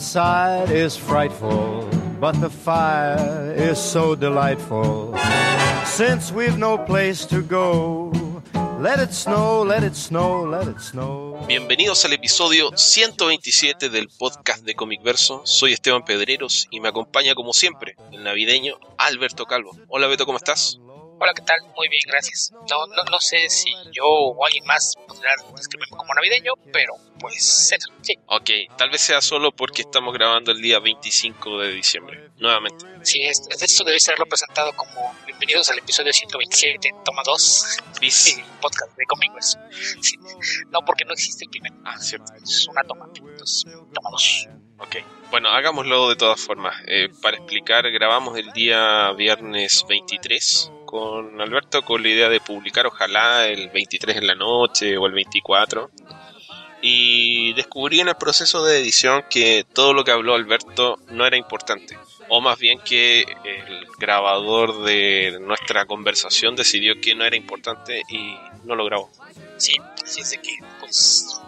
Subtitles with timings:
[0.00, 1.86] outside is frightful,
[2.18, 5.14] but the fire is so delightful.
[5.84, 8.10] Since we've no place to go,
[8.80, 11.38] let it snow, let it snow, let it snow.
[11.46, 15.42] Bienvenidos al episodio 127 del podcast de Comic Verso.
[15.44, 19.76] Soy Esteban Pedreros y me acompaña como siempre el navideño Alberto Calvo.
[19.88, 20.80] Hola Beto, ¿cómo estás?
[21.22, 21.60] Hola, ¿qué tal?
[21.76, 22.50] Muy bien, gracias.
[22.50, 27.74] No, no, no sé si yo o alguien más podrá describirme como navideño, pero pues
[28.00, 28.14] sí.
[28.24, 32.86] Ok, tal vez sea solo porque estamos grabando el día 25 de diciembre, nuevamente.
[33.02, 37.66] Sí, es, esto debe serlo presentado como bienvenidos al episodio 127, toma 2,
[38.00, 38.38] Bis.
[38.38, 39.58] el podcast de Comicverse.
[40.00, 40.16] Sí,
[40.70, 41.76] no, porque no existe el primero.
[41.84, 42.32] Ah, cierto.
[42.42, 43.10] Es una toma.
[43.14, 44.48] Entonces, toma 2.
[44.78, 44.96] Ok.
[45.30, 46.74] Bueno, hagámoslo de todas formas.
[46.86, 52.86] Eh, para explicar, grabamos el día viernes 23 con Alberto con la idea de publicar
[52.86, 55.90] ojalá el 23 en la noche o el 24.
[56.82, 61.36] Y descubrí en el proceso de edición que todo lo que habló Alberto no era
[61.36, 61.96] importante.
[62.28, 68.34] O más bien que el grabador de nuestra conversación decidió que no era importante y
[68.64, 69.10] no lo grabó.
[69.58, 71.40] Sí, así es de que, pues.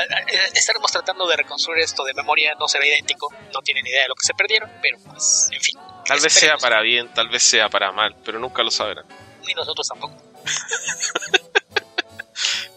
[0.00, 4.08] A- Estaremos tratando de reconstruir esto de memoria, no será idéntico, no tienen idea de
[4.08, 5.78] lo que se perdieron, pero pues, en fin.
[6.06, 9.06] Tal vez sea para bien, tal vez sea para mal, pero nunca lo sabrán.
[9.46, 10.14] Ni nosotros tampoco.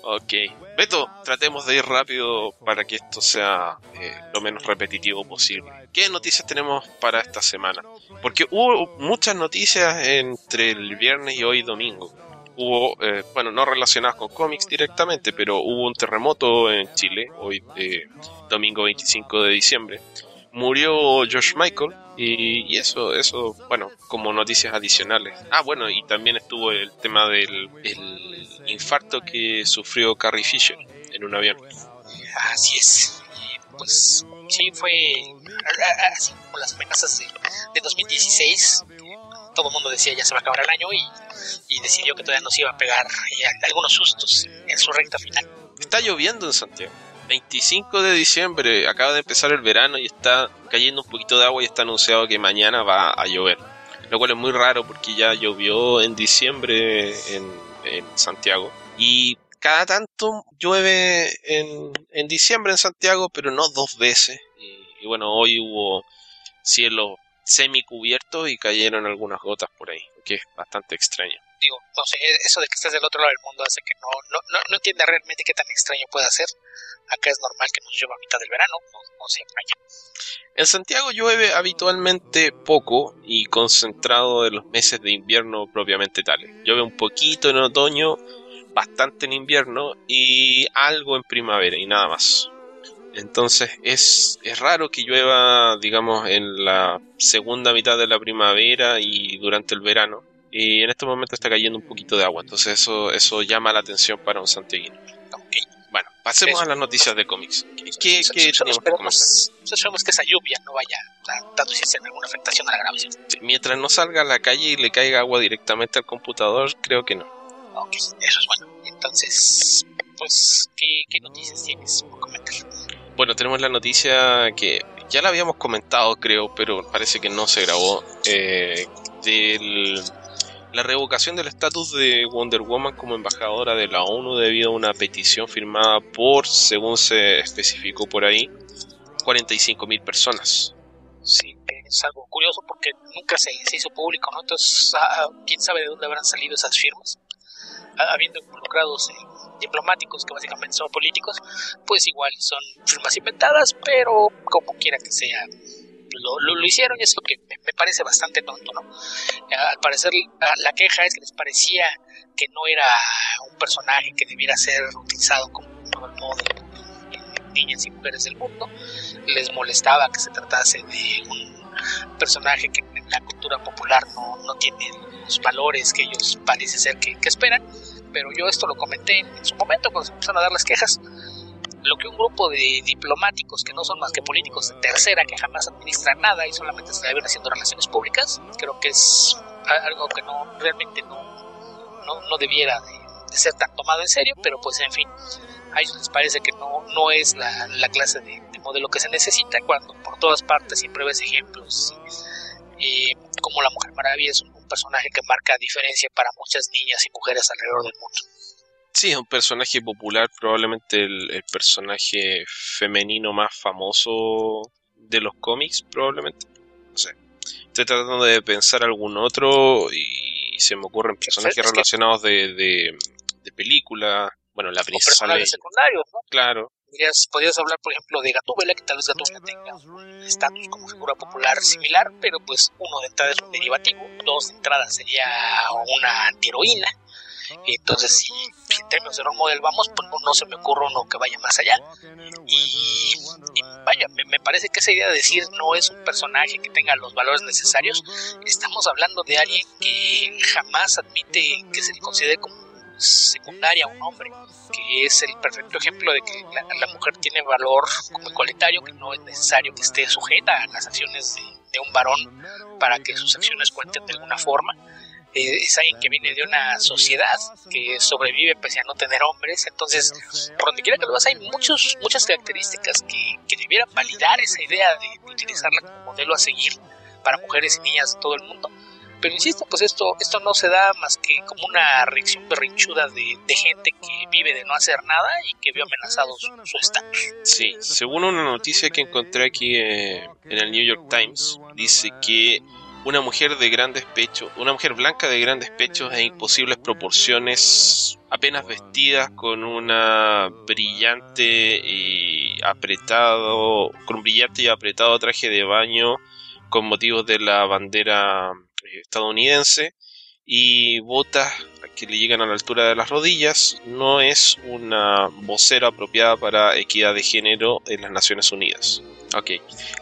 [0.09, 0.33] Ok.
[0.77, 5.69] Beto, tratemos de ir rápido para que esto sea eh, lo menos repetitivo posible.
[5.91, 7.81] ¿Qué noticias tenemos para esta semana?
[8.21, 12.13] Porque hubo muchas noticias entre el viernes y hoy domingo.
[12.58, 17.64] Hubo, eh, bueno, no relacionadas con cómics directamente, pero hubo un terremoto en Chile, hoy
[17.75, 18.08] eh,
[18.49, 20.02] domingo 25 de diciembre.
[20.52, 25.38] Murió George Michael y, eso, eso, bueno, como noticias adicionales.
[25.52, 30.77] Ah, bueno, y también estuvo el tema del el infarto que sufrió Carrie Fisher
[31.14, 31.58] en un avión.
[32.52, 33.23] Así es.
[33.77, 34.92] Pues sí, fue
[36.11, 37.20] así como las amenazas
[37.73, 38.83] de 2016.
[39.57, 41.01] Todo el mundo decía ya se va a acabar el año y,
[41.67, 45.49] y decidió que todavía nos iba a pegar eh, algunos sustos en su recta final.
[45.79, 46.93] Está lloviendo en Santiago.
[47.27, 51.63] 25 de diciembre, acaba de empezar el verano y está cayendo un poquito de agua
[51.63, 53.57] y está anunciado que mañana va a llover.
[54.11, 57.51] Lo cual es muy raro porque ya llovió en diciembre en,
[57.83, 58.71] en Santiago.
[58.95, 64.39] Y cada tanto llueve en, en diciembre en Santiago, pero no dos veces.
[64.59, 66.05] Y, y bueno, hoy hubo
[66.61, 71.39] cielo semicubierto y cayeron algunas gotas por ahí, que es bastante extraño.
[71.59, 74.08] Digo, no sé, eso de que estés del otro lado del mundo hace que no,
[74.30, 76.45] no, no, no entienda realmente qué tan extraño puede ser.
[77.09, 79.87] Acá es normal que nos llueva a mitad del verano, no, no sé, allá.
[80.55, 86.49] En Santiago llueve habitualmente poco y concentrado en los meses de invierno propiamente tales.
[86.65, 88.17] Llueve un poquito en otoño,
[88.73, 92.49] bastante en invierno y algo en primavera y nada más.
[93.17, 99.38] Entonces es, es raro que llueva, digamos, en la segunda mitad de la primavera y
[99.38, 100.23] durante el verano.
[100.52, 103.80] Y en este momento está cayendo un poquito de agua, entonces eso, eso llama la
[103.80, 104.95] atención para un santiaguino.
[105.33, 105.55] Ok.
[105.92, 106.64] Bueno, pasemos Eso.
[106.64, 107.66] a las noticias de cómics.
[107.76, 109.73] ¿Qué, qué, So- qué solo teníamos que comentar?
[109.73, 110.98] esperemos, que esa lluvia no vaya
[111.30, 113.14] a traducirse en alguna afectación a la grabación.
[113.28, 117.04] Sí, Mientras no salga a la calle y le caiga agua directamente al computador, creo
[117.04, 117.26] que no.
[117.76, 118.73] Ok, eso es bueno.
[118.86, 119.86] Entonces,
[120.17, 122.54] pues, ¿qué, qué noticias tienes por comentar?
[123.17, 124.80] Bueno, tenemos la noticia que
[125.10, 128.04] ya la habíamos comentado, creo, pero parece que no se grabó.
[128.25, 128.86] Eh,
[129.24, 130.01] del-
[130.74, 134.94] la revocación del estatus de Wonder Woman como embajadora de la ONU debido a una
[134.94, 138.48] petición firmada por, según se especificó por ahí,
[139.25, 140.75] 45.000 personas.
[141.24, 141.56] Sí,
[141.88, 144.42] es algo curioso porque nunca se, se hizo público, ¿no?
[144.42, 147.18] Entonces, ah, quién sabe de dónde habrán salido esas firmas.
[147.97, 149.13] Habiendo involucrados eh,
[149.59, 151.38] diplomáticos que básicamente son políticos,
[151.85, 157.03] pues igual son firmas inventadas, pero como quiera que sea, lo, lo, lo hicieron y
[157.03, 158.81] es lo que me, me parece bastante tonto, ¿no?
[158.81, 160.12] Al parecer,
[160.63, 161.86] la, queja es que les parecía
[162.36, 162.86] que no era
[163.51, 168.36] un personaje que debiera ser utilizado como todo el modo de niñas y mujeres del
[168.36, 168.69] mundo.
[169.27, 174.56] Les molestaba que se tratase de un personaje que en la cultura popular no, no
[174.56, 174.89] tiene
[175.24, 177.63] los valores que ellos parece ser que, que esperan.
[178.13, 180.63] Pero yo esto lo comenté en, en su momento cuando se empezaron a dar las
[180.63, 181.00] quejas
[181.83, 185.38] lo que un grupo de diplomáticos que no son más que políticos de tercera que
[185.38, 189.38] jamás administran nada y solamente se deben haciendo relaciones públicas, creo que es
[189.86, 191.21] algo que no realmente no,
[192.06, 192.94] no, no debiera de,
[193.31, 195.07] de, ser tan tomado en serio, pero pues en fin,
[195.74, 199.00] a ellos les parece que no, no es la, la clase de, de, modelo que
[199.00, 201.95] se necesita cuando por todas partes siempre ves ejemplos
[202.79, 207.06] eh, como la Mujer Maravilla es un, un personaje que marca diferencia para muchas niñas
[207.06, 208.18] y mujeres alrededor del mundo.
[208.94, 215.83] Sí, es un personaje popular, probablemente el, el, personaje femenino más famoso de los cómics,
[215.83, 216.47] probablemente.
[216.91, 217.15] No sé.
[217.68, 222.97] Estoy tratando de pensar algún otro y se me ocurren personajes relacionados de, de,
[223.44, 224.31] de película.
[224.53, 225.12] Bueno, la princesa.
[225.12, 226.19] personajes secundarios, ¿no?
[226.29, 226.71] Claro.
[226.89, 230.88] Podrías, podrías hablar, por ejemplo, de Gatúbela, que tal vez Gatúbela tenga un estatus como
[230.88, 235.25] figura popular similar, pero pues uno de entrada es un derivativo, dos de entrada sería
[235.98, 236.88] una antiheroína.
[237.66, 238.34] Entonces, si,
[238.81, 241.57] en términos de role model vamos, pues no, se me ocurre uno que vaya más
[241.60, 241.78] allá.
[242.45, 243.13] Y,
[243.86, 246.95] vaya, me, me, parece que esa idea de decir no es un personaje que tenga
[246.95, 248.04] los valores necesarios,
[248.45, 252.67] estamos hablando de alguien que jamás admite que se le considere como
[252.98, 254.32] secundaria a un hombre,
[254.72, 259.14] que es el perfecto ejemplo de que la, mujer tiene valor como ecualitario, que no
[259.14, 262.44] es necesario que esté sujeta a las acciones de, un varón
[262.80, 264.74] para que sus acciones cuenten de alguna forma.
[265.34, 267.38] Eh, es alguien que viene de una sociedad
[267.70, 270.12] que sobrevive pese a no tener hombres, entonces,
[270.58, 274.60] por donde quiera que lo veas, hay muchos, muchas características que, que debieran validar esa
[274.64, 276.74] idea de utilizarla como modelo a seguir
[277.24, 278.72] para mujeres y niñas de todo el mundo
[279.22, 283.38] pero insisto, pues esto, esto no se da más que como una reacción berrinchuda de,
[283.56, 287.34] gente que vive de no hacer nada y que vio amenazado su estatus.
[287.44, 292.62] Sí, según una noticia que encontré aquí eh, en el New York Times, dice que
[293.06, 298.68] una mujer de grandes pechos, una mujer blanca de grandes pechos e imposibles proporciones, apenas
[298.68, 306.18] vestida con una brillante y apretado, con un brillante y apretado traje de baño
[306.70, 308.52] con motivos de la bandera
[309.01, 309.94] estadounidense
[310.45, 311.54] y botas
[311.95, 316.78] que le llegan a la altura de las rodillas no es una vocera apropiada para
[316.78, 319.01] equidad de género en las Naciones Unidas.
[319.36, 319.51] Ok,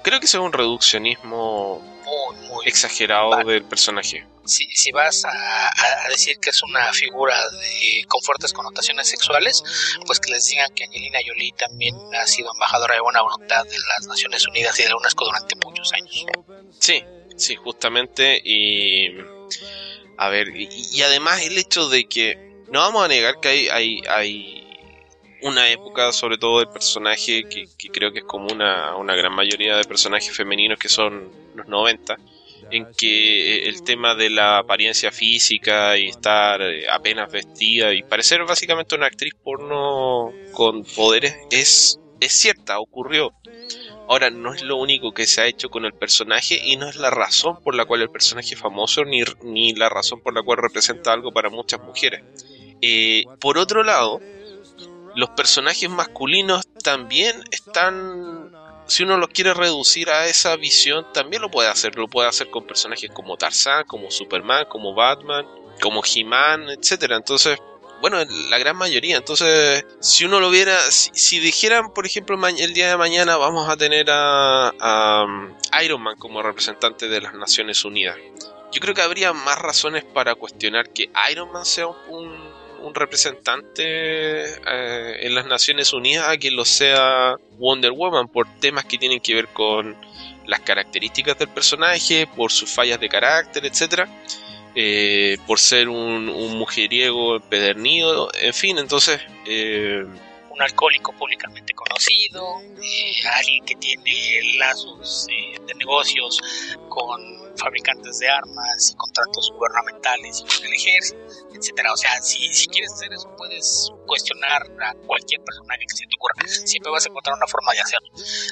[0.04, 4.28] creo que es un reduccionismo muy, exagerado del personaje.
[4.46, 7.36] Si, si vas a, decir que es una figura
[8.08, 9.64] con fuertes connotaciones sexuales,
[10.06, 13.78] pues que les digan que Angelina Jolie también ha sido embajadora de buena voluntad de
[13.80, 16.26] las Naciones Unidas y de la UNESCO durante muchos años.
[16.80, 17.04] Sí,
[17.36, 18.42] Sí, justamente.
[18.44, 19.16] Y.
[20.18, 22.38] A ver, y, además el hecho de que.
[22.72, 24.66] No vamos a negar que hay, hay, hay
[25.42, 29.78] una época, sobre todo del personaje, que, creo que es como una, una gran mayoría
[29.78, 32.18] de personajes femeninos que son los 90,
[32.72, 38.44] en que el tema de la apariencia física y estar eh, apenas vestida y parecer
[38.46, 43.34] básicamente una actriz porno con poderes es, es cierta, ocurrió.
[44.08, 46.96] Ahora, no es lo único que se ha hecho con el personaje y no es
[46.96, 50.44] la razón por la cual el personaje es famoso ni, ni la razón por la
[50.44, 52.24] cual representa algo para muchas mujeres.
[52.82, 54.20] Eh, por otro lado,
[55.16, 58.52] los personajes masculinos también están,
[58.86, 61.96] si uno los quiere reducir a esa visión, también lo puede hacer.
[61.96, 65.46] Lo puede hacer con personajes como Tarzan, como Superman, como Batman,
[65.82, 67.12] como He-Man, etc.
[67.12, 67.58] Entonces,
[68.02, 68.18] bueno,
[68.50, 69.18] la gran mayoría.
[69.18, 73.78] Entonces, si uno lo viera, si, dijeran, por ejemplo, el día de mañana vamos a
[73.78, 75.54] tener a, um,
[75.84, 78.18] Iron Man como representante de las Naciones Unidas,
[78.72, 85.18] yo creo que habría más razones para cuestionar que Iron Man sea un, representante eh,
[85.22, 89.34] en las Naciones Unidas a que lo sea Wonder Woman por temas que tienen que
[89.34, 89.98] ver con
[90.46, 94.08] las características del personaje, por sus fallas de carácter, etcétera
[94.76, 96.26] eh, por ser un,
[96.58, 99.22] mujeriego pedernido, en fin, entonces...
[99.46, 100.06] Eh,
[100.50, 106.40] un alcohólico públicamente conocido, eh, alguien que tiene lazos de negocios
[106.88, 111.20] con fabricantes de armas y contratos gubernamentales y con el ejército,
[111.54, 111.94] etcétera.
[111.94, 116.16] O sea, si, si quieres hacer eso, puedes cuestionar a cualquier persona que se te
[116.16, 116.48] ocurra.
[116.48, 118.10] Siempre vas a encontrar una forma de hacerlo.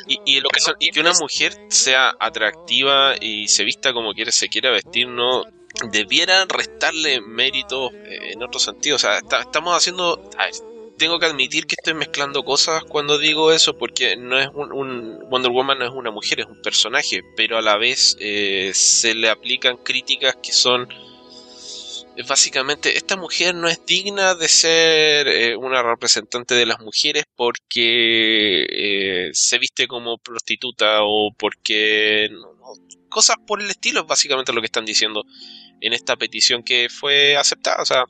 [0.08, 4.32] Y, y, lo que, y que una mujer sea atractiva y se vista como quiere,
[4.32, 5.44] se quiera vestir, no
[5.92, 8.96] debiera restarle mérito eh, en otro sentido.
[8.96, 10.30] O sea, estamos haciendo...
[10.98, 15.52] tengo que admitir que estoy mezclando cosas cuando digo eso porque no es un, Wonder
[15.52, 19.30] Woman no es una mujer, es un personaje, pero a la vez eh, se le
[19.30, 20.88] aplican críticas que son
[22.28, 29.32] básicamente esta mujer no es digna de ser eh, una representante de las mujeres porque
[29.34, 32.30] se viste como prostituta o porque
[33.10, 35.24] cosas por el estilo es básicamente lo que están diciendo
[35.84, 38.06] en esta petición que fue aceptada, o sea,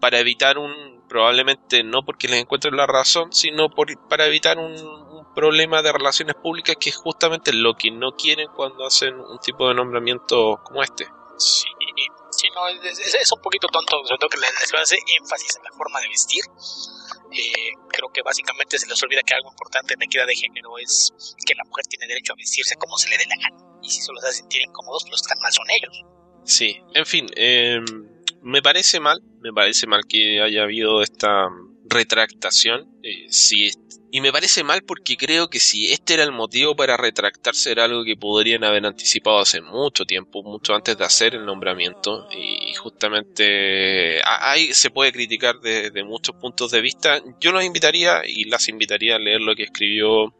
[0.00, 5.04] para evitar un, probablemente no porque les encuentren la razón, sino para evitar un,
[5.34, 9.66] problema de relaciones públicas que es justamente lo que no quieren cuando hacen un tipo
[9.66, 11.08] de nombramiento como este.
[11.38, 11.66] Sí,
[12.30, 16.00] sí no, es, un poquito tonto, sobre todo que les, hace énfasis en la forma
[16.00, 16.44] de vestir.
[17.32, 20.78] Eh, creo que básicamente se les olvida que algo importante en la equidad de género
[20.78, 21.12] es
[21.44, 23.56] que la mujer tiene derecho a vestirse como se le dé la gana.
[23.82, 26.13] Y si se los hace sentir incómodos, los que están mal son ellos.
[26.44, 27.84] Sí, en fin, em,
[28.42, 31.48] me parece mal, me parece mal que haya habido esta,
[31.84, 32.88] retractación.
[33.02, 33.28] Eh,
[34.10, 37.84] y me parece mal porque creo que si este era el motivo para retractarse era
[37.84, 42.28] algo que podrían haber anticipado hace mucho tiempo, mucho antes de hacer el nombramiento.
[42.30, 47.20] Y justamente ahí se puede criticar desde muchos puntos de vista.
[47.40, 50.32] Yo los invitaría y las invitaría a leer lo que escribió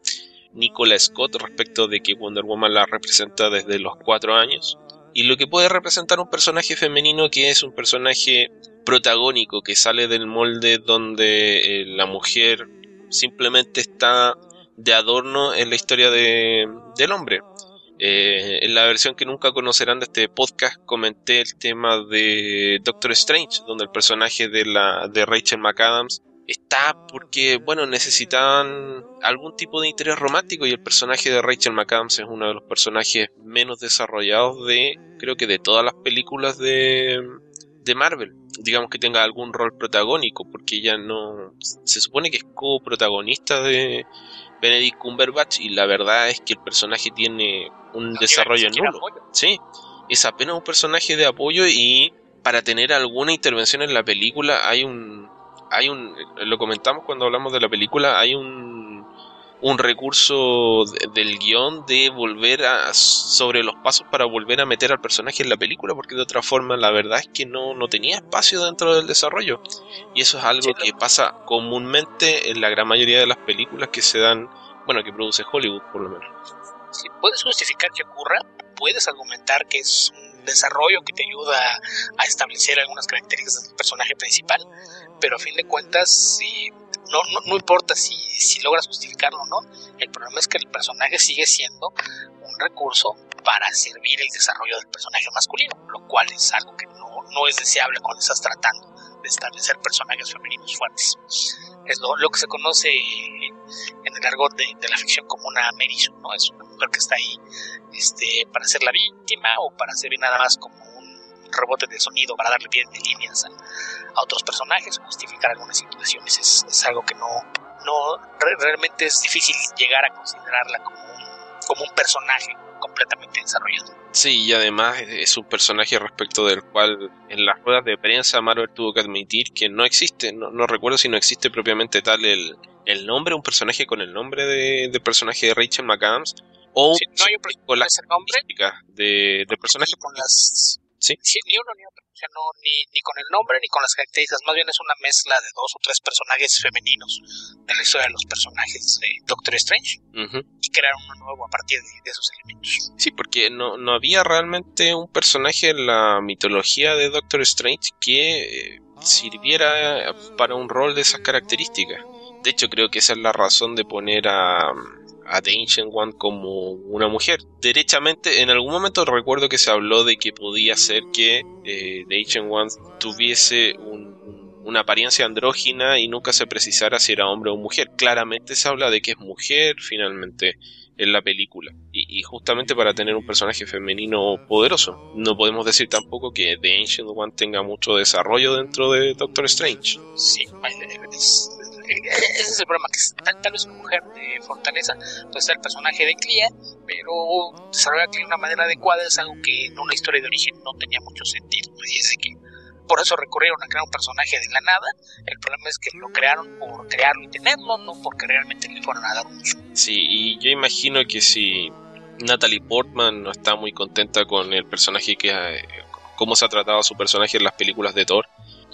[0.53, 4.77] Nicola Scott respecto de que Wonder Woman la representa desde los cuatro años.
[5.17, 8.51] Y lo que puede representar un personaje femenino que es un personaje
[8.85, 12.67] protagónico, que sale del molde donde eh, la mujer
[13.09, 14.35] simplemente está
[14.75, 16.67] de adorno en la historia de,
[16.97, 17.39] del hombre.
[17.97, 23.13] Eh, en la versión que nunca conocerán de este podcast comenté el tema de Doctor
[23.13, 29.81] Strange, donde el personaje de, la, de Rachel McAdams está porque, bueno, necesitaban algún tipo
[29.81, 33.79] de interés romántico y el personaje de Rachel McAdams es uno de los personajes menos
[33.79, 37.19] desarrollados de, creo que de todas las películas de,
[37.83, 42.45] de Marvel digamos que tenga algún rol protagónico, porque ella no se supone que es
[42.53, 44.05] co-protagonista de
[44.61, 48.99] Benedict Cumberbatch y la verdad es que el personaje tiene un desarrollo nulo.
[49.31, 49.59] Sí,
[50.09, 54.83] es apenas un personaje de apoyo y para tener alguna intervención en la película hay
[54.83, 55.24] un
[55.71, 59.05] hay un lo comentamos cuando hablamos de la película, hay un
[59.61, 64.99] un recurso del guion de volver a sobre los pasos para volver a meter al
[64.99, 68.17] personaje en la película porque de otra forma la verdad es que no, no tenía
[68.17, 69.61] espacio dentro del desarrollo.
[70.13, 74.01] Y eso es algo que pasa comúnmente en la gran mayoría de las películas que
[74.01, 74.49] se dan
[74.85, 76.27] bueno que produce Hollywood por lo menos.
[77.19, 78.39] Puedes justificar que ocurra
[78.75, 81.57] puedes argumentar que es un desarrollo que te ayuda
[82.17, 84.65] a establecer algunas características del personaje principal
[85.19, 86.71] pero a fin de cuentas si
[87.11, 88.15] no, no, importa si,
[88.61, 91.93] logras justificarlo o no, el problema es que el personaje sigue siendo
[92.41, 97.23] un recurso para servir el desarrollo del personaje masculino, lo cual es algo que no,
[97.29, 98.94] no es deseable cuando estás tratando
[99.27, 101.17] establecer personajes femeninos fuertes.
[101.85, 106.33] Es lo, que se conoce en el argot de, la ficción como una Merisu, ¿no?
[106.33, 107.39] Es una mujer que está ahí
[107.93, 110.75] este, para ser la víctima o para servir nada más como
[111.51, 116.37] rebote de sonido para darle bien de líneas a, otros personajes, justificar algunas situaciones.
[116.39, 117.27] Es, algo que no,
[117.85, 118.17] no
[118.59, 121.23] realmente es difícil llegar a considerarla como un,
[121.67, 122.55] como un personaje
[122.85, 123.95] completamente desarrollado.
[124.11, 128.69] Sí, y además es un personaje respecto del cual en las ruedas de prensa Marvel
[128.73, 133.05] tuvo que admitir que no existe, no, recuerdo si no existe propiamente tal el, el
[133.05, 136.35] nombre, un personaje con el nombre de, personaje de Rachel McAdams,
[136.73, 138.39] o no hay un con la nombre
[138.87, 142.05] de, de personaje con las ni uno ni otro.
[142.05, 144.39] O sea, no, ni, ni con el nombre ni con las características.
[144.47, 147.19] Más bien es una mezcla de dos o tres personajes femeninos
[147.65, 149.99] de la historia de los personajes de Doctor Strange
[150.61, 152.91] y crear uno nuevo a partir de, esos elementos.
[152.97, 158.75] Sí, porque no, no había realmente un personaje en la mitología de Doctor Strange que
[158.75, 161.99] eh, sirviera para un rol de esas características.
[162.43, 164.71] De hecho, creo que esa es la razón de poner a
[165.27, 167.39] a The Ancient One como una mujer.
[167.61, 172.17] Derechamente, en algún momento recuerdo que se habló de que podía ser que eh, The
[172.17, 173.75] Ancient One tuviese
[174.63, 177.91] una apariencia andrógina y nunca se precisara si era hombre o mujer.
[177.95, 180.57] Claramente se habla de que es mujer finalmente
[180.97, 181.73] en la película.
[181.91, 185.11] Y, justamente para tener un personaje femenino poderoso.
[185.15, 189.99] No podemos decir tampoco que The Ancient One tenga mucho desarrollo dentro de Doctor Strange.
[190.15, 190.45] Sí,
[191.87, 194.95] ese es el problema, que tal, vez una mujer de fortaleza,
[195.31, 196.49] pues el personaje de Clea,
[196.85, 200.55] pero desarrollar Clea de una manera adecuada es algo que en una historia de origen
[200.63, 201.71] no tenía mucho sentido.
[201.87, 202.35] Y es que
[202.87, 204.87] por eso recurrieron a crear un personaje de la nada.
[205.25, 209.03] El problema es que lo crearon por crearlo y tenerlo, no porque realmente le fueron
[209.05, 209.57] a dar uso.
[209.73, 211.71] Sí, y yo imagino que si
[212.19, 215.29] Natalie Portman no está muy contenta con el personaje que...
[215.29, 215.65] Eh,
[216.15, 218.25] cómo se ha tratado a su personaje en las películas de Thor,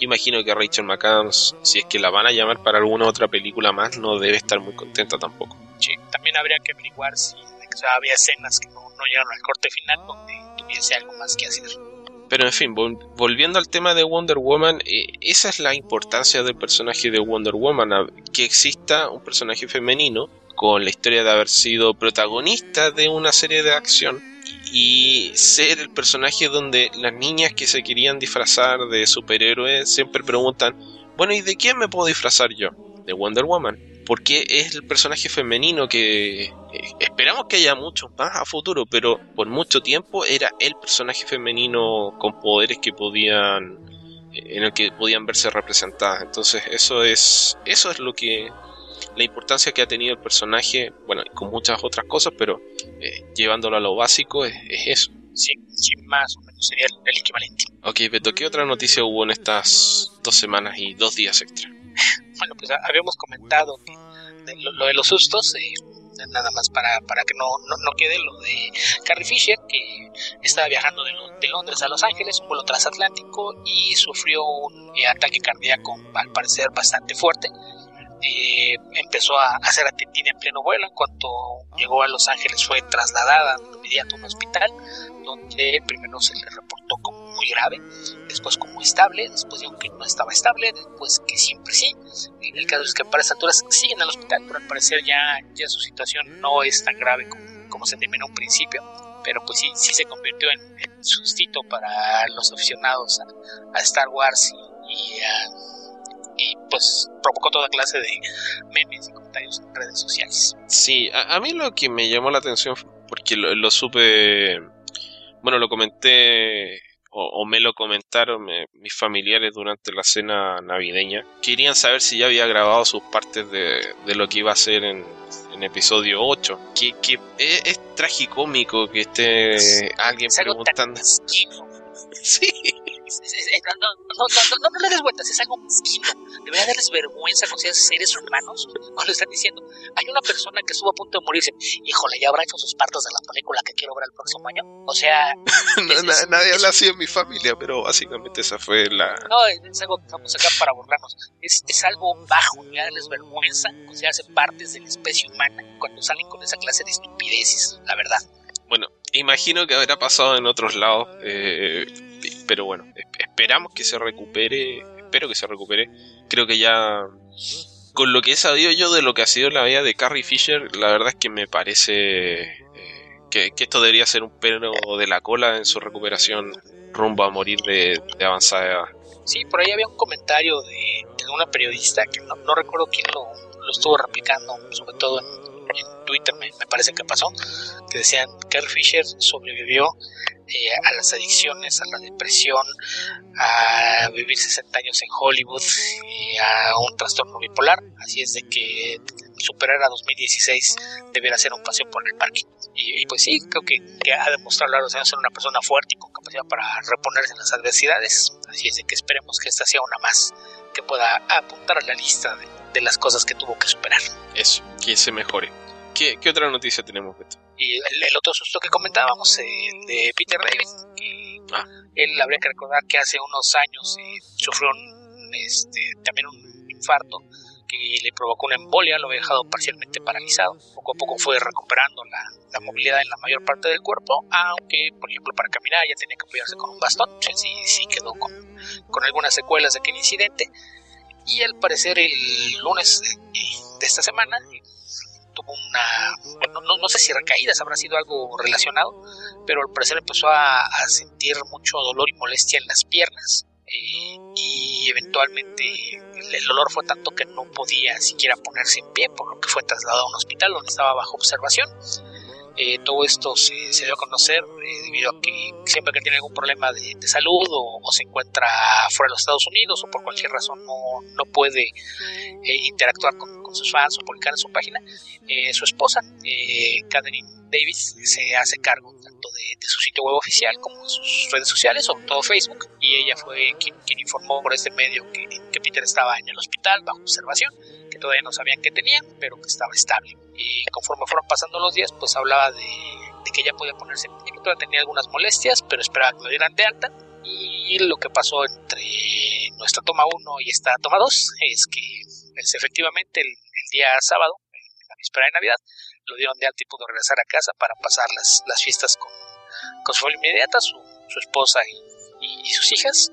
[0.02, 3.72] imagino que Rachel McAdams, si es que la van a llamar para alguna otra película
[3.72, 5.58] más, no debe estar muy contenta tampoco.
[5.80, 7.36] Sí, también habría que averiguar si
[7.96, 11.70] había escenas que no, llegaron al corte final donde tuviese algo más que hacer.
[12.30, 16.56] Pero en fin, volviendo al tema de Wonder Woman, eh, esa es la importancia del
[16.56, 17.90] personaje de Wonder Woman,
[18.32, 23.64] que exista un personaje femenino con la historia de haber sido protagonista de una serie
[23.64, 24.31] de acción
[24.72, 30.78] y ser el personaje donde las niñas que se querían disfrazar de superhéroes siempre preguntan,
[31.18, 32.70] bueno, ¿y de quién me puedo disfrazar yo?
[33.06, 33.78] De Wonder Woman.
[34.06, 36.52] Porque es el personaje femenino que eh,
[37.00, 42.16] esperamos que haya muchos más a futuro, pero por mucho tiempo era el personaje femenino
[42.18, 43.78] con poderes que podían
[44.34, 46.24] eh, en el que podían verse representadas.
[46.24, 48.50] Entonces, eso es eso es lo que
[49.16, 52.60] la importancia que ha tenido el personaje, bueno, con muchas otras cosas, pero
[53.00, 54.56] eh, llevándolo a lo básico es,
[54.86, 55.12] eso.
[55.34, 57.66] Sí, sí, más o menos sería el, equivalente.
[57.84, 61.70] Ok, Beto, ¿qué otra noticia hubo en estas dos semanas y dos días extra?
[62.38, 63.78] bueno, pues habíamos comentado
[64.58, 65.74] lo, de los sustos, eh,
[66.30, 68.72] nada más para, para que no, no, quede lo de
[69.06, 71.12] Carrie Fisher, que estaba viajando de,
[71.50, 76.68] Londres a Los Ángeles, un vuelo transatlántico, y sufrió un eh, ataque cardíaco, al parecer
[76.74, 77.50] bastante fuerte.
[78.24, 80.88] Eh, empezó a, hacer atendida en pleno vuelo.
[80.88, 81.28] En cuanto
[81.78, 84.72] llegó a Los Ángeles, fue trasladada inmediato a un hospital,
[85.24, 87.82] donde primero se le reportó como muy grave,
[88.28, 91.96] después como estable, después dijo que no estaba estable, después que siempre sí.
[92.42, 95.68] El caso es que para esas alturas siguen al hospital, pero al parecer ya, ya
[95.68, 97.28] su situación no es tan grave
[97.70, 98.84] como, se temió en principio
[99.24, 101.88] pero pues sí, sí se convirtió en, en sustito para
[102.36, 103.20] los aficionados
[103.74, 104.52] a, Star Wars
[104.90, 105.20] y, y,
[106.70, 108.10] pues provocó toda clase de
[108.74, 110.56] memes y comentarios en redes sociales.
[110.68, 112.76] Sí, a, mí lo que me llamó la atención,
[113.08, 114.60] porque lo, lo supe,
[115.42, 116.82] bueno, lo comenté
[117.14, 122.48] o, me lo comentaron mis familiares durante la cena navideña, querían saber si ya había
[122.48, 123.82] grabado sus partes de,
[124.16, 125.06] lo que iba a ser en,
[125.62, 126.72] episodio 8.
[126.74, 131.00] Que, que es, es tragicómico que esté alguien preguntando.
[132.24, 132.52] Sí.
[133.20, 134.26] No, no,
[134.62, 136.08] no, no, le des vueltas, es algo mezquino.
[136.46, 139.62] Debería darles vergüenza con seres humanos cuando están diciendo,
[139.96, 141.52] hay una persona que estuvo a punto de morirse.
[141.84, 144.64] Híjole, ya habrá hecho sus partes de la película que quiero ver el próximo año.
[144.86, 145.34] O sea.
[146.30, 149.16] nadie habla así en mi familia, pero básicamente esa fue la.
[149.30, 151.16] No, es algo que vamos acá para burlarnos.
[151.42, 156.28] Es, es algo bajo, ya darles vergüenza considerarse partes de la especie humana cuando salen
[156.30, 158.20] con esa clase de estupideces, la verdad.
[158.68, 161.10] Bueno, imagino que habrá pasado en otros lados.
[161.24, 161.86] Eh,
[162.48, 162.86] pero bueno,
[163.18, 165.90] esperamos que se recupere, espero que se recupere.
[166.30, 167.08] Creo que ya
[167.94, 170.24] con lo que he sabido yo de lo que ha sido la vida de Carrie
[170.24, 175.08] Fisher, la verdad es que me parece eh, que, esto debería ser un pelo de
[175.08, 176.54] la cola en su recuperación
[176.94, 178.86] rumbo a morir de, avanzada edad.
[179.26, 183.26] Sí, por ahí había un comentario de, una periodista que no, recuerdo quién lo,
[183.62, 185.41] lo, estuvo replicando, sobre todo en,
[186.06, 187.28] Twitter me, parece que pasó,
[187.90, 189.90] que decían Carrie Fisher sobrevivió
[190.48, 192.64] eh, a las adicciones, a la depresión,
[193.38, 195.62] a vivir 60 años en Hollywood,
[196.06, 197.80] y a un trastorno bipolar.
[198.00, 198.98] Así es de que
[199.38, 200.76] superar a 2016
[201.14, 202.42] deberá ser un paseo por el parque.
[202.74, 203.78] Y, pues sí, creo que,
[204.14, 207.34] ha demostrado a lo largo de ser una persona fuerte y con capacidad para reponerse
[207.34, 208.38] en las adversidades.
[208.50, 210.34] Así es de que esperemos que esta sea una más
[210.74, 212.48] que pueda apuntar a la lista de,
[212.80, 214.02] las cosas que tuvo que superar.
[214.34, 215.52] Eso, que se mejore.
[215.94, 217.38] ¿Qué, qué otra noticia tenemos, Beto?
[217.58, 221.66] Y el, otro susto que comentábamos, el de Peter Davis, que ah.
[221.96, 224.70] él habría que recordar que hace unos años eh, sufrió
[225.34, 227.20] este, también un infarto
[227.68, 230.58] que le provocó una embolia, lo había dejado parcialmente paralizado.
[230.74, 235.10] Poco a poco fue recuperando la, movilidad en la mayor parte del cuerpo, aunque, por
[235.10, 237.10] ejemplo, para caminar ya tenía que apoyarse con un bastón.
[237.22, 238.32] Sí, sí quedó con,
[238.90, 240.50] con algunas secuelas de aquel incidente.
[241.26, 242.12] Y al parecer el
[242.64, 243.02] lunes
[243.80, 244.38] de esta semana
[245.34, 249.02] tuvo una, no, no, sé si recaídas habrá sido algo relacionado,
[249.46, 254.90] pero al parecer empezó a, sentir mucho dolor y molestia en las piernas eh, y
[254.90, 255.64] eventualmente
[255.96, 259.64] el, dolor fue tanto que no podía siquiera ponerse en pie, por lo que fue
[259.64, 261.70] trasladado a un hospital donde estaba bajo observación.
[262.58, 265.32] Eh, todo esto se, dio a conocer eh, debido a que
[265.66, 268.48] siempre que tiene algún problema de, salud o, se encuentra
[268.92, 271.72] fuera de los Estados Unidos o por cualquier razón no, no puede
[272.44, 274.80] interactuar con, sus fans o publicar en su página,
[275.28, 280.56] eh, su esposa, eh, Catherine Davis, se hace cargo tanto de, su sitio web oficial
[280.60, 284.72] como de sus redes sociales, sobre todo Facebook, y ella fue quien, informó por este
[284.72, 285.28] medio que,
[285.62, 287.54] Peter estaba en el hospital bajo observación,
[287.92, 290.18] que todavía no sabían qué tenía, pero que estaba estable.
[290.38, 292.64] Y conforme fueron pasando los días, pues hablaba de,
[293.34, 296.66] que ella podía ponerse en todavía tenía algunas molestias, pero esperaba que lo dieran de
[296.66, 296.92] alta.
[297.24, 298.82] Y lo que pasó entre
[299.58, 301.82] nuestra toma 1 y esta toma 2 es que
[302.34, 303.28] pues, efectivamente el,
[303.72, 305.56] día sábado, en la víspera de Navidad,
[306.08, 309.12] lo dieron de alta y pudo regresar a casa para pasar las, fiestas con,
[309.94, 310.76] su familia inmediata, su,
[311.20, 311.60] esposa
[312.20, 313.12] y, sus hijas,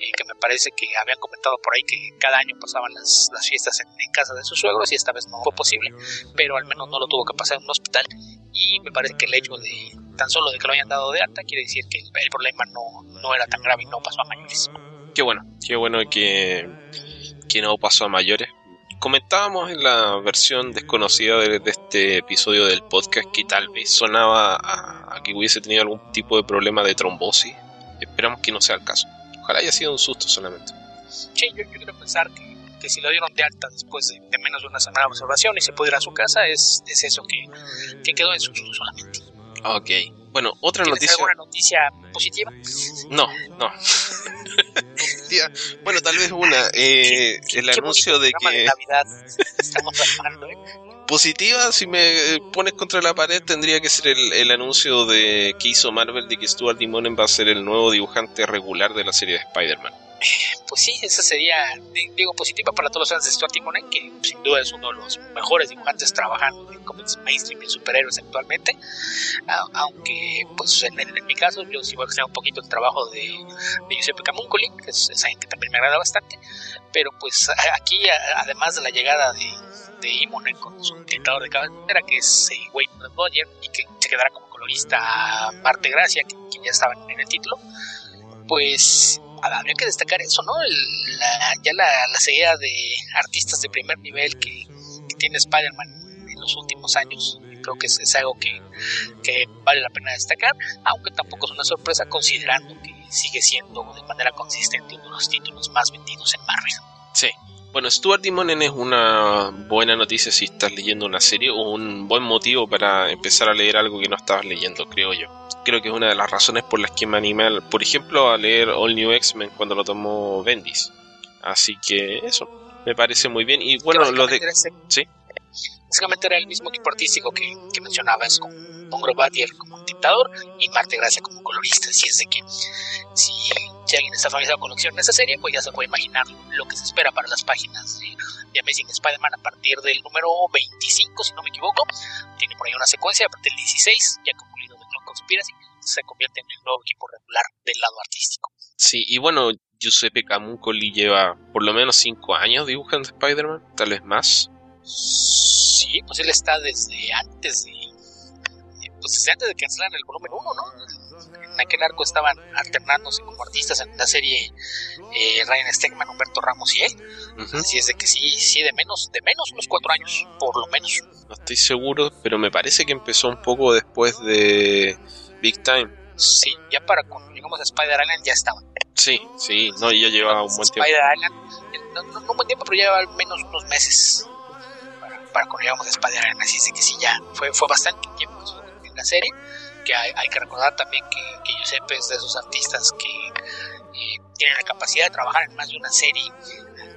[0.00, 3.46] eh, que me parece que habían comentado por ahí que cada año pasaban las, las
[3.46, 5.90] fiestas en, casa de sus suegros y esta vez no fue posible,
[6.34, 8.04] pero al menos no lo tuvo que pasar en un hospital
[8.52, 11.20] y me parece que el hecho de tan solo de que lo hayan dado de
[11.20, 14.22] alta quiere decir que el, el problema no, no era tan grave y no pasó
[14.22, 14.68] a mayores.
[15.14, 16.68] Qué bueno, qué bueno que,
[17.48, 18.48] que no pasó a mayores
[19.00, 25.22] comentábamos en la versión desconocida de, este episodio del podcast que tal vez sonaba a,
[25.24, 27.56] que hubiese tenido algún tipo de problema de trombosis.
[27.98, 29.08] Esperamos que no sea el caso.
[29.42, 30.72] Ojalá haya sido un susto solamente.
[31.08, 32.30] Sí, yo, quiero pensar
[32.80, 35.60] que, si lo dieron de alta después de, menos de una semana de observación y
[35.60, 37.44] se puede ir a su casa, es, es eso que,
[38.02, 39.20] que quedó en su solamente.
[39.64, 39.90] Ok.
[40.32, 41.12] Bueno, otra noticia.
[41.12, 42.52] ¿Alguna noticia positiva?
[43.10, 43.26] No,
[43.58, 43.70] no.
[45.82, 46.70] Bueno, tal vez una.
[46.72, 48.64] Eh, el anuncio de que.
[48.64, 48.68] ¿eh?
[51.10, 55.70] Positiva, si me pones contra la pared, tendría que ser el, el, anuncio de que
[55.70, 59.12] hizo Marvel de que Stuart Dimonen va a ser el nuevo dibujante regular de la
[59.12, 59.92] serie de Spider-Man
[60.68, 61.56] pues sí, esa sería,
[62.14, 64.94] digo, positiva para todos los fans de Stuart Timonen, que sin duda es uno de
[64.94, 68.76] los mejores dibujantes trabajando en cómics mainstream y superhéroes actualmente.
[69.72, 70.94] aunque, pues en,
[71.26, 74.68] mi caso, yo sí voy a extrañar un poquito el trabajo de, de Giuseppe Camuncoli,
[74.84, 76.38] que es, alguien que también me agrada bastante.
[76.92, 78.00] Pero pues aquí,
[78.36, 79.50] además de la llegada de,
[80.00, 84.08] de Imonen con su tentador de cabecera, que es eh, Wade Dodger, y que se
[84.08, 87.58] quedará como colorista Marte Gracia, que, que ya estaba en el título,
[88.48, 90.52] pues habría que destacar eso, ¿no?
[91.62, 94.66] ya la, la seguida de artistas de primer nivel que,
[95.18, 97.38] tiene Spider-Man en los últimos años.
[97.62, 98.58] Creo que es, algo que,
[99.64, 100.52] vale la pena destacar,
[100.84, 105.28] aunque tampoco es una sorpresa considerando que sigue siendo de manera consistente uno de los
[105.28, 106.72] títulos más vendidos en Marvel.
[107.12, 107.30] Sí.
[107.72, 112.22] Bueno, Stuart Dimonen es una buena noticia si estás leyendo una serie o un buen
[112.22, 115.94] motivo para empezar a leer algo que no estabas leyendo, creo yo creo que es
[115.94, 119.12] una de las razones por las que me animé, por ejemplo, a leer All New
[119.12, 120.92] X-Men cuando lo tomó Bendis.
[121.42, 122.48] Así que eso,
[122.84, 123.62] me parece muy bien.
[123.62, 124.40] Y bueno, lo de...
[124.88, 125.06] sí.
[125.88, 130.68] Básicamente era el mismo equipo artístico que, que mencionabas, con Mongo Batier como dictador y
[130.70, 131.88] Marte Gracia como colorista.
[131.88, 132.40] Así es de que
[133.14, 133.32] si,
[133.96, 136.64] alguien está familiarizado con lo que en esa serie, pues ya se puede imaginar lo
[136.66, 138.16] que se espera para las páginas de,
[138.52, 141.84] de Amazing Spider-Man a partir del número 25, si no me equivoco.
[142.38, 146.02] Tiene por ahí una secuencia, a partir del 16, ya concluido de Clone Conspiracy, se
[146.02, 148.52] convierte en el nuevo equipo regular del lado artístico.
[148.76, 154.02] Sí, y bueno, Giuseppe Camuncoli lleva por lo menos 5 años dibujando Spider-Man, tal vez
[154.04, 154.50] más.
[154.90, 157.72] Sí, pues él está desde antes de.
[159.00, 161.52] Pues desde antes de que cancelaran el volumen 1, ¿no?
[161.52, 164.52] En aquel arco estaban alternándose como artistas en la serie
[165.14, 166.92] eh, Ryan Stegman, Humberto Ramos y él.
[167.54, 170.66] Así es de que sí, sí, de menos, de menos unos cuatro años, por lo
[170.68, 171.02] menos.
[171.28, 174.98] No estoy seguro, pero me parece que empezó un poco después de
[175.40, 175.90] Big Time.
[176.16, 178.60] Sí, ya para cuando llegamos a Spider Island ya estaba.
[178.94, 180.86] Sí, sí, no, ya llevaba un buen tiempo.
[180.86, 184.28] Spider Island, no, no, un buen tiempo, pero ya llevaba al menos unos meses
[185.32, 186.42] para, cuando llegamos a Spider Island.
[186.42, 188.38] Así es que sí, ya fue, fue bastante tiempo
[188.84, 189.30] en la serie.
[189.84, 194.16] Que hay, hay que recordar también que, que Giuseppe es de esos artistas que eh,
[194.36, 196.30] tienen la capacidad de trabajar en más de una serie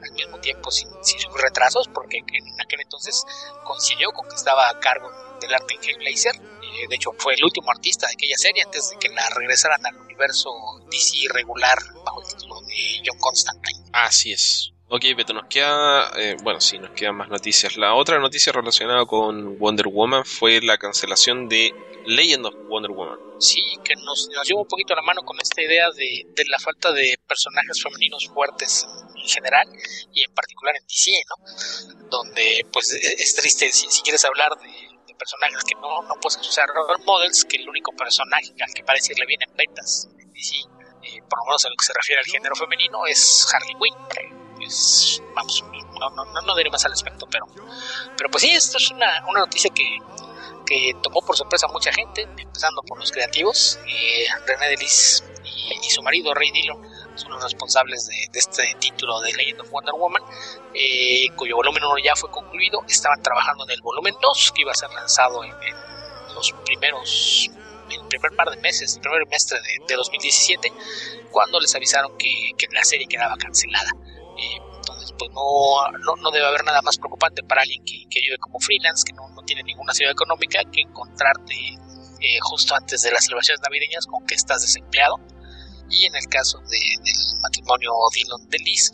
[0.03, 3.23] al mismo tiempo sin, sin sus retrasos, porque en aquel entonces
[3.63, 6.35] coincidió con que estaba a cargo del arte en Hellblazer
[6.73, 9.85] eh, de hecho fue el último artista de aquella serie antes de que la regresaran
[9.85, 10.49] al universo
[10.89, 13.85] DC regular bajo el título de John Constantine.
[13.91, 14.72] Así es.
[14.95, 17.77] Ok, Beto, nos queda, eh, bueno, sí, nos quedan más noticias.
[17.77, 21.73] La otra noticia relacionada con Wonder Woman fue la cancelación de
[22.05, 23.17] Legend of Wonder Woman.
[23.39, 26.45] Sí, que nos, nos lleva un poquito a la mano con esta idea de, de
[26.45, 29.67] la falta de personajes femeninos fuertes en general
[30.13, 32.09] y en particular en DC, ¿no?
[32.11, 36.67] Donde, pues, es triste si, si quieres hablar de personajes que no, no puedes usar
[36.67, 41.39] role models, que el único personaje al que parece le vienen ventas, y eh, por
[41.39, 44.42] lo menos en lo que se refiere al género femenino, es Harley Quinn.
[44.55, 45.63] Pues, vamos,
[45.99, 47.45] no, no, no, diré más al respecto, pero,
[48.17, 49.97] pero pues sí, esto es una, una noticia que,
[50.65, 55.89] que tomó por sorpresa a mucha gente, empezando por los creativos, eh, René Delis y,
[55.89, 56.81] su marido Ray Dillon
[57.15, 60.23] son los responsables de, este título de Legend of Wonder Woman,
[60.73, 62.81] eh, cuyo volumen 1 ya fue concluido.
[62.87, 65.53] Estaban trabajando en el volumen 2, que iba a ser lanzado en,
[66.33, 67.51] los primeros,
[67.91, 70.73] el primer par de meses, el primer semestre de, 2017,
[71.29, 73.91] cuando les avisaron que, la serie quedaba cancelada.
[74.37, 78.59] Eh, entonces, pues no, no, debe haber nada más preocupante para alguien que, vive como
[78.59, 83.61] freelance, que no, tiene ninguna ciudad económica, que encontrarte eh, justo antes de las celebraciones
[83.61, 85.19] navideñas con que estás desempleado
[85.89, 88.91] y en el caso de, del matrimonio Dillon de Liz,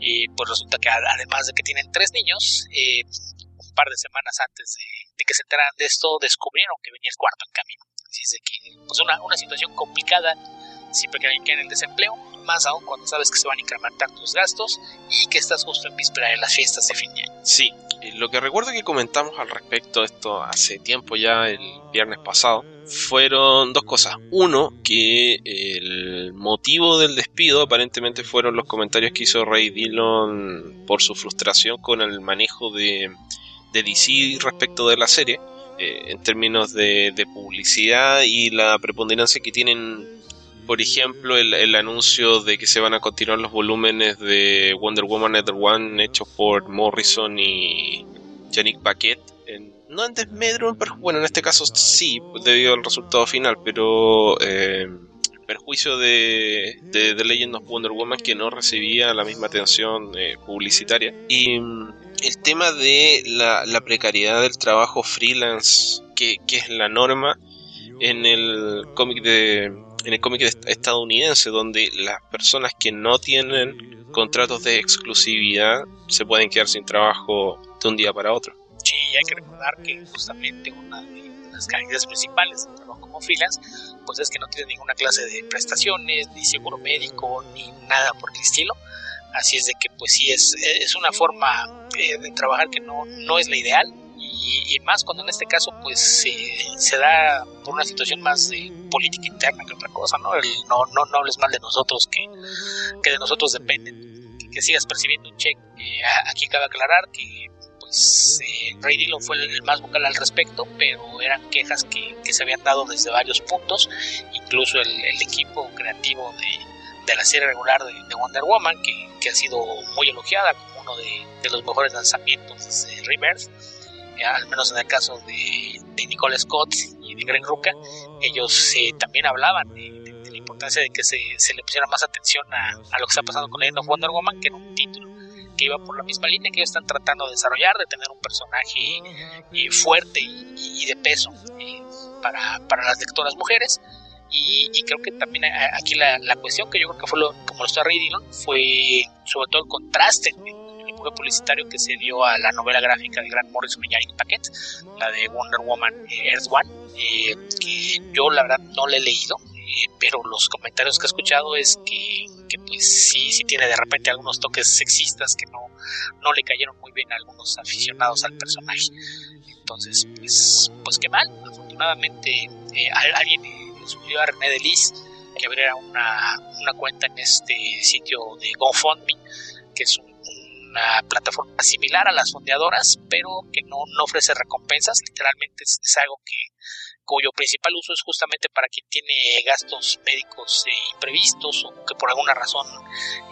[0.00, 4.36] eh, pues resulta que además de que tienen tres niños, eh, un par de semanas
[4.40, 7.82] antes de, que se enteraran de esto, descubrieron que venía el cuarto en camino.
[8.06, 10.34] Así es de que, pues una, una situación complicada
[10.96, 14.10] siempre que alguien queda en desempleo, más aún cuando sabes que se van a incrementar
[14.12, 14.80] tus gastos
[15.10, 17.40] y que estás justo en víspera de las fiestas de fin de año.
[17.44, 17.70] Sí,
[18.14, 21.60] lo que recuerdo que comentamos al respecto de esto hace tiempo ya, el
[21.92, 24.14] viernes pasado, fueron dos cosas.
[24.30, 31.02] Uno, que el motivo del despido aparentemente fueron los comentarios que hizo Ray Dillon por
[31.02, 33.10] su frustración con el manejo de,
[33.72, 35.40] de DC respecto de la serie.
[35.78, 40.08] Eh, en términos de, publicidad y la preponderancia que tienen
[40.66, 45.32] por ejemplo, el, anuncio de que se van a continuar los volúmenes de Wonder Woman
[45.32, 48.04] Nether One hechos por Morrison y
[48.50, 49.20] Yannick Paquet.
[49.88, 54.88] no en desmedro, bueno, en este caso sí, debido al resultado final, pero eh,
[55.46, 60.34] perjuicio de, de The Legend of Wonder Woman que no recibía la misma atención eh,
[60.44, 61.14] publicitaria.
[61.28, 66.88] Y mm, el tema de la, la, precariedad del trabajo freelance, que, que es la
[66.88, 67.38] norma
[68.00, 74.62] en el cómic de en el cómic estadounidense, donde las personas que no tienen contratos
[74.62, 78.54] de exclusividad se pueden quedar sin trabajo de un día para otro.
[78.84, 83.60] Sí, hay que recordar que justamente una de las características principales del trabajo como freelance,
[84.06, 88.30] pues es que no tiene ninguna clase de prestaciones, ni seguro médico, ni nada por
[88.32, 88.74] el estilo.
[89.34, 93.04] Así es de que pues sí es, es una forma eh, de trabajar que no,
[93.06, 93.92] no es la ideal,
[94.32, 96.24] y, más cuando en este caso pues
[96.78, 100.30] se da por una situación más de política interna que otra cosa, ¿no?
[100.34, 102.24] no, no, no hables mal de nosotros que,
[103.02, 105.58] que de nosotros dependen, que, sigas percibiendo un cheque.
[105.78, 110.66] Eh, aquí cabe aclarar que pues eh, Ray Dillon fue el, más vocal al respecto,
[110.78, 113.88] pero eran quejas que, se habían dado desde varios puntos,
[114.32, 119.08] incluso el, el equipo creativo de, de, la serie regular de, de Wonder Woman, que,
[119.20, 123.50] que, ha sido muy elogiada como uno de, de los mejores lanzamientos de Rebirth
[124.24, 127.72] al menos en el caso de, de Nicole Scott y de Greg Rucka,
[128.22, 132.44] ellos eh, también hablaban de, la importancia de que se, se, le pusiera más atención
[132.52, 135.08] a, a, lo que está pasando con Legend of Wonder Woman, que era un título
[135.56, 138.20] que iba por la misma línea que ellos están tratando de desarrollar, de tener un
[138.20, 139.00] personaje
[139.52, 141.82] eh, fuerte y, y, de peso eh,
[142.22, 143.80] para, para las lectoras mujeres.
[144.30, 147.32] Y, y, creo que también aquí la, la, cuestión que yo creo que fue lo,
[147.46, 150.32] como lo está Ray fue sobre todo el contraste
[150.96, 154.42] publicitario que se dio a la novela gráfica de Grant Morrison y Paquet,
[154.98, 159.00] la de Wonder Woman eh, Earth One, eh, que yo la verdad no le he
[159.00, 163.66] leído, eh, pero los comentarios que he escuchado es que, que, pues sí, sí tiene
[163.66, 165.60] de repente algunos toques sexistas que no,
[166.22, 168.88] no le cayeron muy bien a algunos aficionados al personaje.
[169.58, 171.28] Entonces, pues, pues qué mal.
[171.44, 172.48] Afortunadamente,
[173.14, 173.42] alguien
[173.86, 174.94] subió a René Delis
[175.36, 179.14] que abriera una, una cuenta en este sitio de GoFundMe,
[179.74, 180.05] que es un
[180.76, 185.96] una plataforma similar a las fondeadoras, pero que no, no ofrece recompensas, literalmente es, es,
[185.96, 186.36] algo que
[187.04, 189.14] cuyo principal uso es justamente para quien tiene
[189.46, 192.66] gastos médicos eh, imprevistos o que por alguna razón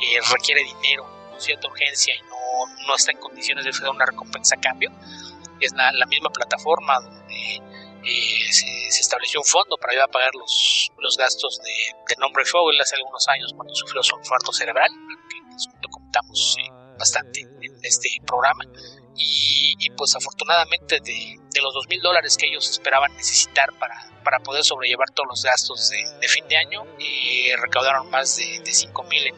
[0.00, 4.06] eh, requiere dinero con cierta urgencia y no, no, está en condiciones de ofrecer una
[4.06, 4.90] recompensa a cambio.
[5.60, 7.56] Es la, la misma plataforma donde
[8.04, 11.72] eh, se, se, estableció un fondo para ayudar a pagar los, los gastos de,
[12.08, 14.90] de nombre Fogel hace algunos años cuando sufrió su infarto cerebral,
[15.28, 15.38] que
[15.82, 17.46] lo comentamos eh, bastante
[17.82, 18.64] este programa.
[19.16, 23.94] Y, y pues afortunadamente de, de los dos mil dólares que ellos esperaban necesitar para,
[24.24, 28.60] para poder sobrellevar todos los gastos de, de fin de año, eh, recaudaron más de,
[28.64, 29.36] de cinco mil en,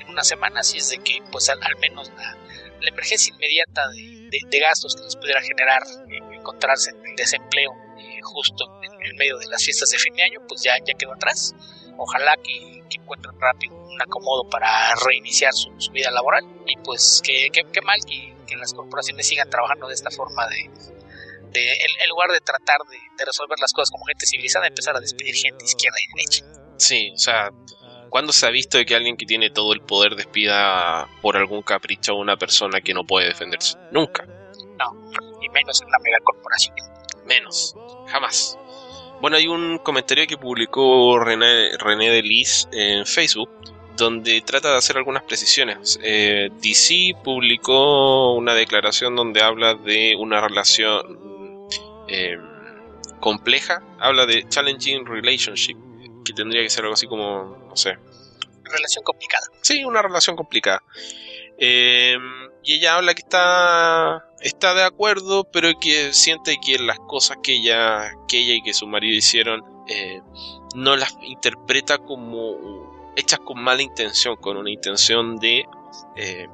[0.00, 2.36] en, una semana, así es de que pues al, al menos la,
[2.80, 7.72] la, emergencia inmediata de, de, gastos que les pudiera generar eh, encontrarse en el desempleo
[7.98, 10.94] eh, justo en, en, medio de las fiestas de fin de año, pues ya, ya
[10.94, 11.54] quedó atrás.
[11.98, 17.20] Ojalá que, que encuentren rápido un acomodo para reiniciar su, su vida laboral y pues
[17.24, 20.70] que, que, que mal que, que, las corporaciones sigan trabajando de esta forma de,
[21.50, 24.96] de en, en, lugar de tratar de, de, resolver las cosas como gente civilizada empezar
[24.96, 26.44] a despedir gente izquierda y derecha
[26.76, 27.50] sí o sea
[28.10, 31.62] ¿Cuándo se ha visto de que alguien que tiene todo el poder despida por algún
[31.62, 33.76] capricho a una persona que no puede defenderse?
[33.90, 34.24] Nunca.
[34.24, 35.10] No,
[35.42, 36.76] y menos en una megacorporación.
[37.26, 37.74] Menos,
[38.06, 38.58] jamás.
[39.20, 43.50] Bueno, hay un comentario que publicó René, René Delis en Facebook
[43.98, 45.98] donde trata de hacer algunas precisiones.
[46.02, 51.66] Eh, DC publicó una declaración donde habla de una relación
[52.06, 52.38] eh,
[53.20, 55.76] compleja, habla de challenging relationship,
[56.24, 57.98] que tendría que ser algo así como, no sé.
[58.64, 59.46] Relación complicada.
[59.60, 60.82] Sí, una relación complicada.
[61.58, 62.16] Eh,
[62.62, 67.56] y ella habla que está está de acuerdo, pero que siente que las cosas que
[67.56, 70.20] ella que ella y que su marido hicieron eh,
[70.74, 75.66] no las interpreta como hechas con mala intención, con una intención de
[76.16, 76.46] eh,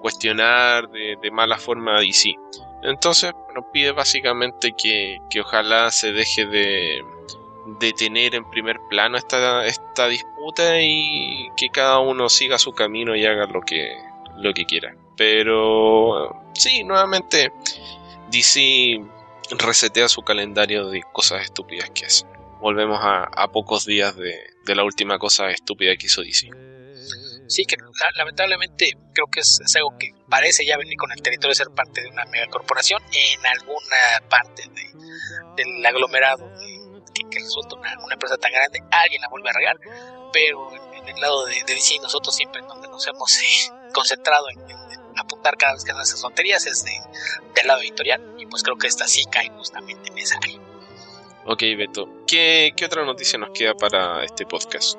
[0.00, 2.34] cuestionar de, de, mala forma a DC.
[2.82, 7.04] Entonces, nos pide básicamente que, que ojalá se deje de,
[7.78, 13.14] de, tener en primer plano esta, esta disputa y que cada uno siga su camino
[13.14, 13.94] y haga lo que,
[14.36, 14.96] lo que quiera.
[15.16, 17.52] Pero sí, nuevamente
[18.30, 19.00] DC
[19.58, 22.26] resetea su calendario de cosas estúpidas que hace.
[22.60, 24.34] Volvemos a, pocos días de,
[24.74, 26.50] la última cosa estúpida que hizo DC.
[27.48, 27.76] Sí, que
[28.16, 31.70] lamentablemente creo que es, es, algo que parece ya venir con el territorio de ser
[31.74, 36.48] parte de una megacorporación en alguna parte de, del aglomerado
[37.12, 39.76] que, que, resulta una, una, empresa tan grande, alguien la vuelve a regar,
[40.32, 44.89] pero en, el lado de, DC nosotros siempre donde nos hemos eh, concentrado en, en,
[45.20, 46.92] apuntar cada vez que hacen esas tonterías es de,
[47.54, 50.58] del lado editorial y pues creo que esta sí cae justamente en esa área.
[51.46, 52.08] Ok, Beto.
[52.26, 54.98] ¿Qué, ¿Qué, otra noticia nos queda para este podcast?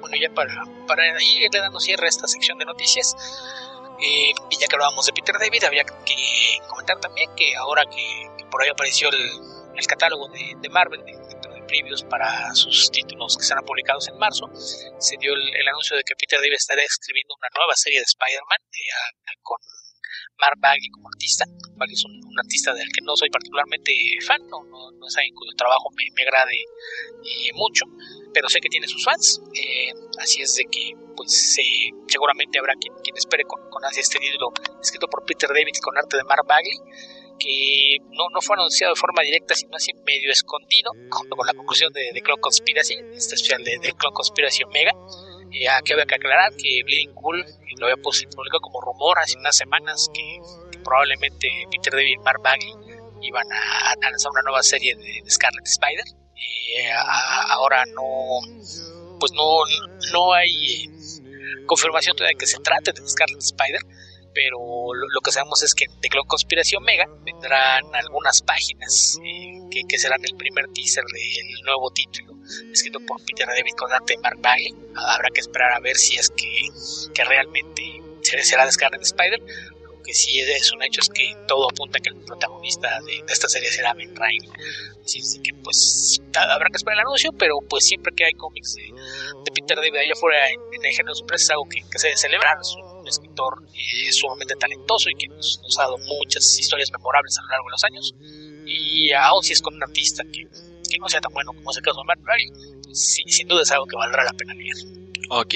[0.00, 3.16] Bueno, ya para, para irle dando cierre a esta sección de noticias,
[4.00, 8.28] eh, y ya que hablábamos de Peter David, había que comentar también que ahora que,
[8.50, 9.30] por ahí apareció el,
[9.76, 11.21] el catálogo de, de Marvel, de,
[11.72, 14.50] de, previews para sus títulos que serán publicados en marzo,
[14.98, 18.04] se dio el, el anuncio de que Peter David estará escribiendo una nueva serie de
[18.04, 19.58] Spider-Man eh, con
[20.38, 21.44] Mark Bagley como artista.
[21.76, 23.92] Bagley es un, un, artista del que no soy particularmente
[24.26, 27.84] fan, no, no, no es alguien cuyo trabajo me, me agrade eh, mucho,
[28.34, 32.74] pero sé que tiene sus fans, eh, así es de que pues eh, seguramente habrá
[32.74, 36.24] quien, quien espere con, con ansia este título escrito por Peter David con arte de
[36.24, 36.78] Mark Bagley,
[37.42, 41.54] que no, no fue anunciado de forma directa, sino así medio escondido, junto con la
[41.54, 44.92] conclusión de, de Clone Conspiracy, este especial de, de Clone Conspiracy Omega.
[45.50, 47.44] Eh, aquí había que aclarar que Bleeding Cool
[47.78, 50.40] lo había publicado como rumor hace unas semanas que,
[50.84, 52.74] probablemente Peter David y Mark Bagley
[53.22, 56.04] iban a, a, lanzar una nueva serie de, Scarlet Spider.
[56.36, 56.90] Eh,
[57.50, 58.40] ahora no,
[59.20, 59.58] pues no,
[60.12, 60.88] no hay
[61.66, 63.80] confirmación todavía de que se trate de Scarlet Spider,
[64.34, 64.58] pero
[64.94, 69.60] lo, lo, que sabemos es que en The Clone Conspiracy Omega vendrán algunas páginas eh,
[69.70, 72.32] que, que, serán el primer teaser del nuevo título
[72.72, 74.74] escrito por Peter David con arte de.
[74.94, 76.68] Habrá que esperar a ver si es que,
[77.14, 79.40] que realmente será de Scarlet Spider.
[79.82, 83.22] Lo que sí es un hecho es que todo apunta a que el protagonista de,
[83.24, 84.48] de esta serie será Ben Reilly.
[85.04, 88.82] Así que pues habrá que esperar el anuncio, pero pues siempre que hay cómics de,
[88.82, 92.08] de Peter David allá afuera en, en el género sorpresa es algo que, que se
[92.08, 92.58] debe celebrar.
[92.60, 96.90] Es un, un escritor eh, sumamente talentoso y que nos, nos, ha dado muchas historias
[96.92, 98.14] memorables a lo largo de los años.
[98.66, 100.46] Y aún si es con un artista que,
[100.90, 102.20] que no sea tan bueno como es el caso de Matt
[102.92, 104.76] sí, sin duda es algo que valdrá la pena leer.
[105.30, 105.54] Ok,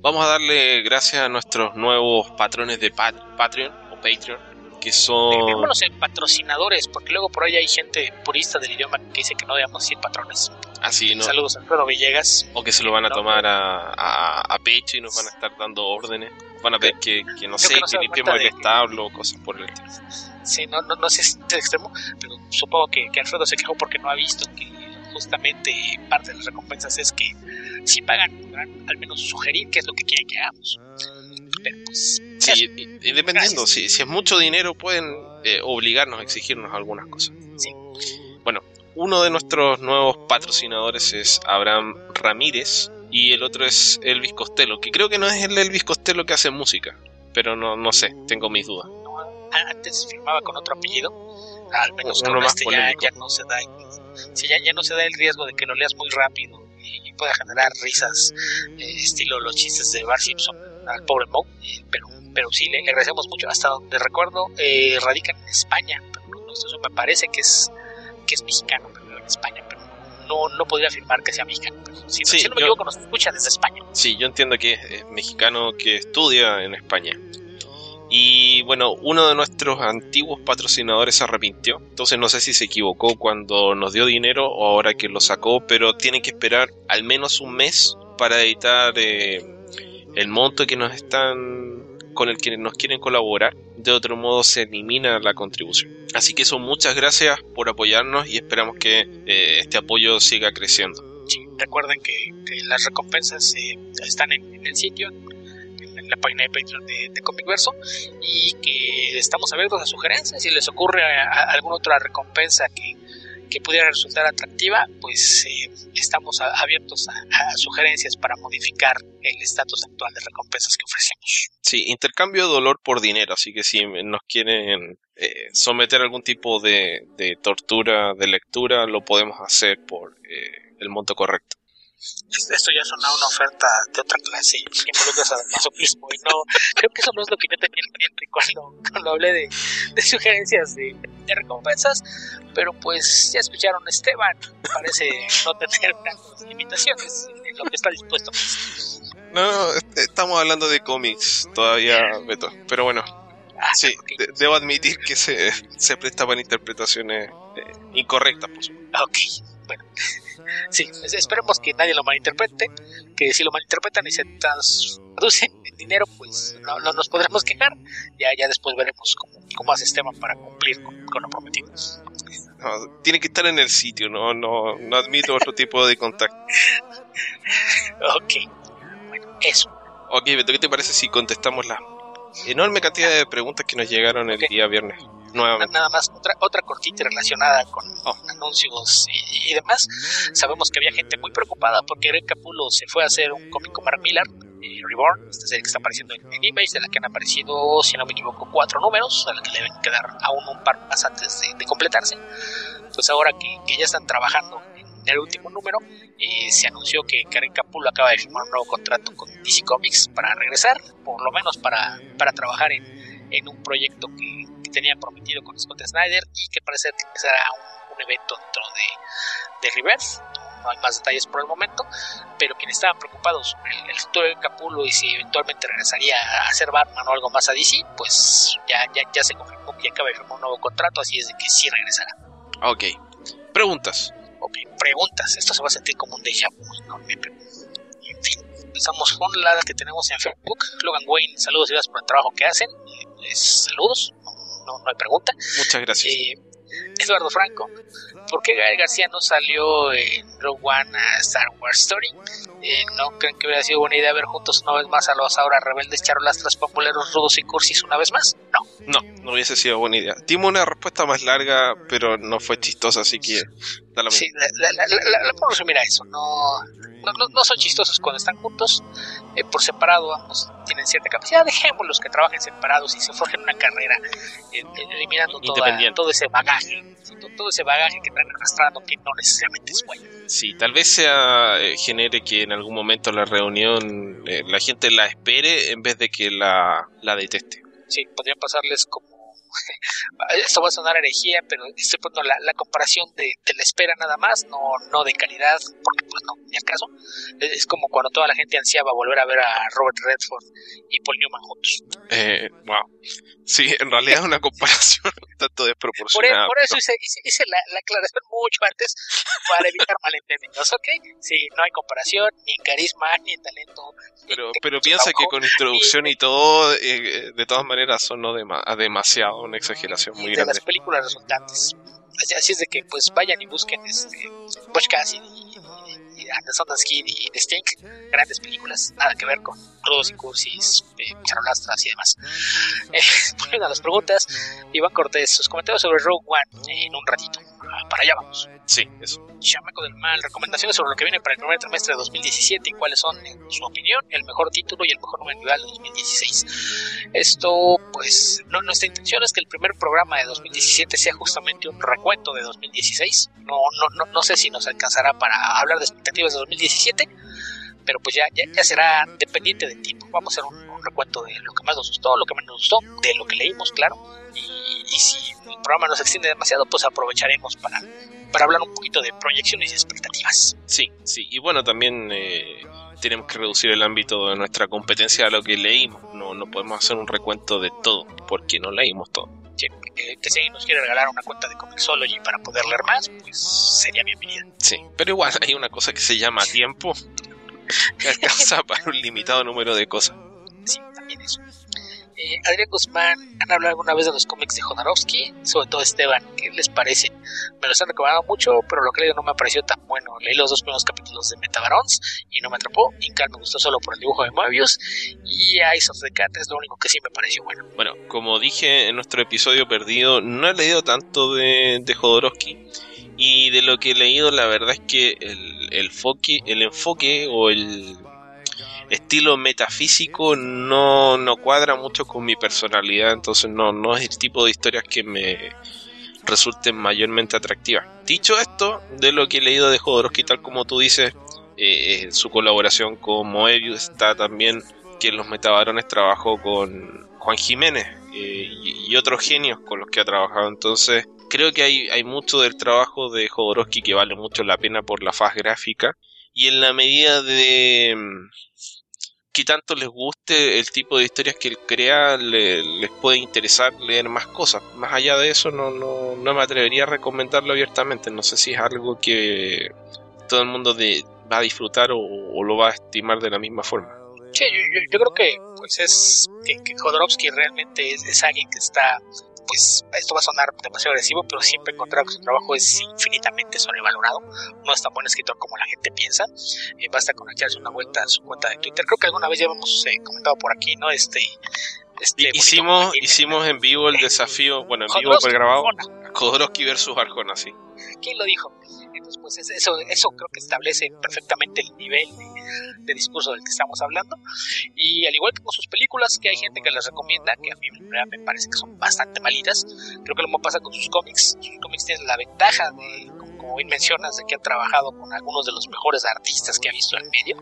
[0.00, 4.48] vamos a darle gracias a nuestros nuevos patrones de pat Patreon o Patreon.
[4.80, 5.30] Que son.
[5.30, 9.44] Dejémonos en patrocinadores, porque luego por ahí hay gente purista del idioma que dice que
[9.44, 10.52] no debemos decir patrones.
[10.80, 11.24] Así, ¿no?
[11.24, 12.48] Saludos a Alfredo Villegas.
[12.54, 15.30] O que se lo van a tomar a, a, a, pecho y nos van a
[15.30, 16.30] estar dando órdenes.
[16.62, 19.40] Van a ver que, que no sé, que, no que limpiemos el establo o cosas
[19.44, 19.88] por el estilo.
[20.44, 23.74] Sí, no, no, no sé si es extremo, pero supongo que, que Alfredo se quejó
[23.74, 24.66] porque no ha visto que
[25.12, 25.72] justamente
[26.08, 27.32] parte de las recompensas es que
[27.84, 30.80] si pagan, podrán al menos sugerir qué es lo que quieren que hagamos.
[31.62, 32.22] Pero pues.
[32.38, 35.04] Sí, y, y dependiendo, si, si, es mucho dinero, pueden
[35.44, 37.34] eh, obligarnos a exigirnos algunas cosas.
[37.56, 37.70] Sí.
[38.44, 38.60] Bueno,
[38.94, 44.90] uno de nuestros nuevos patrocinadores es Abraham Ramírez y el otro es Elvis Costello, que
[44.90, 46.96] creo que no es el Elvis Costello que hace música,
[47.32, 48.86] pero no, no sé, tengo mis dudas.
[49.70, 51.10] Antes firmaba con otro apellido,
[51.72, 53.56] al menos con este ya, ya, no se da
[54.34, 57.12] si ya, ya no se da el riesgo de que lo leas muy rápido y
[57.12, 58.32] pueda generar risas
[58.78, 62.82] eh, estilo los chistes de Bart Simpson al pobre Moe eh, pero pero sí le,
[62.82, 66.90] le, agradecemos mucho hasta donde recuerdo eh, radica en España pero no, no, eso me
[66.90, 67.70] parece que es
[68.26, 69.80] que es mexicano pero en España pero
[70.28, 71.76] no, no podría afirmar que sea mexicano.
[72.06, 73.82] Si, sí, si no me yo, equivoco nos escucha desde España.
[73.92, 77.18] Sí yo entiendo que es mexicano que estudia en España.
[78.10, 81.78] Y bueno, uno de nuestros antiguos patrocinadores se arrepintió.
[81.78, 85.66] Entonces no sé si se equivocó cuando nos dio dinero o ahora que lo sacó,
[85.66, 89.44] pero tienen que esperar al menos un mes para editar eh,
[90.14, 93.56] el monto que nos están con el que nos quieren colaborar.
[93.76, 95.92] De otro modo se elimina la contribución.
[96.14, 101.04] Así que eso, muchas gracias por apoyarnos y esperamos que eh, este apoyo siga creciendo.
[101.26, 102.12] Sí, recuerden que,
[102.46, 105.10] que las recompensas eh, están en, en el sitio
[106.08, 107.74] la página de Patreon de, de Comicverso
[108.22, 110.42] y que estamos abiertos a sugerencias.
[110.42, 112.96] Si les ocurre a, a alguna otra recompensa que,
[113.48, 120.12] que pudiera resultar atractiva, pues eh, estamos abiertos a, sugerencias para modificar el estatus actual
[120.14, 121.48] de recompensas que ofrecemos.
[121.60, 126.22] Sí, intercambio de dolor por dinero, así que si nos quieren eh, someter a algún
[126.22, 131.58] tipo de, de, tortura de lectura, lo podemos hacer por eh, el monto correcto
[131.98, 136.42] esto ya suena una oferta de otra clase que involucra al masoquismo y no
[136.74, 139.48] creo que eso no es lo que yo tenía en mente cuando, cuando hablé de,
[139.94, 140.94] de sugerencias de,
[141.26, 142.02] de, recompensas
[142.54, 144.38] pero pues ya escucharon Esteban
[144.72, 145.10] parece
[145.44, 148.30] no tener grandes limitaciones en lo que está dispuesto.
[149.32, 153.02] No, no estamos hablando de cómics todavía Beto pero bueno
[153.58, 154.16] ah, sí okay.
[154.18, 159.04] de, debo admitir que se, se presta para interpretaciones eh, incorrectas por supuesto.
[159.04, 159.84] Ok bueno
[160.70, 162.70] sí, esperemos que nadie lo malinterprete,
[163.16, 167.72] que si lo malinterpretan y se traducen en dinero, pues no, no, nos podremos quejar,
[168.18, 171.70] ya, ya después veremos cómo, cómo hace Esteban para cumplir con, con lo prometido.
[172.58, 176.36] No, tiene que estar en el sitio, no, no, no admito otro tipo de contacto.
[178.16, 178.32] ok,
[179.08, 179.70] bueno, eso.
[180.10, 181.78] Ok, Beto, ¿qué te parece si contestamos la
[182.46, 184.48] enorme cantidad de preguntas que nos llegaron el okay.
[184.48, 184.98] día viernes?
[185.34, 185.72] Nuevamente.
[185.72, 188.16] Nada más, otra, otra cortita relacionada con oh.
[188.28, 189.06] anuncios
[189.44, 189.86] y, demás.
[190.32, 193.72] Sabemos que había gente muy preocupada porque Greg Capulo se fue a hacer un cómic
[193.72, 194.26] con Mark Millar,
[194.62, 197.82] eh, Reborn, esta serie que está apareciendo en, en, Image, de la que han aparecido,
[197.82, 200.88] si no me equivoco, cuatro números, a la que le deben quedar aún un par
[200.88, 202.16] más antes de, completarse.
[202.76, 205.78] Entonces ahora que, que, ya están trabajando en el último número,
[206.18, 210.08] eh, se anunció que Karen Capulo acaba de firmar un nuevo contrato con DC Comics
[210.08, 214.94] para regresar, por lo menos para, para trabajar en, en un proyecto que, que tenía
[214.96, 219.74] prometido con Scott Snyder y que parece que será un, un evento dentro de, de
[219.74, 220.20] Reverse
[220.62, 221.86] no hay más detalles por el momento,
[222.38, 226.48] pero quienes estaban preocupados sobre el, el, futuro de Capulo y si eventualmente regresaría a
[226.48, 230.08] hacer Batman o algo más a DC, pues ya, ya, ya se confirmó que acaba
[230.08, 232.16] de firmar un nuevo contrato, así es de que sí regresará.
[232.62, 232.84] Ok.
[233.52, 234.12] Preguntas.
[234.40, 235.36] Ok, preguntas.
[235.36, 237.38] Esto se va a sentir como un déjà vu enorme, en fin.
[238.64, 240.58] Empezamos con la que tenemos en Facebook.
[240.82, 242.68] Logan Wayne, saludos y gracias por el trabajo que hacen.
[243.22, 244.12] Eh, saludos,
[244.68, 245.32] no, no, hay pregunta.
[245.58, 246.14] Muchas gracias.
[246.14, 246.34] Eh,
[246.98, 247.66] Eduardo Franco,
[248.30, 252.08] ¿por qué Gael García no salió en Rogue One a Star Wars Story?
[252.62, 255.38] Eh, ¿No creen que hubiera sido buena idea ver juntos una vez más a los
[255.38, 258.36] ahora rebeldes charolastras populeros rudos y cursis una vez más?
[258.52, 258.60] No.
[258.86, 260.14] No, no hubiese sido buena idea.
[260.26, 263.42] Dimos una respuesta más larga, pero no fue chistosa, así que
[263.98, 264.26] da lo mismo.
[264.26, 266.04] Sí, la, la, la, la resumir a eso.
[266.04, 266.62] No,
[267.04, 268.82] no, no, no, son chistosos cuando están juntos.
[269.36, 271.44] Eh, por separado, ambos tienen cierta capacidad.
[271.44, 273.96] Dejémoslos que trabajen separados y se forjen una carrera,
[274.52, 276.96] eh, eliminando toda, todo ese bagaje,
[277.36, 280.02] todo ese bagaje que traen arrastrando que no necesariamente es bueno.
[280.26, 284.90] Sí, tal vez sea eh, genere que en algún momento la reunión eh, la gente
[284.90, 287.62] la espere en vez de que la, la deteste.
[287.88, 289.08] Sí, podrían pasarles como
[290.36, 293.94] esto va a sonar herejía, pero estoy poniendo la, la comparación de, de, la espera
[293.98, 294.58] nada más, no,
[294.92, 296.86] no de calidad, porque pues no, ni al caso.
[297.40, 300.44] Es como cuando toda la gente ansiaba volver a ver a Robert Redford
[300.88, 301.82] y Paul Newman juntos.
[302.10, 302.84] Eh, wow.
[303.44, 306.46] Sí, en realidad es una comparación tanto desproporcionada.
[306.46, 308.94] Por, por eso hice, hice, hice la, la, aclaración mucho antes
[309.48, 310.88] para evitar malentendidos, ¿ok?
[311.20, 313.82] Sí, no hay comparación ni en carisma ni en talento.
[314.26, 318.34] Pero, pero piensa que con introducción y, y todo, eh, de todas maneras, son no
[318.34, 320.54] dema demasiado una exageración muy de grande.
[320.54, 321.74] las películas resultantes.
[322.20, 324.28] Así, así, es de que pues vayan y busquen este
[324.72, 325.47] Butch Cassidy
[326.32, 327.66] Anderson Skin y The Stink,
[328.10, 332.16] grandes películas, nada que ver con crudos y cursis, eh, charolastras y demás.
[332.92, 334.26] Eh, a las preguntas,
[334.72, 337.40] Iván Cortés, sus comentarios sobre Rogue One en un ratito.
[337.88, 338.48] Para allá vamos.
[338.66, 339.26] Sí, eso.
[339.40, 342.72] Chamaco del Mal, recomendaciones sobre lo que viene para el primer trimestre de 2017 y
[342.72, 347.08] cuáles son, en su opinión, el mejor título y el mejor número individual de 2016.
[347.12, 351.80] Esto, pues, no, nuestra intención es que el primer programa de 2017 sea justamente un
[351.80, 353.30] recuento de 2016.
[353.38, 357.08] No, no, no, no sé si nos alcanzará para hablar de expectativas de 2017,
[357.84, 360.06] pero pues ya, ya, ya será dependiente del tiempo.
[360.10, 362.48] Vamos a hacer un, un, recuento de lo que más nos gustó, lo que menos
[362.48, 363.96] nos gustó, de lo que leímos, claro.
[364.34, 367.80] Y, y si el programa nos extiende demasiado, pues aprovecharemos para
[368.32, 370.56] para hablar un poquito de proyecciones y expectativas.
[370.66, 372.62] Sí, sí, y bueno, también eh,
[373.00, 376.02] tenemos que reducir el ámbito de nuestra competencia a lo que leímos.
[376.14, 379.28] No, no podemos hacer un recuento de todo, porque no leímos todo.
[379.58, 383.38] Que si nos quiere regalar una cuenta de Comixology para poder leer más, pues
[383.82, 384.46] sería bienvenida.
[384.58, 386.94] Sí, pero igual hay una cosa que se llama tiempo,
[387.98, 390.16] que alcanza para un limitado número de cosas.
[390.64, 391.40] Sí, también eso.
[392.20, 395.34] Eh, Adrián Guzmán, ¿han hablado alguna vez de los cómics de Jodorowsky?
[395.44, 397.12] Sobre todo Esteban, ¿qué les parece?
[397.62, 400.18] Me los han recomendado mucho, pero lo que leí no me pareció tan bueno.
[400.18, 402.92] Leí los dos primeros capítulos de Metabarons y no me atrapó.
[402.98, 404.80] Incal me gustó solo por el dibujo de Moebius.
[405.24, 407.64] Y Eyes of the Cat es lo único que sí me pareció bueno.
[407.76, 412.66] Bueno, como dije en nuestro episodio perdido, no he leído tanto de, de Jodorowsky.
[413.16, 417.28] Y de lo que he leído, la verdad es que el, el, foque, el enfoque
[417.30, 417.96] o el
[418.90, 424.44] estilo metafísico no, no cuadra mucho con mi personalidad, entonces no, no es el tipo
[424.44, 425.52] de historias que me
[426.24, 427.86] resulten mayormente atractivas.
[428.04, 431.14] Dicho esto, de lo que he leído de Jodorowsky, tal como tú dices,
[431.56, 434.62] eh, su colaboración con Moebius está también
[435.00, 440.00] que en los Metabarones trabajó con Juan Jiménez eh, y, otros genios con los que
[440.00, 444.44] ha trabajado, entonces creo que hay, hay mucho del trabajo de Jodorowsky que vale mucho
[444.44, 445.96] la pena por la faz gráfica
[446.32, 447.96] y en la medida de
[449.38, 453.72] que tanto les guste el tipo de historias que él crea, le, les puede interesar
[453.80, 454.62] leer más cosas.
[454.74, 458.10] Más allá de eso, no, no, no me atrevería a recomendarlo abiertamente.
[458.10, 459.70] No sé si es algo que
[460.28, 460.76] todo el mundo
[461.30, 463.96] va a disfrutar o, lo va a estimar de la misma forma.
[464.38, 468.58] Sí, yo, yo creo que pues es que, que Jodorowsky realmente es, es alguien que
[468.58, 469.00] está
[469.48, 472.80] pues esto va a sonar demasiado agresivo, pero siempre he encontrado que su trabajo es
[472.80, 474.20] infinitamente sobrevalorado.
[474.64, 476.24] No es tan buen escritor como la gente piensa.
[476.78, 478.84] Eh, basta con echarse una vuelta a su cuenta de Twitter.
[478.84, 480.90] Creo que alguna vez ya hemos eh, comentado por aquí, ¿no?
[480.90, 481.20] Este
[481.98, 485.64] Este hicimos, hicimos en vivo el desafío, bueno, en vivo grabado,
[486.14, 487.50] Jodorowsky versus Arjona, sí.
[488.02, 488.52] ¿Quién lo dijo?
[488.94, 492.06] Entonces, pues eso, eso creo que establece perfectamente el nivel
[492.78, 494.16] de, discurso del que estamos hablando.
[494.74, 497.56] Y al igual que con sus películas, que hay gente que les recomienda, que a
[497.56, 499.64] mí me parece que son bastante malitas,
[500.04, 501.36] creo que lo mismo pasa con sus cómics.
[501.40, 505.46] Sus cómics tienen la ventaja de, como bien mencionas, de que han trabajado con algunos
[505.46, 507.36] de los mejores artistas que ha visto el medio.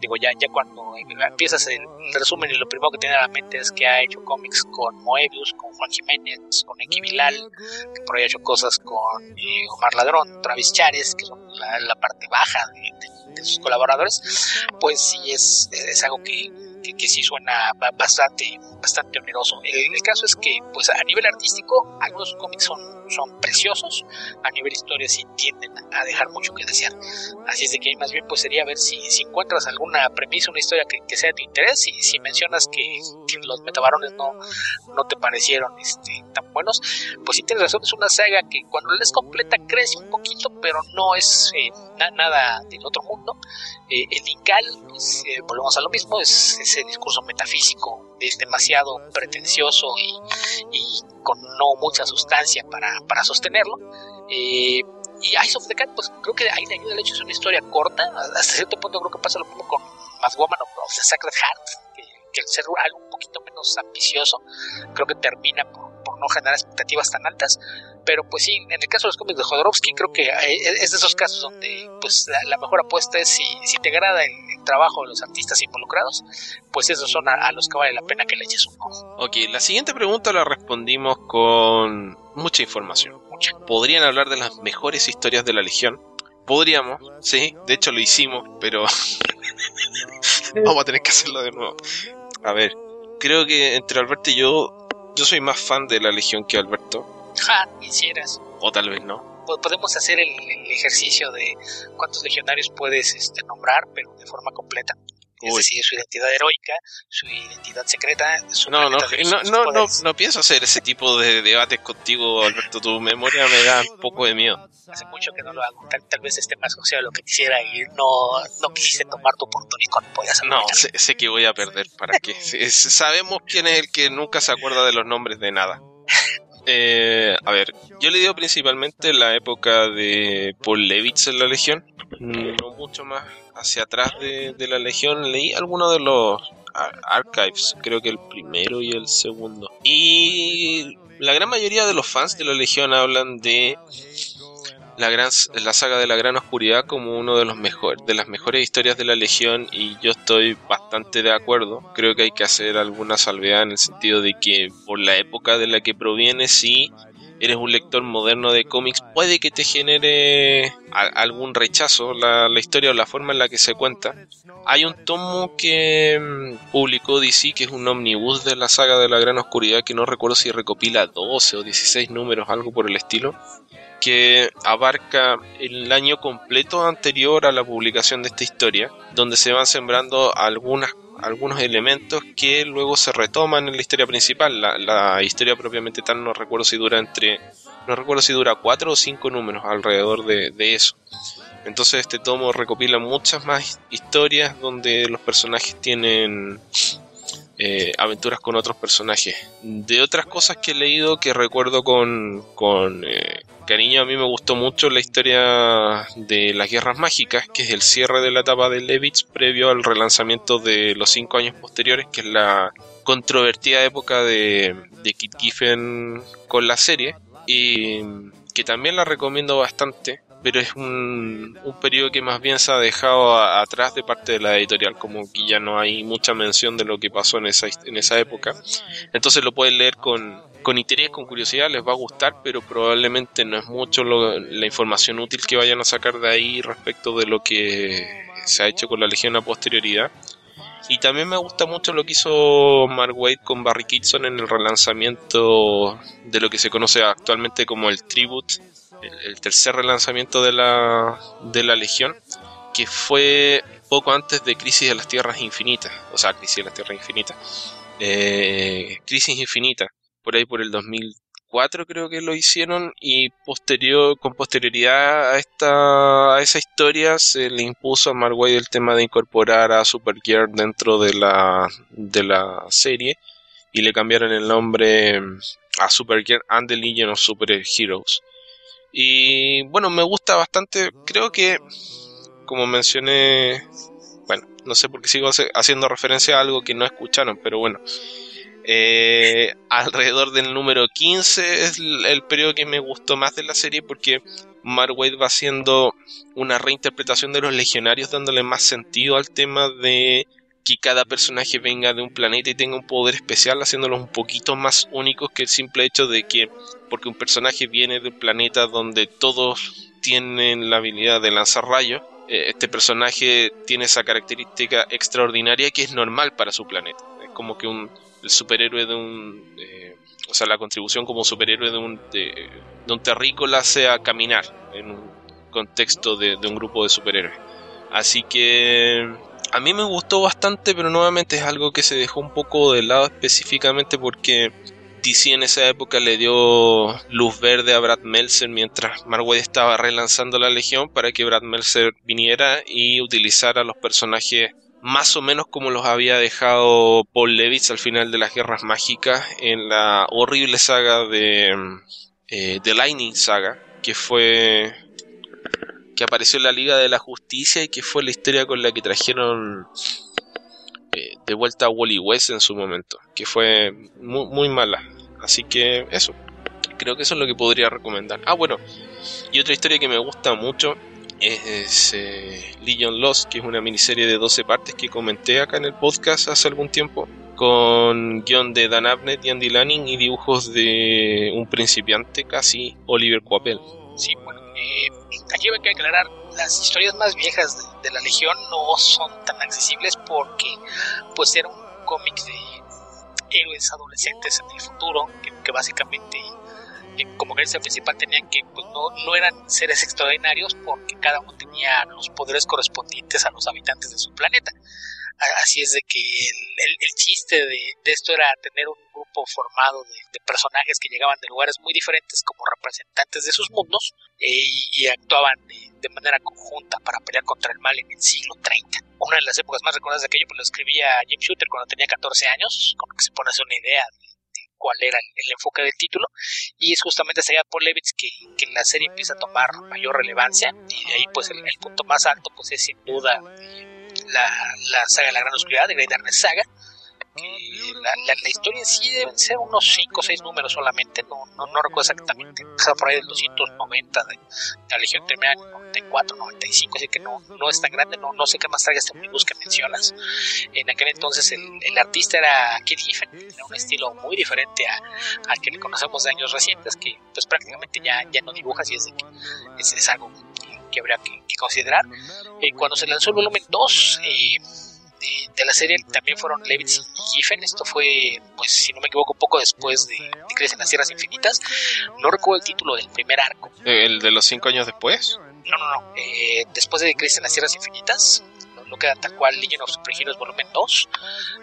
[0.00, 1.82] Digo, ya, ya cuando empiezas el
[2.12, 4.96] resumen y lo primero que tiene a la mente es que ha hecho cómics con
[4.96, 7.50] Moebius, con Juan Jiménez, con Eki Bilal,
[7.94, 11.94] que por ahí ha hecho cosas con eh, Omar Ladrón, Travis Chares, que son la,
[11.96, 16.50] parte baja de, sus colaboradores, pues sí es, es algo que
[16.96, 19.60] que, sí suena bastante, bastante oneroso.
[19.62, 22.80] El, caso es que, pues a nivel artístico, algunos cómics son,
[23.10, 24.04] son preciosos,
[24.42, 26.92] a nivel historia sí tienden a dejar mucho que desear.
[27.46, 30.60] Así es de que más bien pues sería ver si, si encuentras alguna premisa, una
[30.60, 33.00] historia que, sea de tu interés y si mencionas que,
[33.42, 34.32] los metabarones no,
[34.94, 36.80] no te parecieron este, tan buenos,
[37.24, 40.50] pues sí tienes razón, es una saga que cuando la lees completa crece un poquito,
[40.60, 41.70] pero no es eh,
[42.14, 43.36] nada del otro mundo.
[43.88, 48.96] Eh, el Incal, pues eh, volvemos a lo mismo, es ese discurso metafísico es demasiado
[49.12, 49.94] pretencioso
[50.72, 53.76] y, con no mucha sustancia para, para sostenerlo.
[54.30, 54.80] Eh,
[55.20, 57.32] y Eyes of the Cat, pues creo que ahí le ayuda el hecho, es una
[57.32, 61.02] historia corta, hasta cierto punto creo que pasa lo mismo con Mad Woman of the
[61.02, 62.02] Sacred Heart, que,
[62.32, 64.40] que el ser algo un poquito menos ambicioso,
[64.94, 65.87] creo que termina por
[66.18, 67.58] no generar expectativas tan altas.
[68.04, 70.30] Pero pues sí, en el caso de los cómics de Jodorowsky creo que
[70.80, 74.32] es de esos casos donde pues la, mejor apuesta es si, si te agrada el,
[74.64, 76.22] trabajo de los artistas involucrados,
[76.70, 79.16] pues esos son a, los que vale la pena que le eches un ojo.
[79.18, 83.18] Ok, la siguiente pregunta la respondimos con mucha información.
[83.66, 86.00] ¿Podrían hablar de las mejores historias de la Legión?
[86.46, 88.84] Podríamos, sí, de hecho lo hicimos, pero
[90.64, 91.76] vamos a tener que hacerlo de nuevo.
[92.44, 92.76] A ver,
[93.20, 94.87] creo que entre Alberto y yo
[95.18, 97.32] yo soy más fan de la Legión que Alberto.
[97.44, 98.40] Ja, quisieras.
[98.60, 99.44] O tal vez no.
[99.60, 100.28] Podemos hacer el,
[100.70, 101.56] ejercicio de
[101.96, 104.94] cuántos legionarios puedes este, nombrar, pero de forma completa.
[105.40, 106.72] Es decir, su identidad heroica,
[107.08, 111.80] su identidad secreta, su no, no, no, no, no, pienso hacer ese tipo de debates
[111.80, 112.80] contigo, Alberto.
[112.80, 114.68] Tu memoria me da un poco de miedo.
[114.90, 115.88] Hace mucho que no lo hago.
[115.88, 119.90] Tal, vez esté más de lo que quisiera y no, no quisiste tomar tu oportunidad
[119.92, 121.86] cuando podías No, sé, que voy a perder.
[121.98, 122.34] ¿Para qué?
[122.70, 125.80] sabemos quién es el que nunca se acuerda de los nombres de nada.
[126.66, 131.84] Eh, a ver, yo le digo principalmente la época de Paul Levitz en la Legión,
[132.20, 135.30] no mucho más hacia atrás de, la Legión.
[135.32, 136.42] Leí algunos de los
[137.04, 139.70] archives, creo que el primero y el segundo.
[139.82, 143.76] Y la gran mayoría de los fans de la Legión hablan de
[144.98, 147.56] la gran la saga de la gran oscuridad como uno de los
[148.06, 151.82] de las mejores historias de la legión y yo estoy bastante de acuerdo.
[151.94, 155.58] Creo que hay que hacer alguna salvedad en el sentido de que por la época
[155.58, 156.92] de la que proviene sí
[157.40, 162.90] eres un lector moderno de cómics puede que te genere algún rechazo la, la, historia
[162.90, 164.14] o la forma en la que se cuenta.
[164.66, 169.08] Hay un tomo que mm, publicó DC que es un omnibus de la saga de
[169.08, 172.96] la gran oscuridad que no recuerdo si recopila 12 o 16 números algo por el
[172.96, 173.34] estilo
[174.00, 179.66] que abarca el año completo anterior a la publicación de esta historia, donde se van
[179.66, 184.60] sembrando algunas algunos elementos que luego se retoman en la historia principal.
[184.60, 187.40] La, historia propiamente tal no recuerdo si dura entre
[187.86, 190.94] no recuerdo si dura cuatro o cinco números alrededor de, eso.
[191.64, 196.60] Entonces este tomo recopila muchas más historias donde los personajes tienen
[197.58, 199.50] eh, aventuras con otros personajes.
[199.62, 204.24] De otras cosas que he leído que recuerdo con, con eh, cariño, a mí me
[204.24, 208.70] gustó mucho la historia de las guerras mágicas, que es el cierre de la etapa
[208.70, 212.72] de Levitz previo al relanzamiento de los cinco años posteriores, que es la
[213.04, 214.74] controvertida época de,
[215.16, 217.16] Kit Giffen con la serie,
[217.46, 218.00] y
[218.54, 222.78] que también la recomiendo bastante pero es un, un periodo que más bien se ha
[222.78, 226.84] dejado atrás de parte de la editorial, como que ya no hay mucha mención de
[226.84, 228.54] lo que pasó en esa, en esa época.
[229.12, 233.44] Entonces lo pueden leer con, con interés, con curiosidad, les va a gustar, pero probablemente
[233.44, 237.42] no es mucho la información útil que vayan a sacar de ahí respecto de lo
[237.42, 240.10] que se ha hecho con la Legión a posterioridad.
[240.90, 244.48] Y también me gusta mucho lo que hizo Mark Waid con Barry Kitson en el
[244.48, 248.54] relanzamiento de lo que se conoce actualmente como el Tribute
[249.02, 252.16] el, tercer relanzamiento de la, de la Legión,
[252.74, 256.74] que fue poco antes de Crisis de las Tierras Infinitas, o sea, Crisis de las
[256.74, 259.86] Tierras Infinitas, eh, Crisis Infinita,
[260.22, 266.36] por ahí por el 2004 creo que lo hicieron y posterior con posterioridad a esta
[266.36, 270.98] a esa historia se le impuso a Mark el tema de incorporar a Supergirl dentro
[270.98, 273.16] de la de la serie
[273.72, 275.20] y le cambiaron el nombre
[275.78, 278.20] a Supergirl and the Legion of Super Heroes.
[278.92, 281.58] Y bueno, me gusta bastante, creo que
[282.46, 283.62] como mencioné,
[284.26, 287.78] bueno, no sé por qué sigo haciendo referencia a algo que no escucharon, pero bueno,
[288.70, 293.80] eh, alrededor del número 15 es el, periodo que me gustó más de la serie
[293.80, 294.20] porque
[294.62, 295.94] Mark va haciendo
[296.34, 300.26] una reinterpretación de los legionarios dándole más sentido al tema de
[300.66, 304.54] que cada personaje venga de un planeta y tenga un poder especial, haciéndolos un poquito
[304.54, 306.50] más únicos que el simple hecho de que
[306.90, 312.02] porque un personaje viene de un planeta donde todos tienen la habilidad de lanzar rayos,
[312.28, 317.02] eh, este personaje tiene esa característica extraordinaria que es normal para su planeta.
[317.24, 317.90] Es como que un,
[318.22, 319.54] el superhéroe de un...
[319.58, 319.96] Eh,
[320.28, 322.50] o sea, la contribución como superhéroe de un, de,
[322.88, 324.44] un terrícola sea caminar
[324.74, 325.10] en un
[325.50, 327.38] contexto de, un grupo de superhéroes.
[327.90, 329.10] Así que
[329.52, 332.82] a mí me gustó bastante, pero nuevamente es algo que se dejó un poco de
[332.82, 334.52] lado específicamente porque
[335.02, 340.38] DC en esa época le dio luz verde a Brad Meltzer mientras Marvel estaba relanzando
[340.38, 344.50] la Legión para que Brad Meltzer viniera y utilizara los personajes
[344.82, 349.26] más o menos como los había dejado Paul Levitz al final de las Guerras Mágicas
[349.40, 351.54] en la horrible saga de
[352.28, 354.74] eh, The Lightning Saga, que fue
[355.96, 358.70] que apareció en la Liga de la Justicia y que fue la historia con la
[358.70, 359.66] que trajeron
[360.92, 364.80] eh, de vuelta a Wally West en su momento, que fue muy, muy mala.
[365.20, 366.14] Así que eso,
[366.78, 368.20] creo que eso es lo que podría recomendar.
[368.26, 368.58] Ah, bueno,
[369.32, 370.76] y otra historia que me gusta mucho
[371.20, 375.64] es, eh, Legion Lost, que es una miniserie de 12 partes que comenté acá en
[375.64, 380.52] el podcast hace algún tiempo, con guion de Dan Abnett y Andy Lanning y dibujos
[380.52, 383.60] de un principiante casi, Oliver Coapel.
[383.96, 384.88] Sí, bueno, eh,
[385.34, 386.06] aquí hay que aclarar,
[386.36, 390.54] las historias más viejas de, la Legión no son tan accesibles porque
[391.16, 396.18] pues era un cómic de héroes adolescentes en el futuro que, que básicamente
[397.16, 401.84] como creencia principal tenían que pues, no, no eran seres extraordinarios porque cada uno tenía
[401.86, 404.52] los poderes correspondientes a los habitantes de su planeta.
[405.42, 409.82] Así es de que el, el, chiste de, de, esto era tener un grupo formado
[409.82, 414.86] de, personajes que llegaban de lugares muy diferentes como representantes de sus mundos eh, y,
[414.86, 418.78] actuaban de, manera conjunta para pelear contra el mal en el siglo 30.
[419.00, 421.86] Una de las épocas más recordadas de aquello pues lo escribía Jim Shooter cuando tenía
[421.86, 423.82] 14 años, como que se pone a hacer una idea
[424.58, 426.08] cuál era el, enfoque del título
[426.58, 430.52] y es justamente sería Paul Levitz que, que, la serie empieza a tomar mayor relevancia
[430.68, 435.08] y de ahí pues el, punto más alto pues es sin duda la, la saga
[435.08, 436.42] de la gran oscuridad de Great Darkness Saga
[437.82, 441.46] la, la, historia en sí deben ser unos 5 o 6 números solamente, no, no,
[441.46, 444.18] no recuerdo exactamente, está por ahí del 290 de,
[444.70, 448.38] la Legión en 94, 95, así que no, no es tan grande, no, no sé
[448.38, 449.94] qué más trae este omnibus que mencionas.
[450.52, 454.80] En aquel entonces el, el artista era Kid Giffen, era un estilo muy diferente a,
[455.28, 458.74] al que le conocemos de años recientes, que pues prácticamente ya, ya no dibuja, así
[458.74, 459.04] es, de que
[459.58, 460.10] es, es algo
[460.70, 461.84] que, habría que, considerar.
[462.40, 464.36] Eh, cuando se lanzó el volumen 2, eh,
[465.00, 467.42] de, la serie también fueron Levitz y Giffen.
[467.42, 470.90] Esto fue, pues, si no me equivoco, poco después de, de Crecen en las Tierras
[470.90, 471.40] Infinitas.
[472.00, 473.50] No recuerdo el título del primer arco.
[473.64, 475.18] ¿El de los cinco años después?
[475.44, 475.94] No, no, no.
[475.96, 478.22] Eh, después de Crecen en las Tierras Infinitas,
[478.68, 480.88] no queda tal cual Legion of Superheroes volumen 2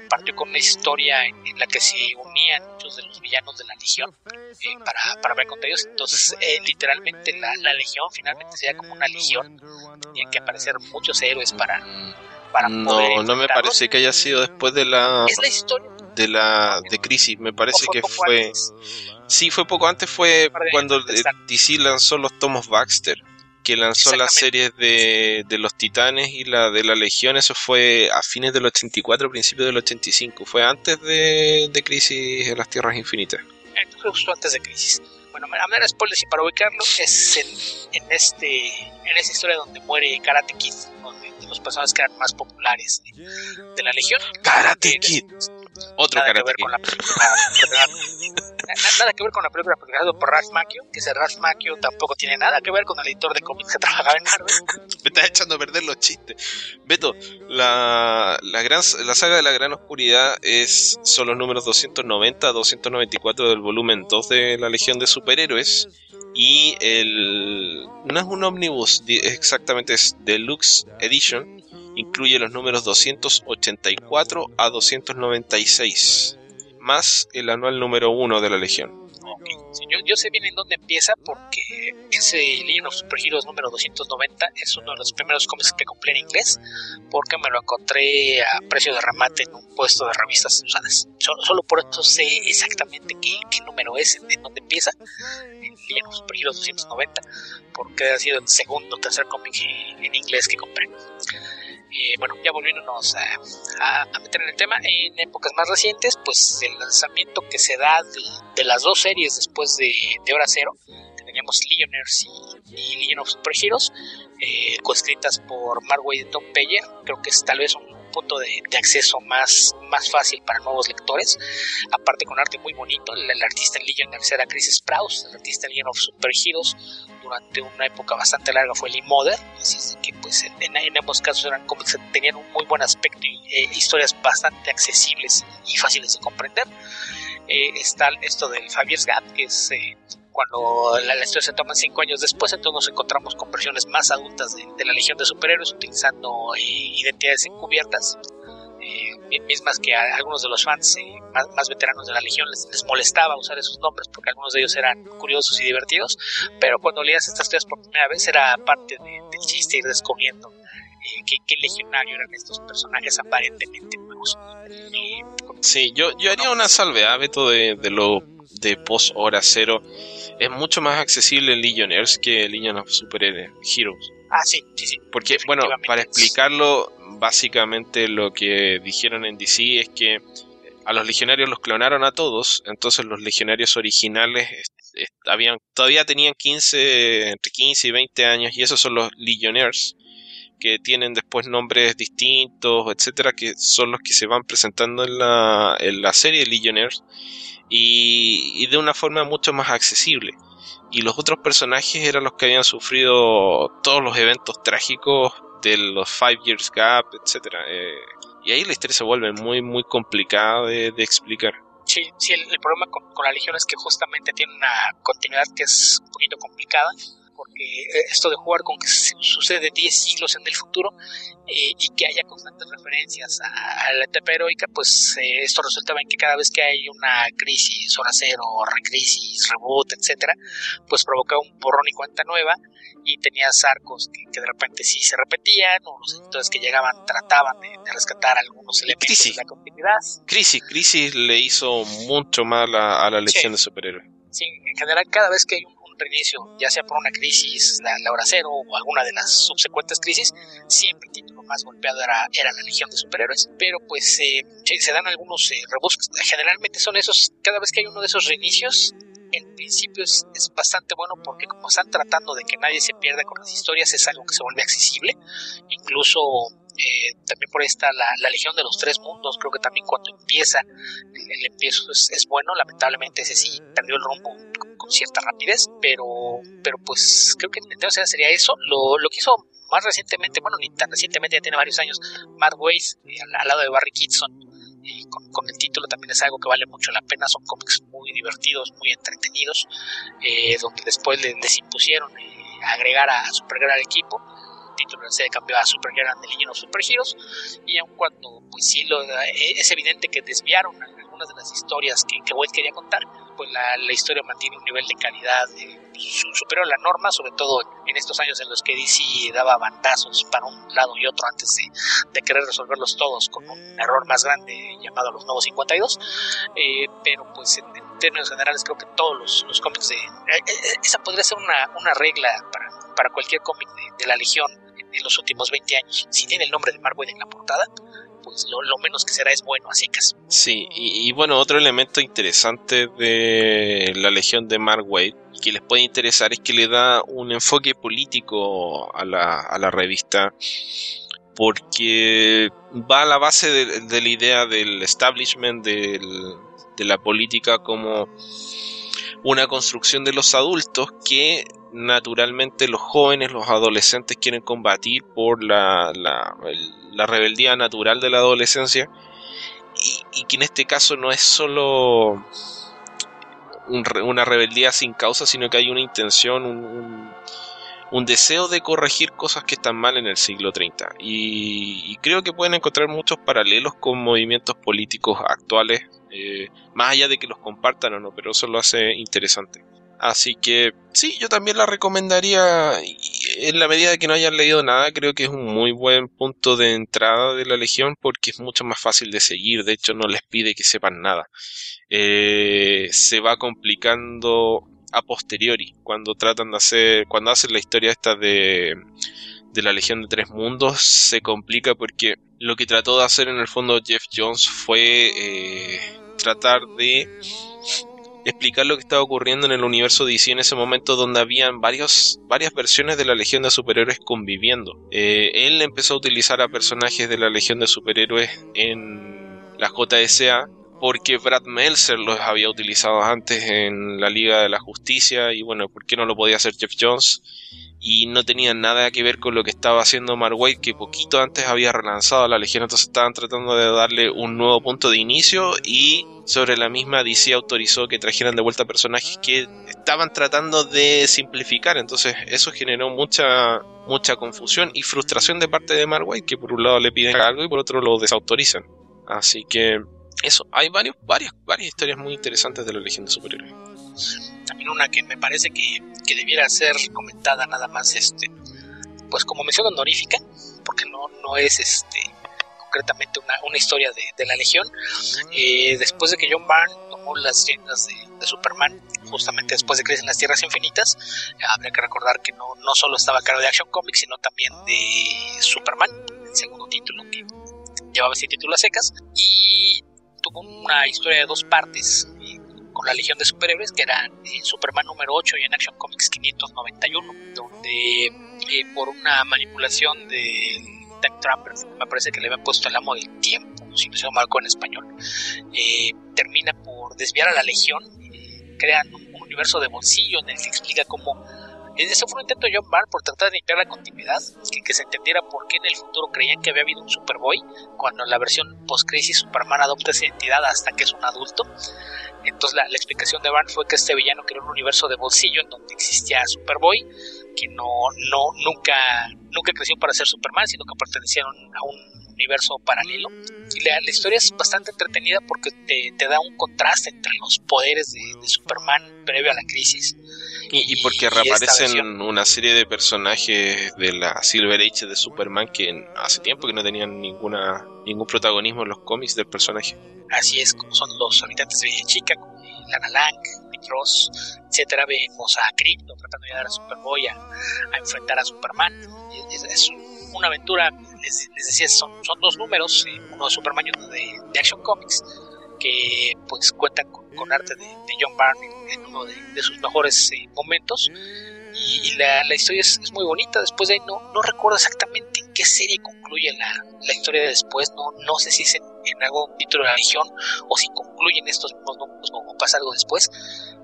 [0.09, 3.75] partió con una historia en, la que se unían muchos de los villanos de la
[3.75, 8.77] Legión eh, para, para ver contra ellos entonces eh, literalmente la, la, Legión finalmente sería
[8.77, 9.59] como una Legión
[10.01, 11.83] tenían que aparecer muchos héroes para
[12.69, 15.25] no, no me parece que haya sido después de la,
[16.15, 18.51] de la de crisis, me parece que fue
[19.27, 21.01] sí fue poco antes fue cuando
[21.47, 23.21] DC lanzó los tomos Baxter
[23.65, 28.09] que lanzó las series de, de los Titanes y la de la Legión, eso fue
[28.13, 32.95] a fines del 84, principios del 85, fue antes de, de Crisis en las Tierras
[32.95, 33.41] Infinitas.
[33.99, 35.01] Fue justo antes de Crisis.
[35.47, 37.47] Bueno, a manera de spoilers y para ubicarlo, es en,
[38.03, 40.73] en, este, en esta historia donde muere Karate Kid,
[41.47, 44.19] los personajes que eran más populares de, la Legión.
[44.41, 45.25] Karate Kid.
[45.97, 46.77] Otro nada Karate que ver Con la
[48.99, 52.15] nada que ver con la película protagonizada por Ralph Macchio, que ese Ralph Macchio tampoco
[52.15, 54.55] tiene nada que ver con el editor de cómics que trabajaba en Marvel.
[55.03, 56.35] Me estás echando a perder los chistes.
[56.85, 57.15] Beto,
[57.47, 62.51] la, la, gran, la saga de la Gran Oscuridad es, son los números 290 a
[62.51, 65.89] 294 del volumen 2 de la Legión de Superhéroes
[66.33, 71.63] y el no es un omnibus exactamente es deluxe edition
[71.95, 76.37] incluye los números 284 a 296
[76.79, 79.05] más el anual número 1 de la legión
[80.05, 81.61] yo, sé bien en dónde empieza porque
[82.11, 86.17] ese Legion of Superheroes número 290 es uno de los primeros cómics que compré en
[86.17, 86.59] inglés
[87.09, 91.07] porque me lo encontré a precio de remate en un puesto de revistas usadas.
[91.19, 94.91] Solo, por eso sé exactamente qué, número es, en, dónde empieza
[95.53, 97.21] el Legion of Superheroes 290
[97.73, 99.55] porque ha sido el segundo o tercer cómic
[99.99, 100.89] en inglés que compré.
[101.91, 106.77] Eh, bueno, ya volviéndonos a, meter en el tema, en épocas más recientes, pues el
[106.77, 108.01] lanzamiento que se da
[108.55, 109.91] de, las dos series después de,
[110.25, 110.71] de Hora Cero,
[111.25, 113.91] teníamos Legionnaires y, y Legion of Super Heroes,
[114.41, 116.43] eh, coescritas por Mark Wade y Tom
[117.03, 121.37] creo que es tal vez un punto de, acceso más, más fácil para nuevos lectores,
[121.91, 125.71] aparte con arte muy bonito, el, artista en Legionnaires era Chris Sprouse, el artista en
[125.71, 126.77] Legion of Super Heroes
[127.21, 131.67] durante una época bastante larga fue Lee Mother, así que pues en, ambos casos eran
[131.67, 136.19] cómics que tenían un muy buen aspecto y eh, historias bastante accesibles y fáciles de
[136.21, 136.67] comprender.
[137.47, 139.97] Eh, está esto del Fabier's Gap, que es eh,
[140.35, 144.53] cuando la, historia se toma cinco años después, entonces nos encontramos con versiones más adultas
[144.53, 148.19] de, la Legión de Superhéroes utilizando identidades encubiertas
[148.81, 151.03] eh, mismas que a algunos de los fans eh,
[151.55, 155.05] más, veteranos de la Legión les, molestaba usar esos nombres porque algunos de ellos eran
[155.05, 156.17] curiosos y divertidos,
[156.59, 161.39] pero cuando leías estas historias por primera vez era parte del chiste ir descubriendo eh,
[161.47, 164.37] qué, legionario eran estos personajes aparentemente nuevos.
[165.61, 169.81] sí, yo, yo haría una salve a Beto de, de lo de post hora cero.
[170.39, 174.11] Es mucho más accesible Legionnaires que Legion of Super Heroes.
[174.31, 174.97] Ah, sí, sí, sí.
[175.11, 180.17] Porque, bueno, para explicarlo, básicamente lo que dijeron en DC es que
[180.85, 184.47] a los legionarios los clonaron a todos, entonces los legionarios originales
[185.25, 189.95] habían, todavía tenían 15, entre 15 y 20 años, y esos son los Legionnaires,
[190.59, 195.75] que tienen después nombres distintos, etcétera, que son los que se van presentando en la,
[195.79, 197.03] en la serie Legionnaires,
[197.69, 200.37] y, y de una forma mucho más accesible
[200.91, 206.09] y los otros personajes eran los que habían sufrido todos los eventos trágicos de los
[206.09, 207.59] Five Years Gap, etcétera.
[207.67, 207.97] Eh,
[208.43, 211.53] y ahí la historia se vuelve muy, muy complicada de, explicar.
[211.85, 215.63] Sí, sí el, problema con, con, la Legión es que justamente tiene una continuidad que
[215.63, 216.89] es un poquito complicada
[217.35, 220.91] porque eh, esto de jugar con que sucede 10 siglos en el futuro
[221.47, 226.07] eh, y que haya constantes referencias a, la etapa heroica, pues eh, esto resultaba en
[226.07, 230.33] que cada vez que hay una crisis, hora cero, recrisis, reboot, etcétera,
[230.87, 232.55] pues provocaba un borrón y cuenta nueva
[233.05, 237.59] y tenías arcos que, de repente sí se repetían o los editores que llegaban trataban
[237.61, 239.97] de, rescatar algunos elementos de la continuidad.
[240.25, 244.07] Crisis, Crisis le hizo mucho mal a, la lección de superhéroes.
[244.31, 248.11] Sí, en general cada vez que hay un reinicio, ya sea por una crisis, la,
[248.11, 250.33] hora cero o alguna de las subsecuentes crisis,
[250.67, 253.49] siempre el título más golpeado era, era la Legión de Superhéroes.
[253.57, 254.41] Pero pues eh,
[254.79, 255.61] se dan algunos eh,
[256.23, 258.93] generalmente son esos, cada vez que hay uno de esos reinicios,
[259.31, 263.23] en principio es, es, bastante bueno porque como están tratando de que nadie se pierda
[263.23, 265.17] con las historias, es algo que se vuelve accesible.
[265.69, 266.19] Incluso
[266.77, 270.11] eh, también por ahí está la, Legión de los Tres Mundos, creo que también cuando
[270.11, 274.35] empieza, el, empiezo es, bueno, lamentablemente ese sí perdió el rumbo
[274.89, 276.05] cierta rapidez, pero,
[276.63, 278.55] pero pues creo que entonces sería eso.
[278.67, 279.35] Lo, lo que hizo
[279.71, 281.99] más recientemente, bueno, ni tan recientemente, ya tiene varios años,
[282.37, 284.31] Mad Ways, eh, al, lado de Barry Kitson,
[285.31, 288.71] con, el título también es algo que vale mucho la pena, son cómics muy divertidos,
[288.79, 289.67] muy entretenidos,
[290.21, 292.11] eh, donde después les, impusieron
[292.63, 294.21] agregar a, Supergirl al equipo
[294.75, 297.15] título se cambió a Supergirl de Legion of Super Heroes
[297.65, 302.03] y aun cuando pues sí lo, eh, es evidente que desviaron algunas de las historias
[302.03, 303.01] que, que quería contar
[303.35, 305.91] pues la, historia mantiene un nivel de calidad eh,
[306.33, 310.25] superior a la norma sobre todo en estos años en los que DC daba bandazos
[310.25, 314.77] para un lado y otro antes de, querer resolverlos todos con un error más grande
[314.81, 315.99] llamado los nuevos 52
[316.55, 317.65] eh, pero pues en,
[317.99, 319.95] términos generales creo que todos los, los cómics de
[320.83, 322.29] esa podría ser una, regla
[322.95, 324.51] para, cualquier cómic de, de la Legión
[324.95, 326.07] en los últimos 20 años.
[326.09, 327.65] Si tiene el nombre de Mark Wade en la portada,
[328.25, 329.99] pues lo, menos que será es bueno, así que...
[330.27, 335.83] Sí, y, bueno, otro elemento interesante de la Legión de Mark Wade que les puede
[335.83, 340.33] interesar es que le da un enfoque político a la, a la revista
[341.35, 342.49] porque
[342.89, 345.99] va a la base de, la idea del establishment de
[346.79, 348.07] la política como
[349.23, 351.45] una construcción de los adultos que
[351.75, 358.89] naturalmente los jóvenes, los adolescentes quieren combatir por la, la, rebeldía natural de la adolescencia.
[360.13, 362.23] Y, que en este caso no es solo
[363.67, 366.45] una rebeldía sin causa, sino que hay una intención,
[367.91, 372.33] un deseo de corregir cosas que están mal en el siglo 30 y, creo que
[372.33, 377.95] pueden encontrar muchos paralelos con movimientos políticos actuales eh, más allá de que los compartan
[377.95, 379.63] o no pero eso lo hace interesante
[379.99, 382.73] Así que sí, yo también la recomendaría
[383.37, 386.07] en la medida de que no hayan leído nada, creo que es un muy buen
[386.09, 389.93] punto de entrada de la Legión porque es mucho más fácil de seguir, de hecho
[389.93, 391.29] no les pide que sepan nada.
[391.89, 398.15] Eh, se va complicando a posteriori cuando tratan de hacer, cuando hacen la historia esta
[398.15, 398.75] de,
[399.53, 403.37] de la Legión de Tres Mundos, se complica porque lo que trató de hacer en
[403.37, 405.79] el fondo Jeff Jones fue eh,
[406.17, 407.09] tratar de
[408.25, 412.19] explicar lo que estaba ocurriendo en el universo DC en ese momento donde habían varias
[412.55, 414.77] versiones de la Legión de Superhéroes conviviendo.
[414.91, 420.49] Eh, él empezó a utilizar a personajes de la Legión de Superhéroes en la JSA
[420.81, 425.69] porque Brad Meltzer los había utilizado antes en la Liga de la Justicia y bueno,
[425.69, 427.21] ¿por qué no lo podía hacer Jeff Jones?
[427.87, 431.21] y no tenían nada que ver con lo que estaba haciendo Mark Waid, que poquito
[431.21, 435.51] antes había relanzado la Legión, entonces estaban tratando de darle un nuevo punto de inicio
[435.63, 441.07] y sobre la misma DC autorizó que trajeran de vuelta personajes que estaban tratando de
[441.07, 446.51] simplificar, entonces eso generó mucha mucha confusión y frustración de parte de Mark que por
[446.51, 448.65] un lado le piden algo y por otro lo desautorizan.
[449.07, 449.79] Así que
[450.23, 453.53] eso, hay varios, varias, varias historias muy interesantes de la Legión de Superhéroes
[454.45, 458.29] también una que me parece que, que, debiera ser comentada nada más este
[459.09, 460.17] pues como mención honorífica
[460.63, 461.99] porque no, no es este
[462.75, 464.67] concretamente una, una historia de, de, la legión.
[465.31, 469.83] Eh, después de que John Byrne tomó las riendas de, de, Superman justamente después de
[469.83, 470.97] Crisis en las Tierras Infinitas
[471.49, 474.51] habría que recordar que no, no solo estaba a cargo de Action Comics sino también
[474.65, 475.89] de Superman
[476.27, 477.23] el segundo título que
[477.93, 479.83] llevaba ese título a secas y
[480.21, 482.07] tuvo una historia de dos partes
[482.73, 486.09] con la Legión de Superhéroes, que eran en Superman número 8 y en Action Comics
[486.09, 492.69] 591, donde eh, por una manipulación de Time Trapper, me parece que le habían puesto
[492.69, 494.85] el amo del tiempo, si no se marcó en español,
[495.53, 497.83] eh, termina por desviar a la Legión,
[498.13, 501.23] eh, crean un universo de bolsillo en el que explica cómo
[501.77, 504.19] ese fue un intento de John Byrne por tratar de limpiar la continuidad,
[504.49, 507.37] que, que, se entendiera por qué en el futuro creían que había habido un Superboy,
[507.75, 511.43] cuando en la versión post-crisis Superman adopta esa identidad hasta que es un adulto.
[512.23, 515.49] Entonces la, explicación de Byrne fue que este villano creó un universo de bolsillo en
[515.49, 516.87] donde existía Superboy,
[517.35, 517.65] que no,
[518.11, 518.73] no, nunca,
[519.31, 523.09] nunca creció para ser Superman, sino que pertenecía a un universo paralelo.
[523.53, 527.91] Y la, historia es bastante entretenida porque te, te, da un contraste entre los poderes
[527.91, 529.95] de, de Superman previo a la crisis
[530.51, 536.21] y, porque reaparecen una serie de personajes de la Silver Age de Superman que hace
[536.21, 539.77] tiempo que no tenían ninguna ningún protagonismo en los cómics del personaje.
[540.09, 542.34] Así es, como son los habitantes de Villa Chica, como
[542.67, 544.11] Lana Lang, Nick Ross,
[544.49, 544.85] etcétera.
[544.85, 548.73] Vemos a Krypto tratando de ayudar a Superboy a, enfrentar a Superman.
[549.31, 549.69] Es,
[550.13, 550.69] una aventura,
[551.01, 554.61] les, decía, son, son dos números, eh, uno de Superman y uno de, de Action
[554.63, 555.03] Comics
[555.59, 557.65] que pues cuentan con, arte de,
[557.99, 560.91] John Byrne en, uno de, sus mejores eh, momentos
[561.53, 565.45] y, la, historia es, muy bonita después de ahí no, no recuerdo exactamente en qué
[565.45, 568.63] serie concluye la, historia de después no, no sé si es en,
[569.03, 570.07] algún título de la Legión
[570.47, 573.09] o si concluyen estos mismos números o pasa algo después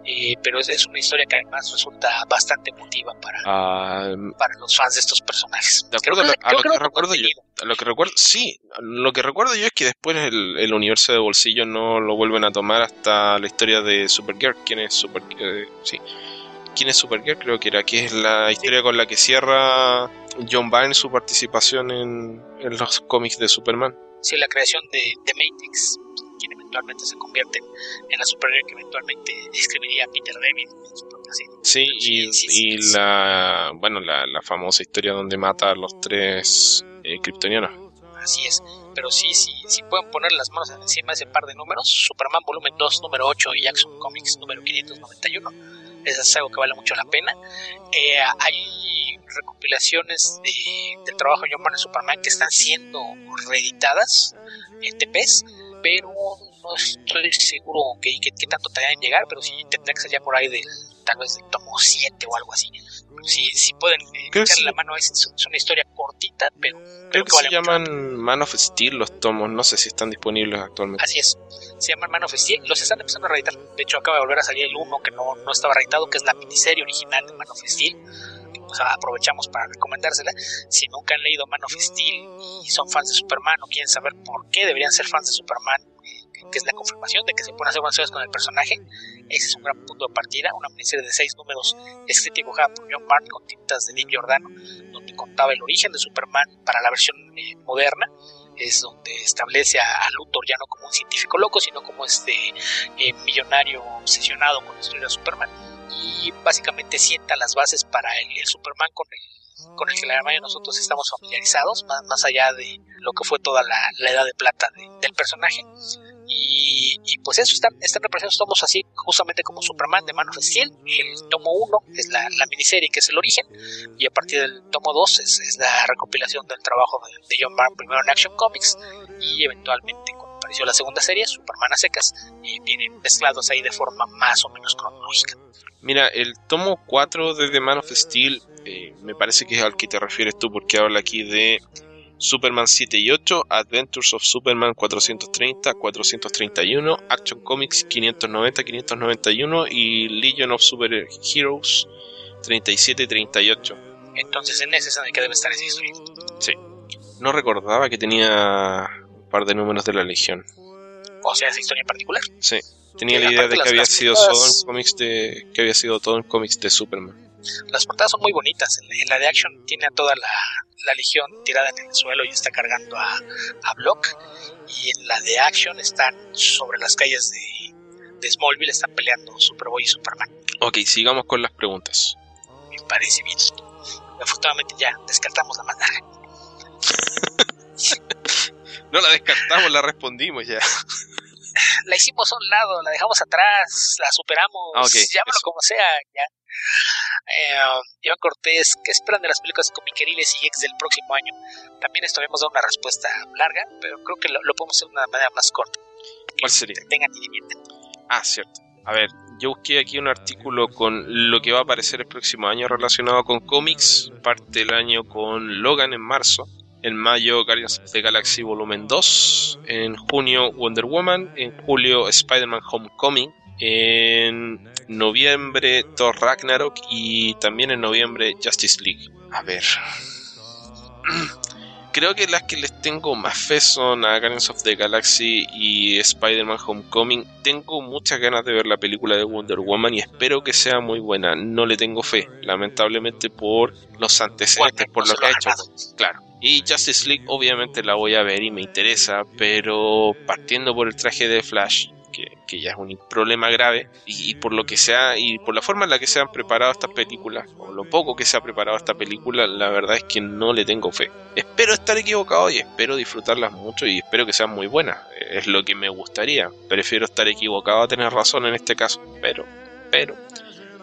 [0.03, 4.76] eh, pero es, es, una historia que además resulta bastante emotiva para, ah, para los
[4.76, 5.88] fans de estos personajes.
[5.91, 7.28] De acuerdo a lo que, recuerdo yo,
[7.63, 11.19] lo que recuerdo, sí, lo que recuerdo yo es que después el, el, universo de
[11.19, 15.67] bolsillo no lo vuelven a tomar hasta la historia de Supergirl, quién es Super, eh,
[15.84, 15.99] sí,
[16.76, 20.09] quién es Supergirl, creo que era, que es la historia con la que cierra
[20.49, 23.97] John Byrne su participación en, en los cómics de Superman.
[24.21, 25.97] Sí, la creación de, de Matrix
[26.71, 30.69] eventualmente se convierte en la superior que eventualmente escribiría Peter David
[31.63, 37.71] Sí, y, la bueno la, famosa historia donde mata a los tres eh, kryptonianos.
[38.17, 38.61] Así es,
[38.93, 42.41] pero sí, sí, sí pueden poner las manos encima de ese par de números, Superman
[42.45, 45.49] volumen 2 número 8 y Jackson Comics número 591.
[46.05, 47.35] Eso es algo que vale mucho la pena.
[47.91, 50.39] Eh, hay recopilaciones
[51.05, 53.01] del trabajo de John Byrne Superman que están siendo
[53.47, 54.35] reeditadas
[54.81, 55.45] en TPs,
[55.81, 56.11] pero
[56.63, 60.11] no estoy seguro que, que, tanto te vayan a llegar, pero sí tendrá que ser
[60.11, 60.63] ya por ahí del
[61.03, 62.69] tal vez del tomo 7 o algo así.
[63.24, 66.82] Si, si pueden eh, echarle la mano, es, es, una historia cortita, pero
[67.12, 71.03] creo, que, se llaman Man of Steel los tomos, no sé si están disponibles actualmente.
[71.03, 71.38] Así es,
[71.78, 73.55] se llaman Man of Steel, los están empezando a reeditar.
[73.57, 76.18] De hecho, acaba de volver a salir el uno que no, no estaba reeditado, que
[76.18, 77.97] es la miniserie original de Man of Steel
[78.80, 80.32] aprovechamos para recomendársela.
[80.70, 82.26] Si nunca han leído Man of Steel
[82.64, 85.82] y son fans de Superman o quieren saber por qué deberían ser fans de Superman,
[86.51, 88.75] que es la confirmación de que se pueden hacer buenas cosas con el personaje.
[89.29, 91.75] Ese es un gran punto de partida, una miniserie de seis números
[92.07, 94.49] escrita y dibujada por John Byrne con tintas de Nick Giordano,
[94.91, 98.07] donde contaba el origen de Superman para la versión eh, moderna
[98.61, 102.33] es donde establece a, Luthor ya no como un científico loco, sino como este
[102.97, 105.49] eh, millonario obsesionado con destruir a Superman.
[106.03, 110.37] Y básicamente sienta las bases para el, Superman con el, con el que la mayoría
[110.37, 114.25] de nosotros estamos familiarizados, más, más allá de lo que fue toda la, la edad
[114.25, 115.63] de plata del personaje.
[116.34, 120.71] Y, pues eso, están, están representados tomos así, justamente como Superman de Man of Steel.
[120.86, 123.45] El tomo 1 es la, miniserie que es el origen,
[123.97, 128.01] y a partir del tomo 2 es, la recopilación del trabajo de, John Byrne primero
[128.01, 128.77] en Action Comics,
[129.19, 132.13] y eventualmente cuando apareció la segunda serie, Superman a secas,
[132.43, 135.36] y vienen mezclados ahí de forma más o menos cronológica.
[135.82, 139.75] Mira, el tomo 4 de The Man of Steel eh, me parece que es al
[139.75, 141.59] que te refieres tú, porque habla aquí de
[142.22, 150.51] Superman 7 y 8, Adventures of Superman 430, 431, Action Comics 590, 591 y Legion
[150.51, 151.88] of Super Heroes
[152.43, 153.78] 37 y 38.
[154.15, 155.93] Entonces en ese es el que debe estar esa historia.
[156.38, 156.53] Sí.
[157.19, 160.45] No recordaba que tenía un par de números de la Legión.
[161.24, 162.22] O sea, esa historia en particular.
[162.38, 162.59] Sí.
[162.99, 166.17] Tenía la idea de que había sido todo en cómics de que había sido todo
[166.17, 167.30] en cómics de Superman.
[167.67, 168.79] Las portadas son muy bonitas.
[168.81, 170.29] En la de Action tiene a toda la,
[170.85, 173.19] la legión tirada en el suelo y está cargando a,
[173.63, 174.07] a Block.
[174.67, 177.73] Y en la de Action están sobre las calles de,
[178.19, 180.29] de Smallville, están peleando Superboy y Superman.
[180.61, 182.15] Ok, sigamos con las preguntas.
[182.69, 183.37] Me parece bien.
[184.21, 185.99] Afortunadamente ya descartamos la más larga.
[188.91, 190.59] no la descartamos, la respondimos ya.
[191.85, 196.23] La hicimos a un lado, la dejamos atrás, la superamos, ah, llámalo como sea, ya.
[197.27, 201.33] Eh, Iván Cortés, ¿qué esperan de las películas comiqueriles y ex del próximo año?
[201.79, 205.07] También esto habíamos dado una respuesta larga, pero creo que lo, podemos hacer de una
[205.07, 205.79] manera más corta.
[206.39, 206.75] ¿Cuál sería?
[206.89, 207.11] Tengan
[208.09, 208.61] Ah, cierto.
[208.83, 212.47] A ver, yo busqué aquí un artículo con lo que va a aparecer el próximo
[212.47, 214.11] año relacionado con cómics.
[214.23, 216.47] Parte el año con Logan en marzo.
[216.81, 219.59] En mayo Guardians of the Galaxy Volumen 2.
[219.67, 221.31] En junio Wonder Woman.
[221.37, 223.31] En julio Spider-Man Homecoming
[223.61, 229.09] en noviembre Thor Ragnarok y también en noviembre Justice League.
[229.31, 229.63] A ver.
[231.93, 235.99] Creo que las que les tengo más fe son a Guardians of the Galaxy y
[235.99, 237.25] Spider-Man Homecoming.
[237.43, 241.01] Tengo muchas ganas de ver la película de Wonder Woman y espero que sea muy
[241.01, 241.35] buena.
[241.35, 245.49] No le tengo fe, lamentablemente por los antecedentes, por lo que ha hecho.
[245.97, 246.21] Claro.
[246.39, 250.95] Y Justice League obviamente la voy a ver y me interesa, pero partiendo por el
[250.95, 255.39] traje de Flash, que, ya es un problema grave, y, por lo que sea, y
[255.39, 258.26] por la forma en la que se han preparado estas películas, o lo poco que
[258.26, 261.12] se ha preparado esta película, la verdad es que no le tengo fe.
[261.36, 264.97] Espero estar equivocado y espero disfrutarlas mucho y espero que sean muy buenas.
[265.30, 266.49] Es lo que me gustaría.
[266.68, 269.45] Prefiero estar equivocado a tener razón en este caso, pero,
[269.89, 270.16] pero.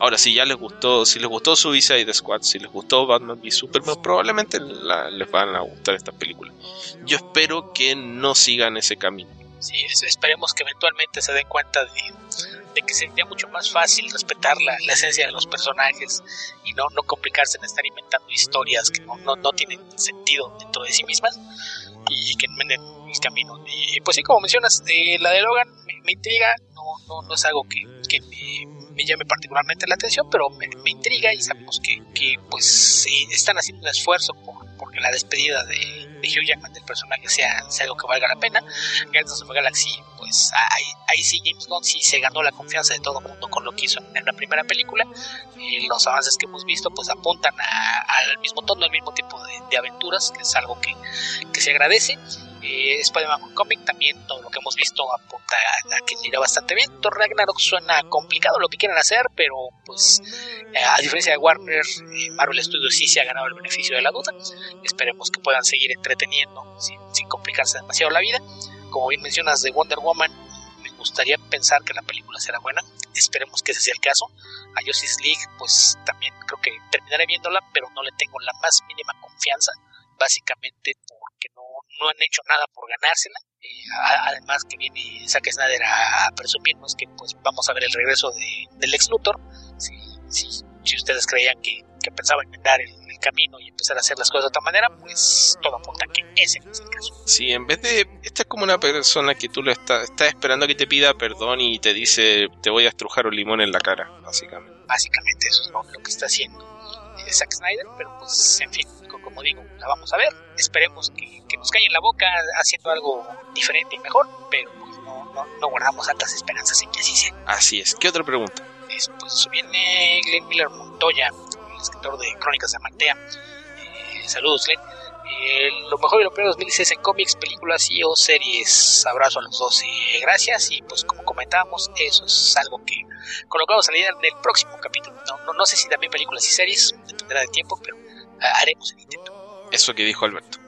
[0.00, 3.50] Ahora, si ya les gustó, si les gustó Suicide Squad, si les gustó Batman v
[3.50, 6.54] Superman, probablemente les van a gustar estas películas.
[7.04, 12.82] Yo espero que no sigan ese camino Sí, esperemos que eventualmente se den cuenta de,
[12.82, 16.22] que sería mucho más fácil respetar la, esencia de los personajes
[16.64, 20.92] y no, no complicarse en estar inventando historias que no, no, tienen sentido dentro de
[20.92, 21.38] sí mismas
[22.08, 23.64] y que enmenden el camino.
[23.66, 25.68] Y pues sí, como mencionas, eh, la de Logan
[26.04, 31.34] me, intriga, no, no, es algo que, me, llame particularmente la atención, pero me, intriga
[31.34, 36.28] y sabemos que, que pues están haciendo un esfuerzo por, porque la despedida de, de
[36.28, 38.60] Hugh Jackman del personaje sea, algo que valga la pena.
[39.04, 42.94] Guardians of the Galaxy, pues ahí, ahí, sí James Gunn sí se ganó la confianza
[42.94, 45.04] de todo el mundo con lo que hizo en la primera película.
[45.88, 49.38] los avances que hemos visto pues apuntan al mismo tono, al mismo tipo
[49.70, 50.94] de, aventuras, que es algo que,
[51.52, 52.18] que se agradece.
[52.70, 55.56] Eh, Spider-Man Comic también todo lo que hemos visto apunta
[55.90, 57.00] a, que irá bastante bien.
[57.00, 59.54] Thor Ragnarok suena complicado lo que quieran hacer, pero
[59.86, 60.20] pues
[60.74, 64.02] eh, a diferencia de Warner, eh, Marvel Studios sí se ha ganado el beneficio de
[64.02, 64.34] la duda.
[64.84, 68.38] Esperemos que puedan seguir entreteniendo sin, sin complicarse demasiado la vida.
[68.90, 70.30] Como bien mencionas de Wonder Woman,
[70.82, 72.82] me gustaría pensar que la película será buena.
[73.14, 74.26] Esperemos que ese sea el caso.
[74.76, 78.82] A Justice League, pues también creo que terminaré viéndola, pero no le tengo la más
[78.86, 79.72] mínima confianza,
[80.18, 80.98] básicamente
[82.00, 83.38] no, han hecho nada por ganársela.
[83.60, 83.84] Eh,
[84.26, 88.66] además que viene Zack Snyder a, presumirnos que pues vamos a ver el regreso de,
[88.78, 89.40] del ex Luthor.
[89.78, 89.94] Si,
[90.28, 94.30] si, si ustedes creían que, que pensaba inventar el, camino y empezar a hacer las
[94.30, 97.26] cosas de otra manera, pues todo apunta a que ese no es el caso.
[97.26, 98.08] Sí, en vez de.
[98.22, 101.60] Esta es como una persona que tú le estás, estás esperando que te pida perdón
[101.60, 104.84] y te dice te voy a estrujar un limón en la cara, básicamente.
[104.86, 106.64] Básicamente eso es lo, que está haciendo
[107.26, 108.86] eh, Zack Snyder, pero pues en fin,
[109.38, 110.34] como digo, la vamos a ver.
[110.56, 112.26] Esperemos que, que nos calle en la boca
[112.60, 113.24] haciendo algo
[113.54, 117.34] diferente y mejor, pero pues no, no, no guardamos altas esperanzas en que así sea.
[117.46, 117.94] Así es.
[117.94, 118.66] ¿Qué otra pregunta?
[118.90, 123.14] Es, pues viene Glenn Miller Montoya, el escritor de Crónicas de Mantea.
[123.14, 124.80] Eh, saludos, Glenn.
[124.80, 129.06] Eh, lo mejor y lo peor de 2016 en cómics, películas y o series.
[129.06, 129.82] Abrazo a los dos.
[129.84, 130.72] Eh, gracias.
[130.72, 133.02] Y pues como comentábamos, eso es algo que
[133.46, 135.14] con lo que vamos a salir en el próximo capítulo.
[135.28, 137.96] No, no, no sé si también películas y series, dependerá del tiempo, pero
[138.40, 139.68] haremos el intento.
[139.72, 140.58] Eso que dijo Alberto.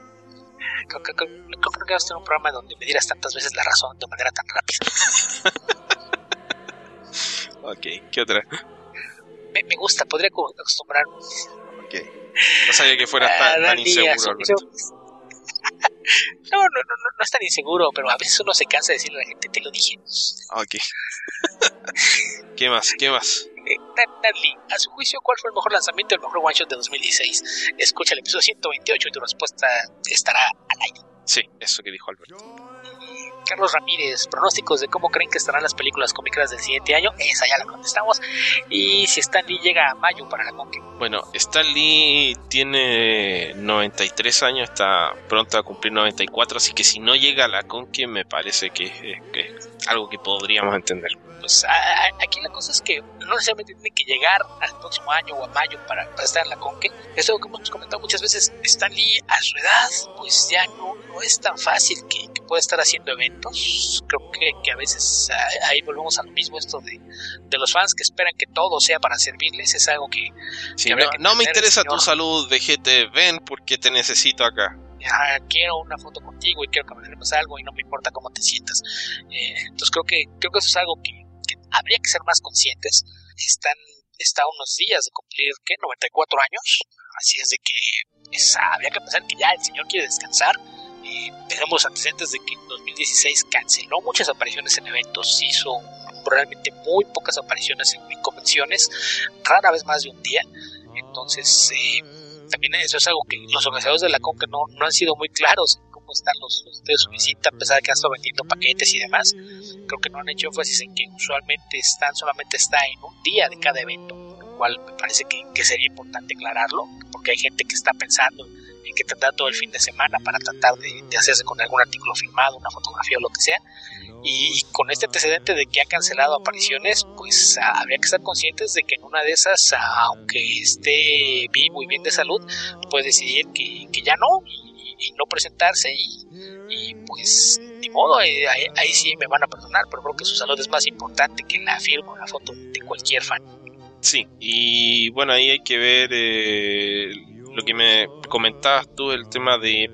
[0.87, 3.53] Creo, creo- creo- creo que vamos a tener un programa donde me dieras tantas veces
[3.55, 5.51] la razón de manera tan rápida.
[7.63, 7.85] Ok.
[8.11, 8.41] ¿Qué otra?
[9.53, 11.13] Me, me gusta, podría co- acostumbrarme.
[11.13, 11.93] Ok.
[12.67, 14.55] No sabía que fueras a tan, tan inseguro, Alberto.
[16.51, 19.19] No, no, no, no es tan inseguro, pero a veces uno se cansa de decirle
[19.19, 19.97] a la gente, te lo dije.
[20.55, 20.75] Ok.
[22.57, 22.91] ¿Qué más?
[22.97, 23.47] ¿Qué más?
[23.71, 26.69] Eh, Lee, a su juicio, ¿cuál fue el mejor lanzamiento y el mejor one shot
[26.69, 27.73] de 2016?
[27.77, 29.67] Escucha el episodio 128 y tu respuesta
[30.09, 31.01] estará al aire.
[31.25, 32.35] Sí, eso que dijo Alberto.
[33.47, 37.11] Carlos Ramírez, pronósticos de cómo creen que estarán las películas cómicas del siguiente año.
[37.17, 38.21] Esa ya la contestamos.
[38.69, 40.79] Y si Stan Lee llega a mayo para la Conque.
[40.99, 47.15] Bueno, Stan Lee tiene 93 años, está pronto a cumplir 94, así que si no
[47.15, 51.11] llega a la Conque me parece que es, que es algo que podríamos entender.
[51.41, 55.11] Pues a- a- aquí la cosa es que no necesariamente tiene que llegar al próximo
[55.11, 56.89] año o a mayo para, para estar en la Conque.
[57.15, 58.53] Es algo que hemos comentado muchas veces.
[58.63, 62.59] Stan Lee a su edad, pues ya no, no es tan fácil que, que pueda
[62.59, 64.03] estar haciendo eventos.
[64.07, 66.99] Creo que, que a veces a- ahí volvemos a lo mismo esto de,
[67.43, 69.73] de los fans que esperan que todo sea para servirles.
[69.75, 70.29] Es algo que
[70.77, 74.43] Sí, Que habría no, que no me interesa tu salud, vejete, ven porque te necesito
[74.45, 74.77] acá.
[75.11, 78.11] ah, quiero una foto contigo y quiero que me firmes algo y no me importa
[78.11, 78.83] cómo te sientas.
[79.31, 81.20] Eh, entonces creo que creo que eso es algo que
[81.71, 83.03] habría que ser más conscientes.
[83.37, 83.75] Están
[84.17, 85.73] está unos días de cumplir ¿qué?
[85.81, 86.79] 94 años,
[87.17, 87.73] así es de que
[88.37, 90.55] es- habría que pensar que ya el señor quiere descansar.
[91.03, 95.81] Eh, tenemos antecedentes de que en 2016 canceló muchas apariciones en eventos, hizo
[96.29, 98.89] realmente muy pocas apariciones en, en convenciones,
[99.43, 100.43] rara vez más de un día.
[100.95, 102.03] Entonces, eh,
[102.51, 105.29] también eso es algo que los organizadores de la Conca no, no han sido muy
[105.29, 105.79] claros
[106.11, 108.99] están los, los de su visita, a pesar de que han estado vendiendo paquetes y
[108.99, 109.33] demás.
[109.87, 113.49] Creo que no han hecho énfasis en que usualmente están, solamente está en un día
[113.49, 117.63] de cada evento, lo cual me parece que, que sería importante aclararlo, porque hay gente
[117.63, 121.17] que está pensando en que tendrá todo el fin de semana para tratar de, de
[121.17, 123.59] hacerse con algún artículo firmado, una fotografía o lo que sea.
[124.23, 128.73] Y con este antecedente de que ha cancelado apariciones, pues ah, habría que estar conscientes
[128.73, 129.73] de que en una de esas,
[130.09, 132.41] aunque esté vivo y bien de salud,
[132.89, 134.70] puede decidir que, que ya no y,
[135.01, 136.25] y no presentarse y,
[136.69, 140.25] y, pues ni modo, eh, ahí, ahí sí me van a perdonar, pero creo que
[140.25, 143.41] su salud es más importante que la firma o la foto de cualquier fan.
[143.99, 147.13] Sí, y bueno, ahí hay que ver eh,
[147.53, 149.89] lo que me comentabas tú, el tema de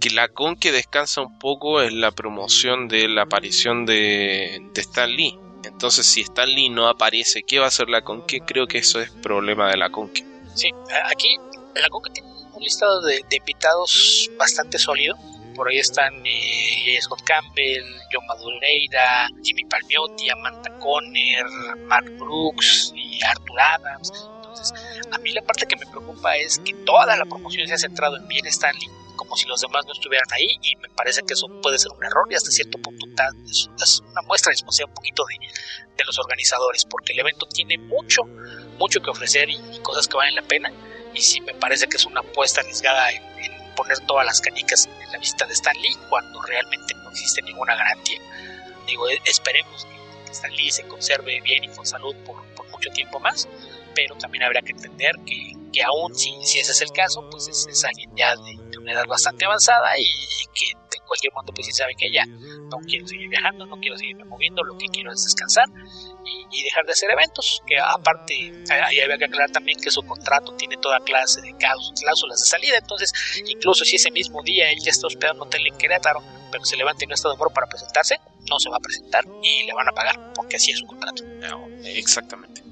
[0.00, 4.80] que la con que descansa un poco es la promoción de la aparición de, de
[4.80, 5.38] Stan Lee.
[5.64, 8.40] Entonces, si Stan Lee no aparece, ¿qué va a hacer la con que?
[8.40, 10.24] Creo que eso es problema de la con que.
[10.54, 10.70] Sí,
[11.10, 11.36] aquí
[11.74, 12.28] la Conca tiene
[12.60, 15.16] un listado de, invitados bastante sólido.
[15.54, 21.44] Por ahí están eh, Scott Campbell, John Madureira, Jimmy Palmiotti, Amanda Conner,
[21.86, 24.12] Mark Brooks y Arthur Adams.
[24.36, 24.74] Entonces,
[25.10, 28.16] a mí la parte que me preocupa es que toda la promoción se ha centrado
[28.16, 31.48] en bien Stanley, como si los demás no estuvieran ahí, y me parece que eso
[31.62, 33.06] puede ser un error y hasta cierto punto
[33.46, 38.22] es, es una muestra responsabilidad un poquito de, los organizadores, porque el evento tiene mucho,
[38.78, 40.72] mucho que ofrecer y cosas que valen la pena,
[41.20, 44.88] y sí me parece que es una apuesta arriesgada en, en poner todas las canicas
[45.02, 48.20] en la visita de Stan Lee cuando realmente no existe ninguna garantía.
[48.86, 52.66] Digo, e- esperemos que, que Stan Lee se conserve bien y con salud por, por
[52.70, 53.48] mucho tiempo más,
[53.94, 57.48] pero también habrá que entender que, que aún si, si ese es el caso, pues
[57.48, 60.79] es, es alguien ya de, de una edad bastante avanzada y, y que
[61.10, 64.62] cualquier momento pues si sabe que ya no quiero seguir viajando, no quiero seguirme moviendo,
[64.62, 65.66] lo que quiero es descansar
[66.24, 70.02] y, y dejar de hacer eventos, que aparte ahí había que aclarar también que su
[70.02, 73.12] contrato tiene toda clase de cláusulas de salida, entonces
[73.44, 76.22] incluso si ese mismo día él ya está hospedado en un hotel en Querétaro,
[76.52, 79.24] pero se levanta y no está de moro para presentarse, no se va a presentar
[79.42, 81.24] y le van a pagar, porque así es su contrato.
[81.24, 82.62] No, exactamente.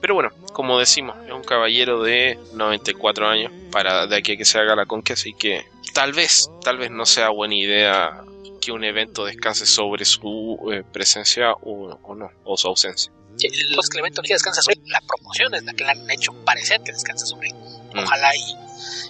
[0.00, 4.44] Pero bueno, como decimos, es un caballero de 94 años para de aquí a que
[4.44, 5.64] se haga la conque, así que
[5.98, 8.22] tal vez, tal vez no sea buena idea
[8.60, 13.10] que un evento descanse sobre su eh, presencia o, o no, o su ausencia.
[13.36, 15.90] Sí, Pues que el evento no descansa sobre él, la promoción es la que le
[15.90, 17.54] han hecho parecer que descansa sobre él.
[17.94, 17.98] Mm.
[17.98, 18.42] Ojalá y,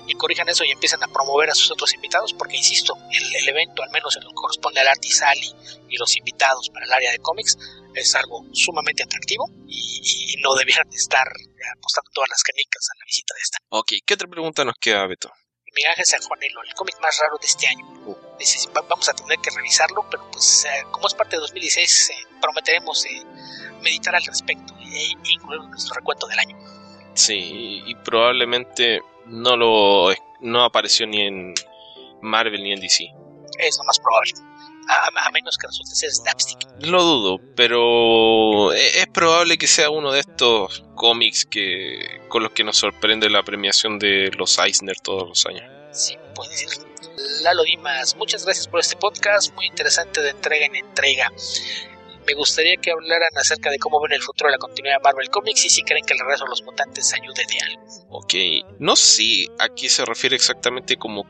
[0.06, 3.48] y corrijan eso y empiecen a promover a sus otros invitados, porque insisto, el, el
[3.50, 5.52] evento, al menos en lo que corresponde al Artisali
[5.90, 7.58] y los invitados para el área de cómics,
[7.94, 11.28] es algo sumamente atractivo y, y no debieran estar
[11.76, 13.58] apostando todas las canicas a la visita de esta.
[13.68, 15.30] Ok, ¿qué otra pregunta nos queda, Beto?
[15.90, 17.84] Ángel San Juanelo, el cómic más raro de este año.
[18.06, 18.16] Uh.
[18.88, 23.04] Vamos a tener que revisarlo, pero pues eh, como es parte de 2016, eh, prometeremos
[23.06, 23.22] eh,
[23.82, 26.56] meditar al respecto e incluir nuestro recuento del año.
[27.14, 31.54] Sí, y probablemente no lo no apareció ni en
[32.22, 33.04] Marvel ni en DC.
[33.58, 34.32] Es lo más probable.
[34.88, 36.58] A, menos que resulte ser Snapstick.
[36.80, 42.52] Lo dudo, pero e, es, probable que sea uno de estos cómics que con los
[42.52, 45.64] que nos sorprende la premiación de los Eisner todos los años.
[45.92, 46.68] Sí, puede ser.
[47.42, 51.30] Lalo Dimas, muchas gracias por este podcast, muy interesante de entrega en entrega
[52.28, 55.30] me gustaría que hablaran acerca de cómo ven el futuro de la continuidad de Marvel
[55.30, 57.86] Comics y si creen que el regreso de los mutantes ayude de algo.
[58.10, 58.34] Ok,
[58.78, 61.24] no sé a qué se refiere exactamente como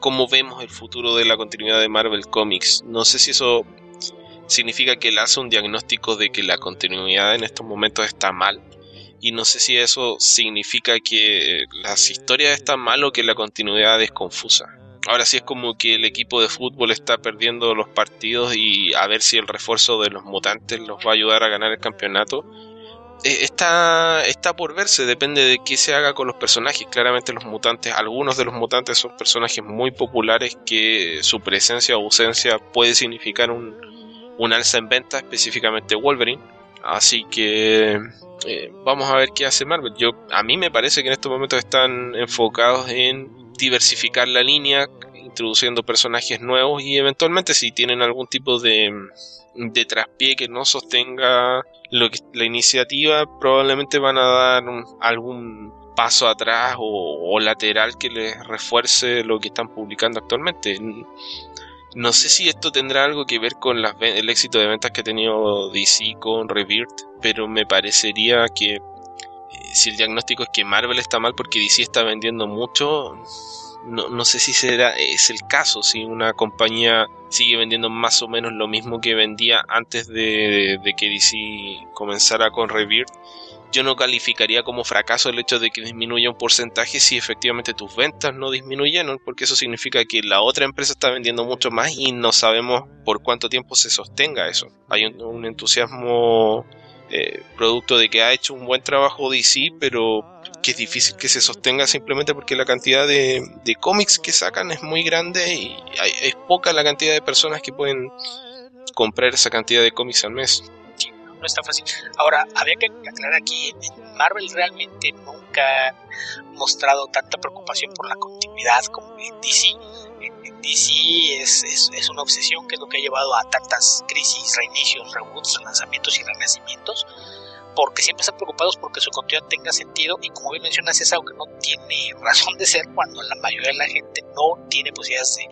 [0.00, 2.84] cómo vemos el futuro de la continuidad de Marvel Comics.
[2.84, 3.64] No sé si eso
[4.46, 8.62] significa que él hace un diagnóstico de que la continuidad en estos momentos está mal.
[9.20, 14.00] Y no sé si eso significa que las historias están mal o que la continuidad
[14.02, 14.76] es confusa
[15.06, 19.06] ahora sí es como que el equipo de fútbol está perdiendo los partidos y a
[19.06, 22.44] ver si el refuerzo de los mutantes los va a ayudar a ganar el campeonato.
[23.26, 26.86] Eh, está, está por verse, depende de qué se haga con los personajes.
[26.88, 32.04] Claramente los mutantes, algunos de los mutantes son personajes muy populares que su presencia o
[32.04, 33.74] ausencia puede significar un,
[34.38, 36.40] un alza en venta, específicamente Wolverine.
[36.84, 37.98] Así que
[38.46, 39.94] eh, vamos a ver qué hace Marvel.
[39.98, 44.88] Yo, a mí me parece que en estos momentos están enfocados en diversificar la línea,
[45.14, 48.94] introduciendo personajes nuevos y eventualmente si tienen algún tipo de,
[49.56, 54.64] de traspié que no sostenga lo que, la iniciativa, probablemente van a dar
[55.00, 60.78] algún paso atrás o, lateral que les refuerce lo que están publicando actualmente.
[61.94, 65.04] No sé si esto tendrá algo que ver con el éxito de ventas que ha
[65.04, 68.78] tenido DC con Rebirth, pero me parecería que
[69.72, 73.14] si el diagnóstico es que Marvel está mal porque DC está vendiendo mucho,
[73.86, 78.28] no, no, sé si será es el caso, si una compañía sigue vendiendo más o
[78.28, 83.12] menos lo mismo que vendía antes de, que DC comenzara con Rebirth.
[83.72, 87.96] Yo no calificaría como fracaso el hecho de que disminuya un porcentaje si efectivamente tus
[87.96, 92.12] ventas no disminuyeron, porque eso significa que la otra empresa está vendiendo mucho más y
[92.12, 94.68] no sabemos por cuánto tiempo se sostenga eso.
[94.88, 96.64] Hay un entusiasmo
[97.10, 100.24] eh, producto de que ha hecho un buen trabajo DC, pero
[100.62, 104.82] que es difícil que se sostenga simplemente porque la cantidad de, cómics que sacan es
[104.82, 105.76] muy grande y
[106.22, 108.10] es poca la cantidad de personas que pueden
[108.94, 110.64] comprar esa cantidad de cómics al mes.
[111.38, 111.84] no está fácil.
[112.16, 113.72] Ahora, había que aclarar aquí,
[114.16, 115.94] Marvel realmente nunca ha
[116.54, 119.76] mostrado tanta preocupación por la continuidad como DC
[120.66, 124.56] DC es, es, es, una obsesión que es lo que ha llevado a tantas crisis,
[124.56, 127.06] reinicios, reboots, lanzamientos y renacimientos,
[127.76, 131.26] porque siempre están preocupados porque su contenido tenga sentido y como bien mencionas es algo
[131.26, 135.36] que no tiene razón de ser cuando la mayoría de la gente no tiene posibilidades
[135.36, 135.46] de,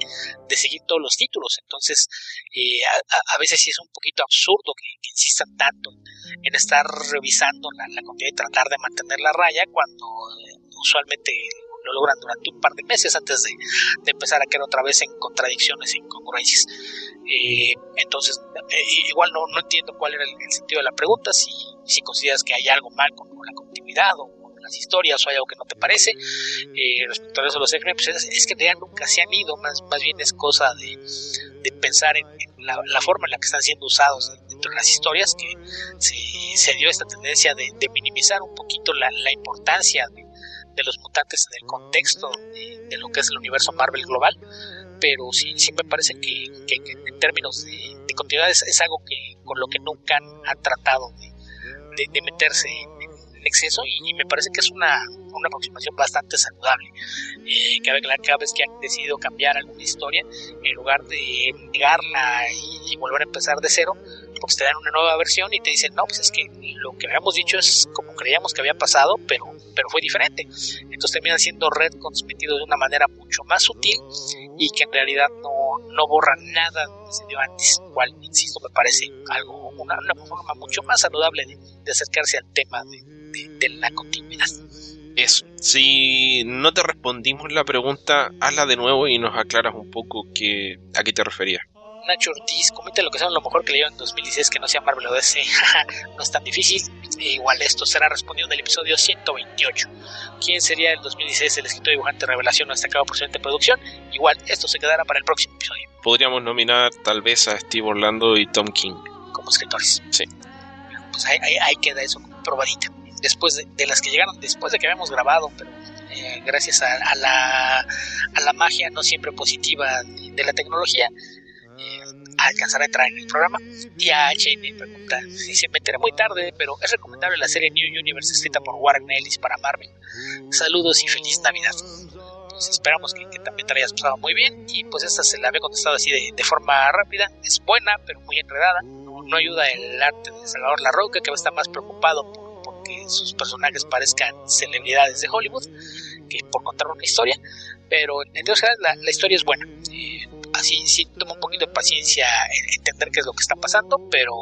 [0.49, 1.59] de seguir todos los títulos.
[1.63, 2.09] Entonces,
[2.53, 5.91] eh, a, a, veces sí es un poquito absurdo que, insistan tanto
[6.43, 10.07] en estar revisando la, la continuidad y tratar de mantener la raya cuando
[10.43, 11.31] eh, usualmente
[11.85, 13.51] lo logran durante un par de meses antes de,
[14.11, 16.67] empezar a caer otra vez en contradicciones e incongruencias.
[17.27, 18.41] Eh, entonces,
[18.71, 21.51] eh, igual no, entiendo cuál era el, sentido de la pregunta, si,
[21.85, 25.37] si consideras que hay algo mal con, la continuidad o con las historias o hay
[25.37, 26.13] algo que no te parece.
[26.13, 29.83] Eh, respecto a eso los X-Men, pues es, que ya nunca se han ido, más,
[29.91, 32.27] más bien es cosa de, pensar en,
[32.59, 35.53] la, forma en la que están siendo usados dentro de las historias, que
[35.99, 40.25] se, dio esta tendencia de, de minimizar un poquito la, la importancia de,
[40.75, 44.39] de los mutantes en el contexto de, lo que es el universo Marvel global,
[45.01, 49.67] pero sí, sí me parece que, en términos de, continuidad es, algo que con lo
[49.67, 55.49] que nunca han, tratado de, meterse en, exceso y, me parece que es una, una
[55.49, 56.89] aproximación bastante saludable.
[57.45, 60.23] Eh, cada, cada, vez que han decidido cambiar alguna historia,
[60.63, 62.45] en lugar de negarla
[62.87, 63.93] y volver a empezar de cero,
[64.47, 66.47] pues te dan una nueva versión y te dicen, no, pues es que
[66.77, 69.45] lo que habíamos dicho es como creíamos que había pasado, pero,
[69.75, 70.43] pero fue diferente.
[70.43, 73.97] Entonces terminan siendo retcons metidos de una manera mucho más sutil
[74.59, 78.71] y que en realidad no, no borran nada que se dio antes, cual, insisto, me
[78.71, 79.97] parece algo, una,
[80.27, 84.47] forma mucho más saludable de, acercarse al tema de, de la continuidad.
[85.17, 85.47] Eso.
[85.61, 90.79] Si no te respondimos la pregunta, hazla de nuevo y nos aclaras un poco que,
[90.95, 91.63] a qué te referías.
[92.07, 94.81] Nacho Ortiz, comenta lo que sea lo mejor que leyó en 2016 que no sea
[94.83, 95.43] Marvel o DC.
[96.17, 96.83] no es tan difícil.
[97.19, 99.89] E igual esto será respondido en el episodio 128.
[100.45, 103.81] ¿Quién sería el 2016 el escritor dibujante revelación o destacado por su producción?
[104.13, 105.89] Igual esto se quedará para el próximo episodio.
[106.03, 108.95] Podríamos nominar tal vez a Steve Orlando y Tom King.
[109.33, 110.03] Como escritores.
[110.11, 110.25] Sí.
[111.11, 112.89] Pues ahí, ahí, queda eso probadita.
[113.23, 115.71] Después de, las que llegaron después de que habíamos grabado, pero
[116.11, 121.09] eh, gracias a, la, a la magia no siempre positiva de, la tecnología,
[122.49, 123.59] alcanzar a entrar en el programa.
[123.99, 124.31] Y a
[124.61, 128.33] me pregunta si se me enteré muy tarde, pero es recomendable la serie New Universe
[128.33, 129.91] escrita por Warren Ellis para Marvel.
[130.51, 131.73] Saludos y feliz Navidad.
[132.51, 134.67] Pues esperamos que, también te hayas pasado muy bien.
[134.69, 137.31] Y pues esta se la había contestado así de, forma rápida.
[137.43, 138.81] Es buena, pero muy enredada.
[138.83, 143.33] No, ayuda el arte de Salvador La Roca, que está más preocupado por, que sus
[143.33, 145.65] personajes parezcan celebridades de Hollywood
[146.29, 147.37] que por contar una historia.
[147.89, 149.67] Pero en general la, la historia es buena.
[149.83, 150.27] así
[150.65, 154.33] sí toma un poquito de paciencia en entender qué es lo que está pasando, pero,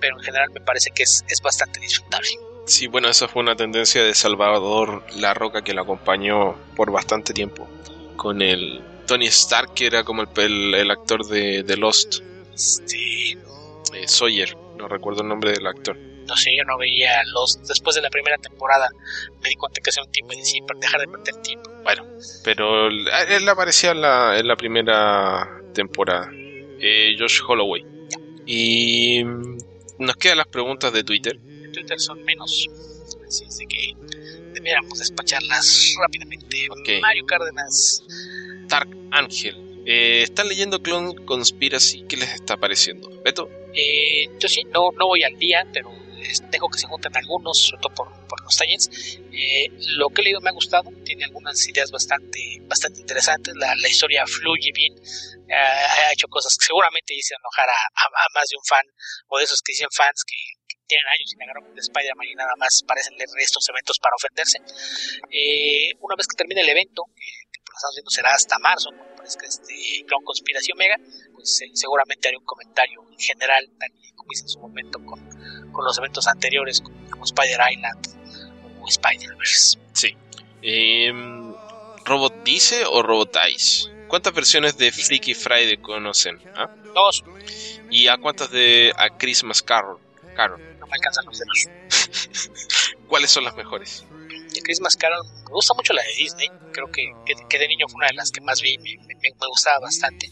[0.00, 2.28] pero en general me parece que es, es bastante disfrutable.
[2.66, 7.32] Sí, bueno, esa fue una tendencia de Salvador La Roca que la acompañó por bastante
[7.32, 7.68] tiempo.
[8.16, 12.22] Con el Tony Stark, que era como el, el, actor de, de, Lost.
[12.54, 13.38] Sí.
[13.94, 15.96] Eh, Sawyer, no recuerdo el nombre del actor.
[16.26, 17.66] No sé, yo no veía Lost.
[17.66, 18.88] Después de la primera temporada
[19.42, 21.70] me di cuenta que era un tiempo y decidí dejar de perder tiempo.
[21.82, 22.04] Bueno,
[22.44, 26.30] pero él aparecía en la, en la primera temporada.
[26.32, 27.84] Eh, Josh Holloway.
[28.44, 29.22] Y
[29.98, 31.38] nos quedan las preguntas de Twitter.
[31.72, 32.68] Twitter son menos.
[33.26, 33.94] Así que
[34.52, 36.68] deberíamos despacharlas rápidamente.
[37.00, 38.02] Mario Cárdenas.
[38.68, 39.82] Dark Ángel.
[39.86, 42.04] Eh, ¿Están leyendo Clone Conspiracy?
[42.08, 43.08] ¿Qué les está pareciendo?
[43.24, 43.48] ¿Beto?
[43.72, 45.92] Eh, yo sí, no, no voy al día, pero
[46.50, 48.90] dejo que se junten algunos, sobre todo por, por los talleres.
[49.32, 53.54] Eh, lo que he leído me ha gustado, tiene algunas ideas bastante, bastante interesantes.
[53.56, 54.94] La, la historia fluye bien,
[55.50, 58.84] ha hecho cosas que seguramente dicen enojar a, a, más de un fan,
[59.28, 60.36] o de esos que dicen fans que,
[60.86, 64.58] tienen años sin agarrar de Spider-Man y nada más parecen leer estos eventos para ofenderse.
[65.30, 68.90] Eh, una vez que termine el evento, que por lo estamos viendo será hasta marzo,
[69.16, 69.74] parece que este
[70.06, 70.96] Clone Conspiración Mega,
[71.34, 74.98] pues eh, seguramente haré un comentario en general, tal y como hice en su momento
[75.04, 75.18] con,
[75.76, 78.06] con los eventos anteriores, como, Spider Island
[78.80, 79.78] o Spider-Verse.
[79.92, 80.16] Sí.
[80.62, 81.54] Em,
[82.04, 83.90] ¿Robot Dice o Robot Ice?
[84.08, 86.40] ¿Cuántas versiones de Freaky Friday conocen?
[86.54, 86.70] ¿Ah?
[86.94, 87.24] Dos.
[87.90, 89.98] ¿Y a cuántas de A Christmas Carol?
[90.34, 92.96] Carol me alcanzan los dedos.
[93.08, 94.04] ¿Cuáles son las mejores?
[94.52, 96.48] De Christmas Carol me gusta mucho la de Disney.
[96.72, 97.12] Creo que,
[97.48, 98.78] que, de niño fue una de las que más vi.
[98.78, 100.30] Me, me, gustaba bastante.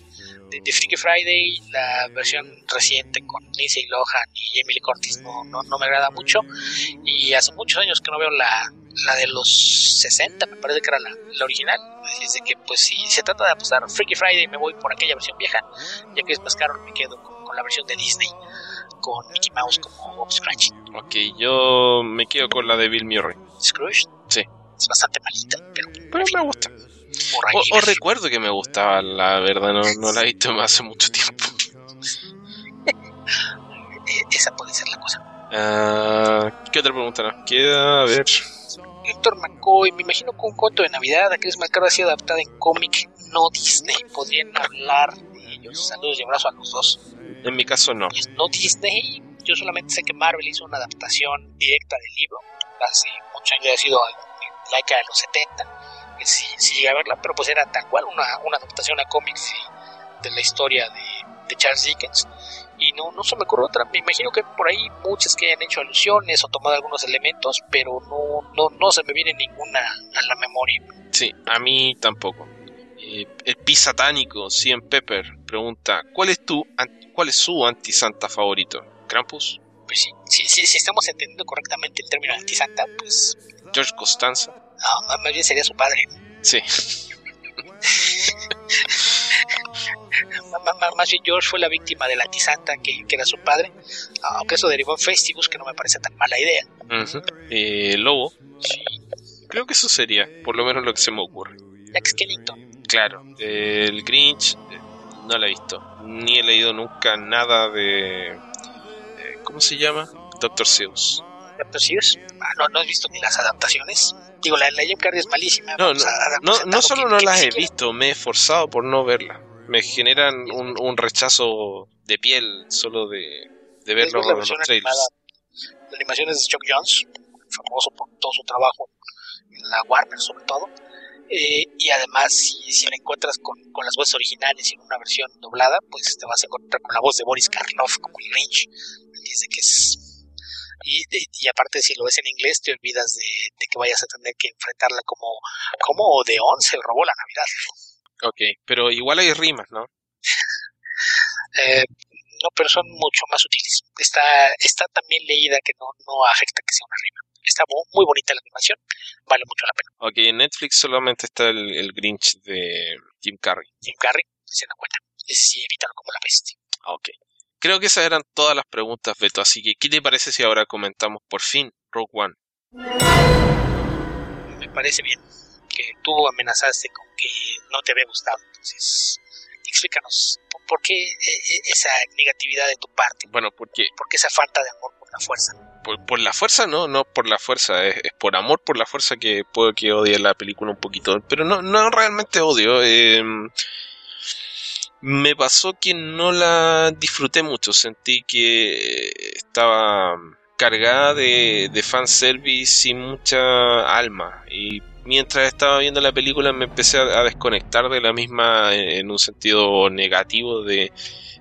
[0.51, 5.79] De, Freaky Friday, la versión reciente con Lindsay Lohan y Emily Curtis no, no, no,
[5.79, 6.41] me agrada mucho.
[7.05, 8.73] Y hace muchos años que no veo la,
[9.07, 11.79] la de los 60, me parece que era la, la original.
[12.23, 15.37] Así que, pues, si se trata de apostar Freaky Friday, me voy por aquella versión
[15.39, 15.61] vieja.
[16.09, 18.29] Ya que Christmas Carol me quedo con la versión de Disney
[19.05, 20.71] con Mickey Mouse como Bob Scratch.
[20.95, 23.37] Ok, yo me quedo con la de Bill Murray.
[23.61, 24.07] ¿Scrooge?
[24.29, 24.43] Sí.
[24.79, 26.71] Es bastante malita, pero, pero me gusta.
[27.73, 31.45] O, recuerdo que me gustaba, la verdad, no, no la he visto hace mucho tiempo.
[34.31, 35.21] Esa puede ser la cosa.
[35.55, 38.03] Uh, ¿Qué otra pregunta nos queda?
[38.03, 38.25] A ver.
[39.05, 42.59] Héctor McCoy, me imagino que un cuento de Navidad, Aquellos Macaro ha sido adaptada en
[42.59, 43.97] cómic, no Disney.
[44.13, 45.89] Podrían hablar de ellos.
[45.89, 47.01] Saludos y abrazos a los dos.
[47.45, 48.09] En mi caso no.
[48.37, 52.39] No Disney, yo solamente sé que Marvel hizo una adaptación directa del libro,
[52.91, 56.89] hace mucho años, ha sido en la década de los 70, que sí, sí llegué
[56.89, 59.53] a verla, pero pues era tal cual una, una adaptación a cómics
[60.23, 62.29] de la historia de, de, Charles Dickens.
[62.79, 63.85] Y no, no se me ocurre otra.
[63.85, 68.01] Me imagino que por ahí muchas que hayan hecho alusiones o tomado algunos elementos, pero
[68.01, 70.83] no, no, no se me viene ninguna a la memoria.
[71.13, 72.49] Sí, a mí tampoco.
[72.99, 76.67] Eh, el pisatánico, Cien Pepper, pregunta: ¿Cuál es tu
[77.15, 78.85] ¿Cuál es su antisanta favorito?
[79.07, 79.61] ¿Krampus?
[79.87, 83.39] Pues sí, si, estamos entendiendo correctamente el término antisanta, pues...
[83.73, 84.64] George Costanza.
[84.85, 86.07] No, más bien sería su padre.
[86.43, 86.61] Sí.
[90.97, 93.73] más bien George fue la víctima del antisanta que, que era su padre,
[94.37, 96.65] aunque eso derivó en Festivus, que no me parece tan mala idea.
[97.51, 98.33] eh, Lobo.
[98.61, 98.83] Sí.
[99.49, 101.57] Creo que eso sería, por lo menos lo que se me ocurre.
[101.93, 102.83] Jack Skellington.
[102.89, 104.57] Claro, el Grinch,
[105.27, 105.83] no la he visto.
[106.03, 108.33] Ni he leído nunca nada de.
[108.33, 108.39] Eh,
[109.45, 110.09] ¿Cómo se llama?
[110.41, 111.23] Doctor Seuss.
[111.59, 112.19] Doctor Seuss.
[112.41, 114.15] Ah, no, no has visto ni las adaptaciones.
[114.43, 115.77] Digo, la, la Jim Carrey es malísima.
[115.77, 119.41] No, no, no, solo no las he visto, me he esforzado por no verlas.
[119.69, 123.49] Me generan un, un rechazo de piel solo de,
[123.85, 125.09] de ver los, los trailers.
[125.91, 127.07] La animación es de Chuck Jones,
[127.51, 128.91] famoso por todo su trabajo
[129.51, 130.69] en la Warner sobre todo
[131.29, 134.99] eh, y además, si, si la encuentras con, con, las voces originales y en una
[134.99, 138.27] versión doblada, pues te vas a encontrar con la voz de Boris Karloff como el
[138.31, 138.69] Lynch.
[139.23, 139.99] Dice que es.
[140.85, 144.07] Y, y, aparte, si lo ves en inglés, te olvidas de, de, que vayas a
[144.07, 145.41] tener que enfrentarla como,
[145.81, 147.49] como de once el robó la Navidad.
[148.29, 149.87] Ok, pero igual hay rimas, ¿no?
[151.65, 151.85] eh,
[152.43, 153.81] no, pero son mucho más útiles.
[153.99, 157.21] Está, está también leída que no, no afecta que sea una rima.
[157.43, 158.79] Está muy, bonita la animación,
[159.27, 159.91] vale mucho la pena.
[159.99, 163.69] Ok, en Netflix solamente está el, Grinch de Jim Carrey.
[163.81, 164.97] Jim Carrey, se da cuenta.
[165.27, 166.57] Es evítalo como la peste.
[166.87, 167.09] Ok.
[167.65, 169.41] Creo que esas eran todas las preguntas, Beto.
[169.41, 172.35] Así que, ¿qué te parece si ahora comentamos por fin Rogue One?
[174.59, 175.19] Me parece bien
[175.71, 177.27] que tú amenazaste con que
[177.73, 178.37] no te había gustado.
[178.49, 179.19] Entonces,
[179.67, 181.89] explícanos, ¿por qué eh, eh, esa
[182.19, 183.29] negatividad de tu parte?
[183.31, 183.87] Bueno, porque...
[183.97, 185.53] ¿Por qué esa falta de amor por la fuerza?
[186.07, 189.43] Por, la fuerza no, no por la fuerza, es, por amor por la fuerza que
[189.51, 192.83] puedo que odie la película un poquito, pero no, no realmente odio.
[192.83, 193.49] Em,
[195.05, 200.17] me pasó que no la disfruté mucho, sentí que estaba
[200.57, 204.45] cargada de, de fanservice sin mucha alma.
[204.51, 209.19] Y mientras estaba viendo la película me empecé a, desconectar de la misma en un
[209.19, 210.91] sentido negativo de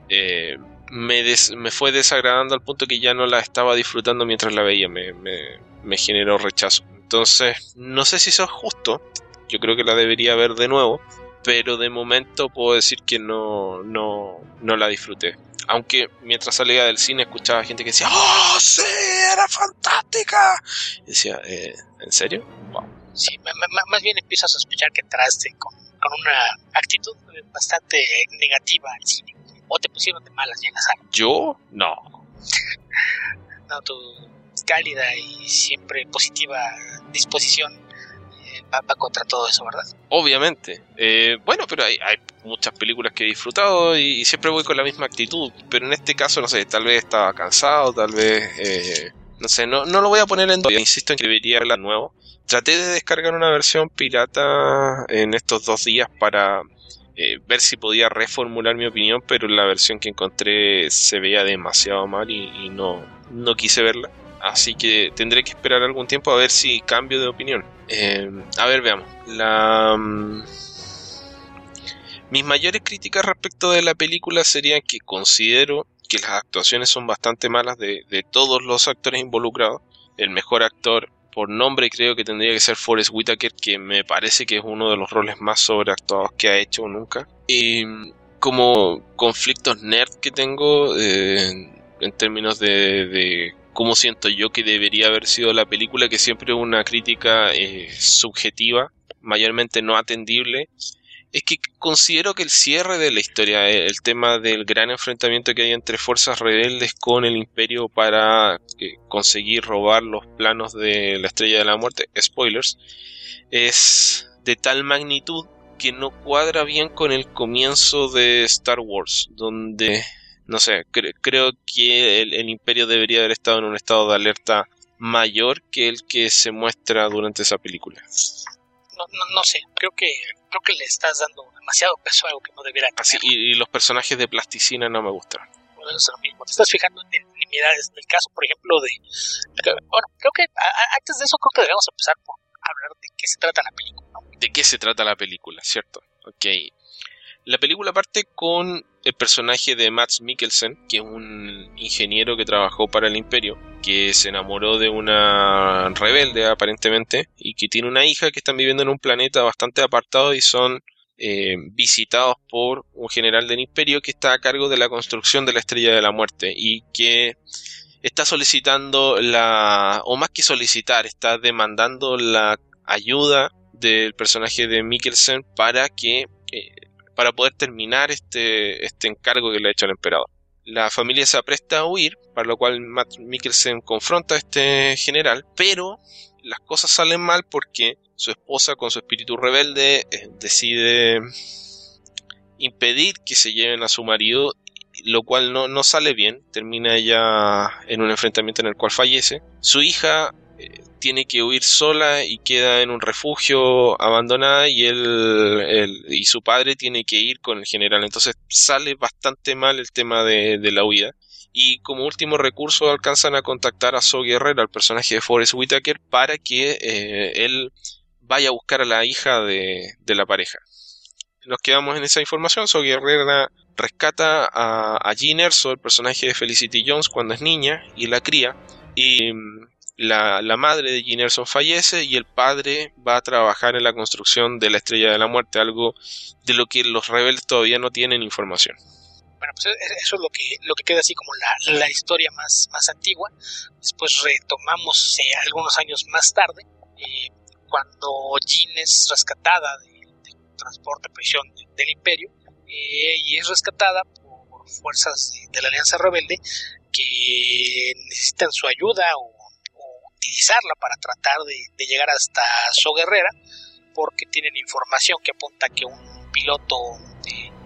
[0.09, 0.57] eh,
[0.91, 1.23] me,
[1.55, 4.89] me, fue desagradando al punto que ya no la estaba disfrutando mientras la veía.
[4.89, 6.83] Me, me, generó rechazo.
[6.95, 9.01] Entonces no sé si eso es justo.
[9.47, 10.99] Yo creo que la debería ver de nuevo
[11.43, 15.35] pero de momento puedo decir que no, no, no la disfruté.
[15.67, 18.81] Aunque mientras salía del cine escuchaba gente que decía, ¡Oh, sí!
[19.31, 20.61] ¡Era fantástica!
[21.05, 22.45] Y decía, eh, ¿en serio?
[22.71, 22.83] Wow.
[23.13, 23.37] Sí,
[23.87, 27.15] más bien empiezo a sospechar que entraste con, una actitud
[27.53, 28.03] bastante
[28.39, 29.35] negativa al cine.
[29.67, 31.01] O te pusieron de malas ya en la sala.
[31.11, 31.57] ¿Yo?
[31.71, 31.95] No.
[33.69, 33.93] no, tu
[34.65, 36.59] cálida y siempre positiva
[37.11, 37.82] disposición
[38.81, 39.83] va, contra todo eso, ¿verdad?
[40.09, 40.81] Obviamente.
[40.97, 44.83] Eh, bueno, pero hay, hay, muchas películas que he disfrutado y, siempre voy con la
[44.83, 45.51] misma actitud.
[45.69, 48.51] Pero en este caso, no sé, tal vez estaba cansado, tal vez...
[48.59, 50.79] Eh, no sé, no, no lo voy a poner en duda.
[50.79, 52.13] Insisto en que debería verla nuevo.
[52.45, 56.61] Traté de descargar una versión pirata en estos dos días para
[57.15, 62.07] eh, ver si podía reformular mi opinión, pero la versión que encontré se veía demasiado
[62.07, 64.09] mal y, no, no quise verla.
[64.43, 67.63] Así que tendré que esperar algún tiempo a ver si cambio de opinión.
[67.87, 69.07] Eh, a ver, veamos.
[69.25, 70.43] La, mm,
[72.29, 77.47] mis mayores críticas respecto de la película serían que considero que las actuaciones son bastante
[77.47, 79.81] malas de, todos los actores involucrados.
[80.17, 84.45] El mejor actor por nombre creo que tendría que ser Forrest Whitaker, que me parece
[84.45, 87.29] que es uno de los roles más sobreactuados que ha hecho nunca.
[87.47, 87.85] Y
[88.39, 91.71] como conflictos nerd que tengo eh,
[92.01, 96.59] en términos de, cómo siento yo que debería haber sido la película, que siempre es
[96.59, 98.91] una crítica eh, subjetiva,
[99.21, 100.69] mayormente no atendible,
[101.33, 105.55] es que considero que el cierre de la historia, eh, el tema del gran enfrentamiento
[105.55, 111.17] que hay entre fuerzas rebeldes con el imperio para eh, conseguir robar los planos de
[111.19, 112.77] la estrella de la muerte, spoilers,
[113.49, 115.45] es de tal magnitud
[115.79, 120.03] que no cuadra bien con el comienzo de Star Wars, donde,
[120.45, 124.67] no sé, creo que el imperio debería haber estado en un estado de alerta
[124.97, 128.01] mayor que el que se muestra durante esa película
[128.97, 130.07] no, no, sé, creo que
[130.49, 133.67] creo que le estás dando demasiado peso a algo que no debiera Así, y, los
[133.69, 135.41] personajes de plasticina no me gustan.
[135.75, 136.45] Bueno, es lo mismo.
[136.45, 137.89] Te estás fijando en nimiedades.
[137.89, 138.89] En el caso, por ejemplo, de.
[139.87, 143.37] Bueno, creo que antes de eso, creo que debemos empezar por hablar de qué se
[143.37, 144.07] trata la película.
[144.39, 146.01] De qué se trata la película, ¿cierto?
[146.25, 146.45] Ok.
[147.45, 152.87] La película parte con el personaje de Max Mikkelsen, que es un ingeniero que trabajó
[152.87, 158.31] para el Imperio, que se enamoró de una rebelde aparentemente, y que tiene una hija
[158.31, 160.81] que están viviendo en un planeta bastante apartado y son
[161.17, 165.53] eh, visitados por un general del Imperio que está a cargo de la construcción de
[165.53, 167.35] la Estrella de la Muerte y que
[168.01, 175.43] está solicitando la, o más que solicitar, está demandando la ayuda del personaje de Mikkelsen
[175.55, 176.27] para que
[177.15, 180.27] para poder terminar este, este encargo que le ha hecho el emperador.
[180.65, 185.45] La familia se apresta a huir, para lo cual Matt Mikkelsen confronta a este general,
[185.55, 185.99] pero
[186.41, 191.19] las cosas salen mal porque su esposa, con su espíritu rebelde, eh, decide
[192.57, 194.53] impedir que se lleven a su marido,
[195.03, 199.41] lo cual no, no sale bien, termina ella en un enfrentamiento en el cual fallece.
[199.59, 200.33] Su hija
[201.03, 206.77] tiene que huir sola y queda en un refugio abandonada y él, y su padre
[206.77, 208.05] tiene que ir con el general.
[208.05, 211.11] Entonces sale bastante mal el tema de, la huida.
[211.51, 215.99] Y como último recurso alcanzan a contactar a So Guerrero, al personaje de Forrest Whitaker,
[216.09, 217.73] para que eh, él
[218.21, 220.59] vaya a buscar a la hija de, la pareja.
[221.45, 222.69] Nos quedamos en esa información.
[222.69, 227.83] So Guerrero rescata a, a Jean Erso, el personaje de Felicity Jones, cuando es niña,
[227.97, 228.55] y la cría.
[228.95, 229.33] Y
[229.97, 234.69] la, madre de Ginerson fallece y el padre va a trabajar en la construcción de
[234.69, 235.93] la Estrella de la Muerte, algo
[236.45, 238.75] de lo que los rebeldes todavía no tienen información.
[239.37, 242.31] Bueno, pues e-, eso es lo que, lo que queda así como la, la historia
[242.31, 243.29] más, más antigua.
[243.77, 246.65] Después retomamos eh, algunos años más tarde,
[246.97, 247.29] eh,
[247.69, 251.41] cuando Jean es rescatada del de transporte prisión
[251.75, 252.31] del imperio
[252.67, 256.37] eh, y es rescatada por fuerzas de, la Alianza Rebelde
[256.91, 259.32] que necesitan su ayuda o,
[260.23, 262.41] utilizarla para tratar de, llegar hasta
[262.71, 263.29] So Guerrera
[263.93, 266.75] porque tienen información que apunta que un piloto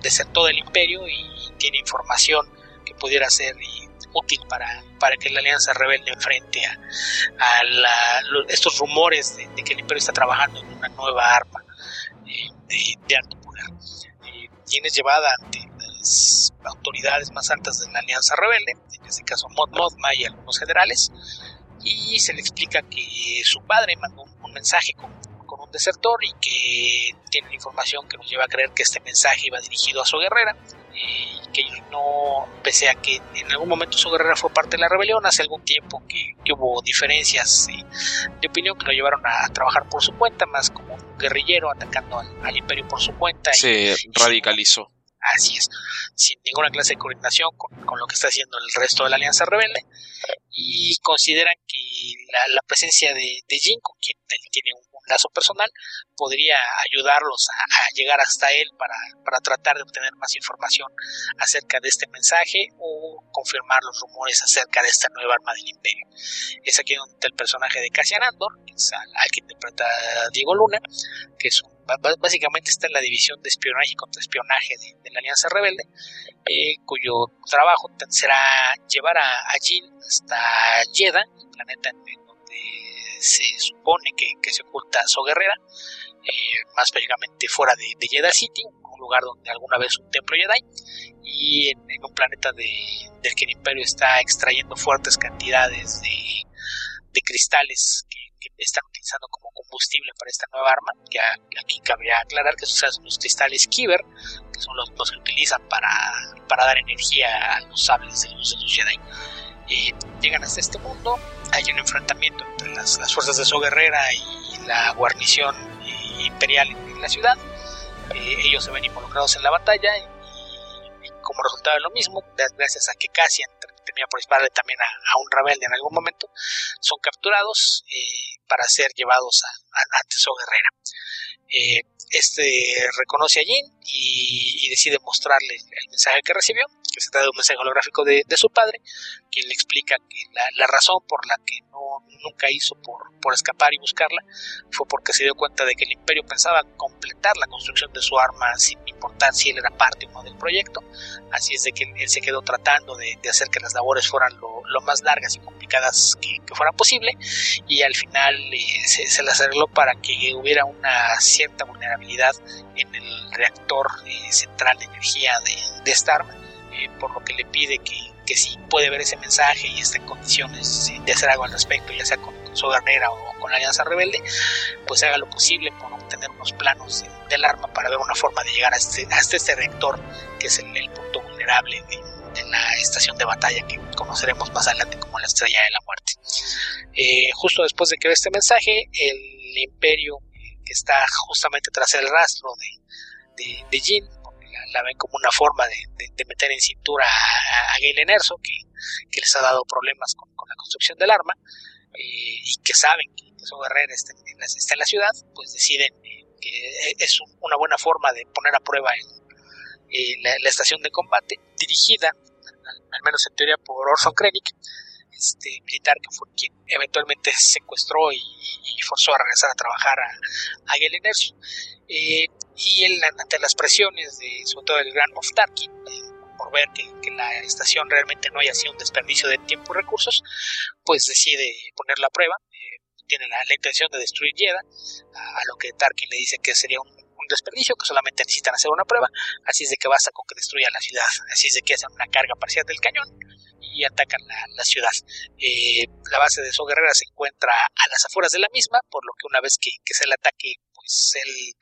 [0.01, 2.45] desertó del imperio y tiene información
[2.85, 3.55] que pudiera ser
[4.13, 6.77] útil para, para que la alianza rebelde enfrente a,
[7.39, 7.61] a
[8.49, 11.63] estos rumores de, que el imperio está trabajando en una nueva arma
[12.25, 13.65] eh, de, alto poder.
[14.25, 19.69] Eh, llevada ante las autoridades más altas de la alianza rebelde, en este caso Mod
[19.69, 21.11] Mothma y algunos generales,
[21.87, 25.11] y se le explica que su padre mandó un, mensaje con,
[25.45, 29.47] con, un desertor y que tiene información que nos lleva a creer que este mensaje
[29.47, 30.55] iba dirigido a su guerrera
[30.95, 34.89] y que no, pese a que en algún momento su guerrera fue parte de la
[34.89, 37.67] rebelión, hace algún tiempo que, hubo diferencias
[38.41, 42.19] de opinión que lo llevaron a, trabajar por su cuenta, más como un guerrillero atacando
[42.19, 43.51] al, imperio por su cuenta.
[43.53, 44.89] Se radicalizó.
[45.33, 45.67] Así es,
[46.15, 49.45] sin ninguna clase de coordinación con, lo que está haciendo el resto de la Alianza
[49.45, 49.85] Rebelde.
[50.51, 52.13] Y consideran que
[52.53, 54.17] la, presencia de, de Jin, con quien
[54.51, 54.86] tiene un,
[55.33, 55.69] personal,
[56.15, 56.57] podría
[56.89, 60.87] ayudarlos a, llegar hasta él para, para, tratar de obtener más información
[61.39, 66.05] acerca de este mensaje o confirmar los rumores acerca de esta nueva arma del imperio.
[66.63, 69.85] Es aquí donde el personaje de Cassian Andor, que es al, que interpreta
[70.31, 70.79] Diego Luna,
[71.39, 71.61] que es
[72.19, 75.83] básicamente está en la división de espionaje y contraespionaje de, la Alianza Rebelde,
[76.45, 77.13] eh, cuyo
[77.49, 80.37] trabajo será llevar a, a hasta
[80.93, 82.26] Jeddah, el planeta en,
[83.21, 85.55] se supone que, se oculta So Guerrera,
[86.23, 90.35] eh, más específicamente fuera de, de, Jeddah City, un lugar donde alguna vez un templo
[90.35, 90.59] Jedi,
[91.23, 92.67] y en, un planeta de,
[93.21, 96.43] del que el Imperio está extrayendo fuertes cantidades de,
[97.25, 98.17] cristales que,
[98.59, 101.19] están utilizando como combustible para esta nueva arma, que
[101.59, 104.01] aquí cabría aclarar que son los cristales Kyber,
[104.53, 105.89] que son los, que utilizan para,
[106.47, 108.99] para dar energía a los sables de luz de los Jedi
[110.21, 111.19] llegan hasta este mundo,
[111.51, 117.01] hay un enfrentamiento entre las, fuerzas de So Guerrera y la guarnición eh, imperial en,
[117.01, 117.37] la ciudad.
[118.15, 120.03] Eh, ellos se ven involucrados en la batalla y,
[121.21, 122.23] como resultado de lo mismo,
[122.57, 123.49] gracias a que Cassian
[123.85, 126.29] termina por dispararle también a, un rebelde en algún momento,
[126.79, 130.69] son capturados eh, para ser llevados a, a, Guerrera.
[132.09, 132.43] Este
[132.97, 136.67] reconoce a Jin y, decide mostrarle el mensaje que recibió
[136.97, 138.81] que se trata de un mensaje holográfico de, su padre,
[139.31, 140.17] quien le explica que
[140.57, 144.21] la, razón por la que no, nunca hizo por, por, escapar y buscarla
[144.71, 148.17] fue porque se dio cuenta de que el imperio pensaba completar la construcción de su
[148.17, 150.81] arma sin importar si él era parte o no del proyecto,
[151.31, 154.57] así es de que él se quedó tratando de, hacer que las labores fueran lo,
[154.81, 157.11] más largas y complicadas que, que fuera posible
[157.67, 162.35] y al final eh, se, las arregló para que hubiera una cierta vulnerabilidad
[162.75, 166.35] en el reactor eh, central de energía de, de esta arma
[166.77, 167.95] eh, por lo que le pide que,
[168.25, 171.91] que, si puede ver ese mensaje y está en condiciones de hacer algo al respecto,
[171.91, 174.21] ya sea con, su guerrera o con la Alianza Rebelde,
[174.85, 178.51] pues haga lo posible por obtener unos planos del arma para ver una forma de
[178.51, 179.99] llegar este, hasta este reactor,
[180.39, 181.97] que es el, punto vulnerable de,
[182.45, 186.13] la estación de batalla que conoceremos más adelante como la Estrella de la Muerte.
[186.93, 190.19] Eh, justo después de que ve este mensaje, el imperio
[190.67, 194.09] que está justamente tras el rastro de, de, de Jin
[194.73, 198.51] la ven como una forma de, meter en cintura a, a Galen Erso, que,
[199.19, 201.33] les ha dado problemas con, la construcción del arma,
[201.93, 206.93] eh, y que saben que, su guerrero está, en la ciudad, pues deciden eh, que
[206.99, 208.91] es una buena forma de poner a prueba
[210.21, 214.51] la, estación de combate, dirigida, al, menos en teoría, por Orson Krennic,
[215.17, 218.21] este militar que fue quien eventualmente secuestró y,
[218.87, 221.01] forzó a regresar a trabajar a, a Galen.
[221.89, 222.25] Eh,
[222.55, 225.71] y él, ante las presiones de sobre todo el gran Moff Tarkin,
[226.37, 230.21] por ver que, la estación realmente no haya sido un desperdicio de tiempo y recursos,
[230.83, 232.35] pues decide poner la prueba.
[232.51, 236.79] Eh, tiene la, intención de destruir Jeddah, a, lo que Tarkin le dice que sería
[236.79, 236.95] un,
[237.29, 239.09] desperdicio, que solamente necesitan hacer una prueba,
[239.43, 241.91] así es de que basta con que destruya la ciudad, así es de que hacen
[241.91, 243.19] una carga parcial del cañón
[243.73, 244.21] y atacan
[244.55, 244.91] la, ciudad.
[245.37, 249.05] Eh, la base de So Guerrera se encuentra a las afueras de la misma, por
[249.05, 250.55] lo que una vez que, que se el ataque
[250.87, 251.53] pues él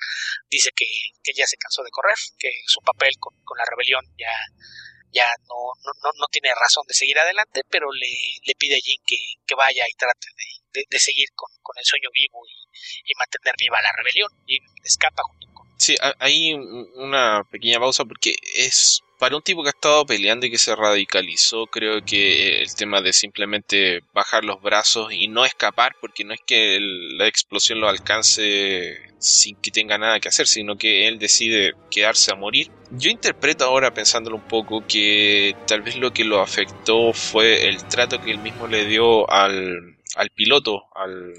[0.50, 0.86] dice que,
[1.34, 4.32] ya se cansó de correr, que su papel con, la rebelión ya,
[5.12, 8.08] ya no, no, no, tiene razón de seguir adelante, pero le,
[8.44, 10.28] le pide a Jin que, vaya y trate
[10.90, 14.30] de, seguir con, el sueño vivo y, mantener viva la rebelión.
[14.46, 15.80] Y escapa junto con...
[15.80, 20.52] Sí, hay una pequeña pausa porque es para un tipo que ha estado peleando y
[20.52, 25.96] que se radicalizó, creo que el tema de simplemente bajar los brazos y no escapar,
[26.00, 30.78] porque no es que la explosión lo alcance sin que tenga nada que hacer, sino
[30.78, 32.70] que él decide quedarse a morir.
[32.92, 37.84] Yo interpreto ahora, pensándolo un poco, que tal vez lo que lo afectó fue el
[37.88, 41.34] trato que él mismo le dio al, al piloto, al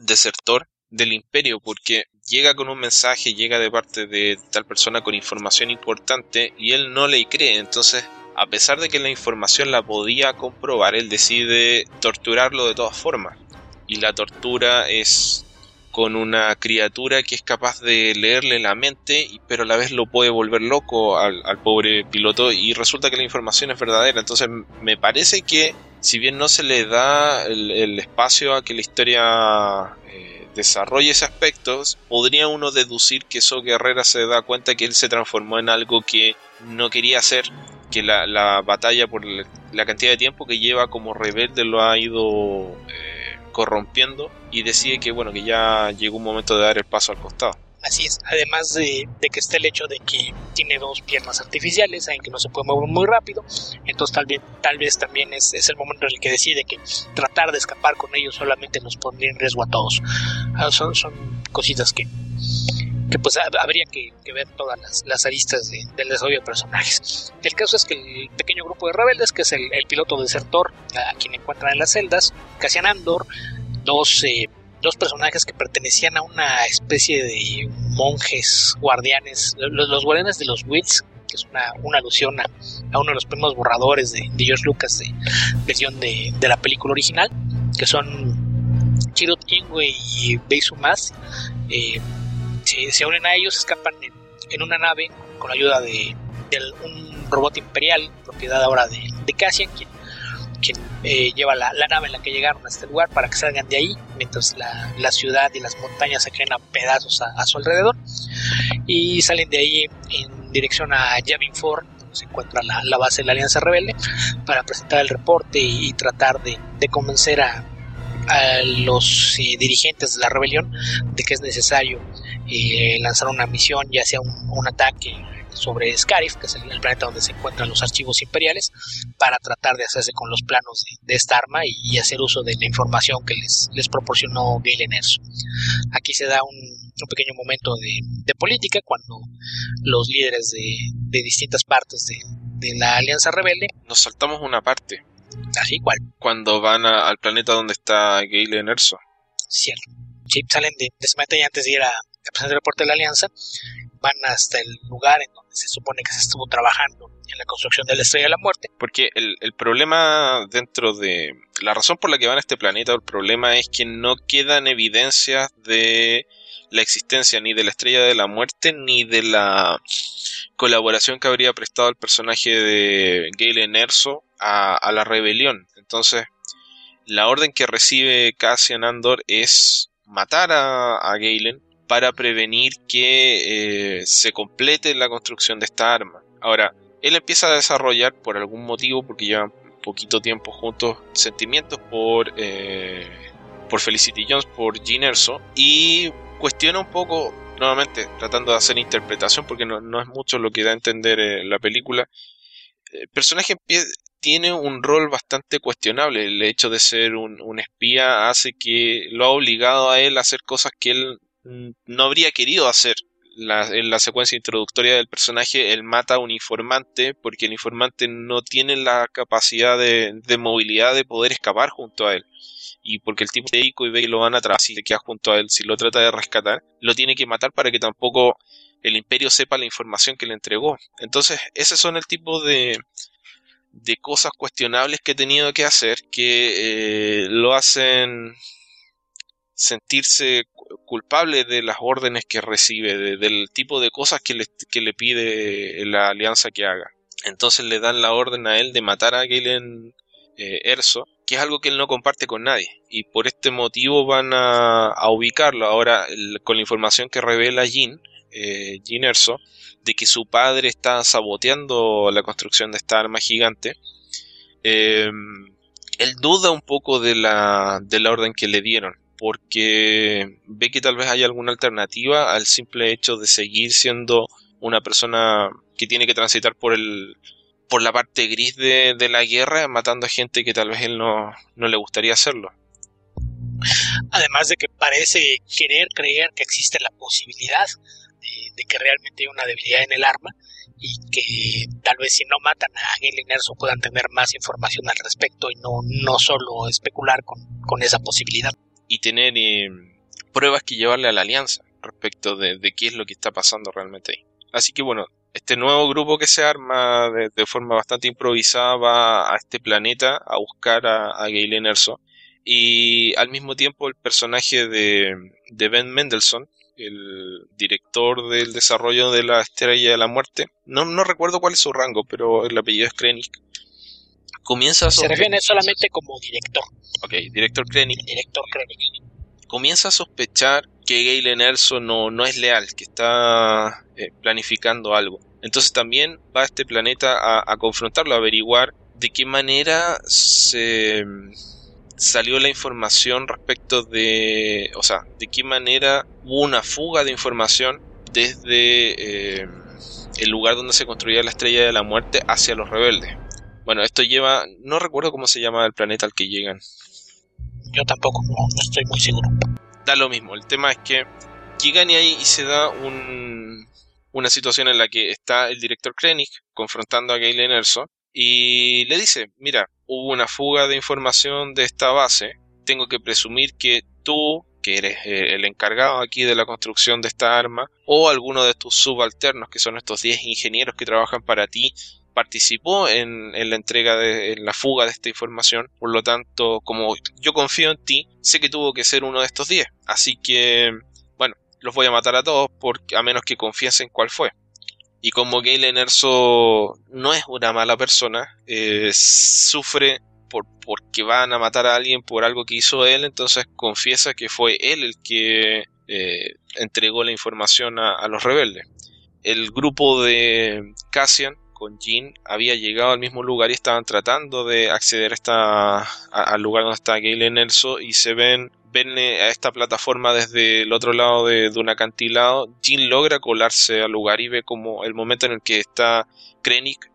[0.00, 5.14] desertor del imperio, porque llega con un mensaje, llega de parte de tal persona con
[5.14, 7.58] información importante y él no le cree.
[7.58, 8.04] Entonces,
[8.34, 13.38] a pesar de que la información la podía comprobar, él decide torturarlo de todas formas.
[13.86, 15.44] Y la tortura es
[15.92, 20.04] con una criatura que es capaz de leerle la mente, pero a la vez lo
[20.04, 24.20] puede volver loco al, pobre piloto y resulta que la información es verdadera.
[24.20, 24.48] Entonces
[24.82, 29.96] me parece que si bien no se le da el, espacio a que la historia
[30.08, 34.94] eh, desarrolle ese aspecto, podría uno deducir que So Guerrera se da cuenta que él
[34.94, 36.34] se transformó en algo que
[36.64, 37.44] no quería hacer,
[37.92, 42.76] que la, batalla por la cantidad de tiempo que lleva como rebelde lo ha ido...
[42.88, 43.16] Eh,
[43.56, 47.18] corrompiendo y decide que bueno que ya llegó un momento de dar el paso al
[47.18, 47.56] costado.
[47.86, 52.20] Así es, además de, que está el hecho de que tiene dos piernas artificiales, en
[52.20, 53.44] que no se puede mover muy rápido,
[53.84, 56.78] entonces tal vez, tal vez también es, es el momento en el que decide que
[57.14, 60.02] tratar de escapar con ellos solamente nos pondría en riesgo a todos.
[60.56, 61.12] Ah, son, son
[61.52, 62.08] cositas que,
[63.10, 67.32] que pues habría que, ver todas las, aristas del desarrollo de personajes.
[67.42, 71.16] El caso es que el pequeño grupo de rebeldes, que es el, piloto desertor, a
[71.16, 73.26] quien encuentran en las celdas, Cassian Andor,
[73.84, 74.48] dos, eh,
[74.86, 81.04] dos personajes que pertenecían a una especie de monjes guardianes, los, guardianes de los Wits,
[81.28, 82.46] que es una, una alusión a,
[82.98, 85.12] uno de los primeros borradores de, George Lucas de
[85.66, 87.28] versión de, de la película original,
[87.76, 88.46] que son
[89.12, 91.12] Chirrut Ingwe y Beisu Mas,
[91.68, 92.00] eh,
[92.64, 93.94] se, unen a ellos, escapan
[94.50, 96.16] en, una nave con la ayuda de,
[96.84, 99.88] un robot imperial, propiedad ahora de, de Cassian, quien,
[100.56, 103.68] quien eh, lleva la, nave en la que llegaron a este lugar para que salgan
[103.68, 107.96] de ahí, mientras la, ciudad y las montañas se caen a pedazos a, su alrededor.
[108.86, 113.26] Y salen de ahí en dirección a Yavin 4, donde se encuentra la, base de
[113.26, 113.94] la Alianza Rebelde,
[114.44, 116.58] para presentar el reporte y, tratar de,
[116.88, 117.64] convencer a,
[118.28, 120.72] a los eh, dirigentes de la rebelión
[121.14, 122.00] de que es necesario
[122.48, 125.14] eh, lanzar una misión, ya sea un, ataque
[125.56, 128.70] sobre Scarif, que es el, planeta donde se encuentran los archivos imperiales,
[129.18, 132.66] para tratar de hacerse con los planos de, esta arma y, hacer uso de la
[132.66, 135.20] información que les, les proporcionó Galen Erso.
[135.92, 139.16] Aquí se da un, pequeño momento de, política cuando
[139.82, 143.68] los líderes de, distintas partes de, la Alianza Rebelde.
[143.88, 145.04] Nos saltamos una parte.
[145.60, 145.98] Así, ¿cuál?
[146.18, 148.98] Cuando van al planeta donde está Galen Erso.
[149.48, 149.90] Cierto.
[150.28, 151.92] Sí, salen de, de ese y antes de ir a,
[152.44, 153.28] el reporte de la Alianza,
[154.00, 157.86] van hasta el lugar en donde se supone que se estuvo trabajando en la construcción
[157.86, 158.68] de la Estrella de la Muerte.
[158.78, 161.32] Porque el, el problema dentro de...
[161.62, 164.66] La razón por la que van a este planeta, el problema es que no quedan
[164.66, 166.26] evidencias de
[166.70, 169.80] la existencia ni de la Estrella de la Muerte ni de la
[170.56, 175.66] colaboración que habría prestado el personaje de Galen Erso a, a la rebelión.
[175.76, 176.24] Entonces,
[177.06, 184.06] la orden que recibe Cassian Andor es matar a, a Galen para prevenir que eh,
[184.06, 186.22] se complete la construcción de esta arma.
[186.40, 189.52] Ahora, él empieza a desarrollar por algún motivo, porque llevan
[189.82, 193.06] poquito tiempo juntos, sentimientos por, eh,
[193.70, 196.10] por Felicity Jones, por Jean Erso, y
[196.40, 200.70] cuestiona un poco, nuevamente, tratando de hacer interpretación, porque no, es mucho lo que da
[200.70, 202.08] a entender eh, la película.
[202.90, 203.54] El personaje
[204.18, 206.26] tiene un rol bastante cuestionable.
[206.26, 210.22] El hecho de ser un, un, espía hace que lo ha obligado a él a
[210.22, 211.18] hacer cosas que él
[211.86, 212.96] no habría querido hacer.
[213.38, 218.40] en la secuencia introductoria del personaje, él mata a un informante porque el informante no
[218.42, 222.24] tiene la capacidad de, movilidad de poder escapar junto a él.
[222.82, 225.32] Y porque el tipo de Ico y ve lo van atrás y se queda junto
[225.32, 228.38] a él, si lo trata de rescatar, lo tiene que matar para que tampoco
[228.82, 230.78] el imperio sepa la información que le entregó.
[230.98, 232.78] Entonces, ese son el tipo de,
[233.72, 238.34] de cosas cuestionables que he tenido que hacer que eh, lo hacen
[239.54, 240.44] sentirse
[240.84, 246.50] culpable de las órdenes que recibe, del tipo de cosas que le, pide la alianza
[246.50, 246.90] que haga.
[247.24, 249.94] Entonces le dan la orden a él de matar a Galen
[250.36, 252.82] eh, Erso, que es algo que él no comparte con nadie.
[252.88, 255.66] Y por este motivo van a, ubicarlo.
[255.66, 256.06] Ahora,
[256.44, 258.00] con la información que revela Jean,
[258.30, 259.38] eh, Jean Erso,
[259.82, 263.76] de que su padre está saboteando la construcción de esta arma gigante,
[264.62, 265.10] eh,
[265.98, 270.80] él duda un poco de la, de la orden que le dieron porque ve que
[270.80, 274.26] tal vez hay alguna alternativa al simple hecho de seguir siendo
[274.60, 277.16] una persona que tiene que transitar por el
[277.68, 281.32] por la parte gris de, la guerra, matando a gente que tal vez él no,
[281.56, 282.52] no le gustaría hacerlo.
[284.10, 287.66] Además de que parece querer creer que existe la posibilidad
[288.54, 290.30] de, que realmente hay una debilidad en el arma
[290.78, 294.96] y que tal vez si no matan a Galen Erso puedan tener más información al
[295.02, 298.52] respecto y no, no solo especular con, con esa posibilidad.
[298.88, 299.68] Y tener eh,
[300.32, 303.70] pruebas que llevarle a la alianza respecto de, de, qué es lo que está pasando
[303.70, 304.24] realmente ahí.
[304.52, 309.36] Así que bueno, este nuevo grupo que se arma de, forma bastante improvisada va a
[309.36, 312.00] este planeta a buscar a, a Galen Erso
[312.48, 319.24] y al mismo tiempo el personaje de, de Ben Mendelssohn, el director del desarrollo de
[319.24, 322.86] la Estrella de la Muerte, no, no recuerdo cuál es su rango, pero el apellido
[322.86, 323.32] es Krennic,
[324.46, 326.64] comienza Se refiere solamente como director.
[327.02, 327.98] Ok, director Krennic.
[328.04, 329.02] Director Krennic.
[329.48, 335.18] Comienza a sospechar que Galen Erso no, no es leal, que está eh, planificando algo.
[335.42, 341.04] Entonces también va a este planeta a, a confrontarlo, a averiguar de qué manera se
[341.96, 347.80] salió la información respecto de, o sea, de qué manera hubo una fuga de información
[348.12, 349.48] desde eh,
[350.18, 353.10] el lugar donde se construía la estrella de la muerte hacia los rebeldes.
[353.66, 356.60] Bueno, esto lleva, no recuerdo cómo se llama el planeta al que llegan.
[357.72, 359.28] Yo tampoco, no, estoy muy seguro.
[359.84, 361.04] Da lo mismo, el tema es que
[361.60, 363.66] llegan y ahí y se da un,
[364.12, 368.98] una situación en la que está el director Krennic confrontando a Galen Erso y le
[368.98, 372.34] dice, mira, hubo una fuga de información de esta base,
[372.64, 377.08] tengo que presumir que tú, que eres eh, el encargado aquí de la construcción de
[377.08, 381.48] esta arma, o alguno de tus subalternos, que son estos 10 ingenieros que trabajan para
[381.48, 381.74] ti,
[382.16, 385.68] participó en, la entrega de en la fuga de esta información.
[385.78, 389.26] Por lo tanto, como yo confío en ti, sé que tuvo que ser uno de
[389.26, 389.66] estos 10.
[389.84, 390.72] Así que,
[391.18, 392.48] bueno, los voy a matar a todos
[392.96, 394.30] a menos que confiesen cuál fue.
[395.02, 401.38] Y como Galen Erso no es una mala persona, eh, sufre por, porque van a
[401.38, 405.64] matar a alguien por algo que hizo él, entonces confiesa que fue él el que
[405.86, 408.66] eh, entregó la información a, los rebeldes.
[409.22, 414.70] El grupo de Cassian con Jean había llegado al mismo lugar y estaban tratando de
[414.70, 415.78] acceder esta,
[416.10, 420.72] al lugar donde está Galen Erso y se ven ven a esta plataforma desde el
[420.74, 425.24] otro lado de, un acantilado, Jean logra colarse al lugar y ve como el momento
[425.24, 426.06] en el que está
[426.42, 426.90] Krennic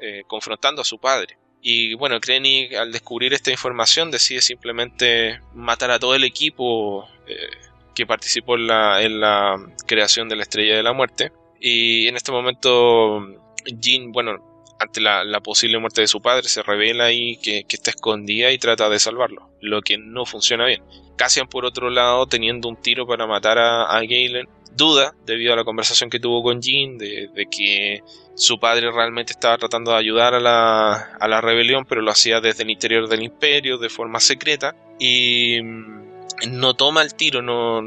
[0.00, 1.38] eh, confrontando a su padre.
[1.62, 7.48] Y bueno, Krennic al descubrir esta información decide simplemente matar a todo el equipo eh,
[7.94, 11.32] que participó en la creación de la Estrella de la Muerte.
[11.58, 17.04] Y en este momento Jean, bueno, ante la, posible muerte de su padre, se revela
[17.04, 20.82] ahí que, está escondida y trata de salvarlo, lo que no funciona bien.
[21.16, 25.64] Cassian, por otro lado, teniendo un tiro para matar a, Galen, duda, debido a la
[25.64, 28.02] conversación que tuvo con Jean, de, que
[28.34, 32.40] su padre realmente estaba tratando de ayudar a la, a la rebelión, pero lo hacía
[32.40, 36.04] desde el interior del imperio, de forma secreta, y mm,
[36.50, 37.80] no toma el tiro, no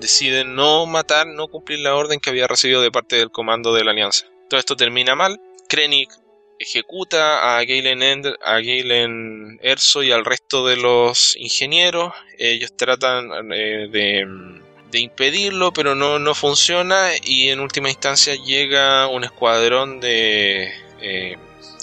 [0.00, 3.84] decide no matar, no cumplir la orden que había recibido de parte del comando de
[3.84, 4.26] la alianza.
[4.54, 6.12] Todo esto termina mal, Krennic
[6.60, 12.14] ejecuta a Galen, a Galen Erso y al resto de los ingenieros.
[12.38, 17.08] Ellos tratan eh, de, impedirlo, pero no, no funciona.
[17.24, 21.36] Y en última instancia llega un escuadrón de eh,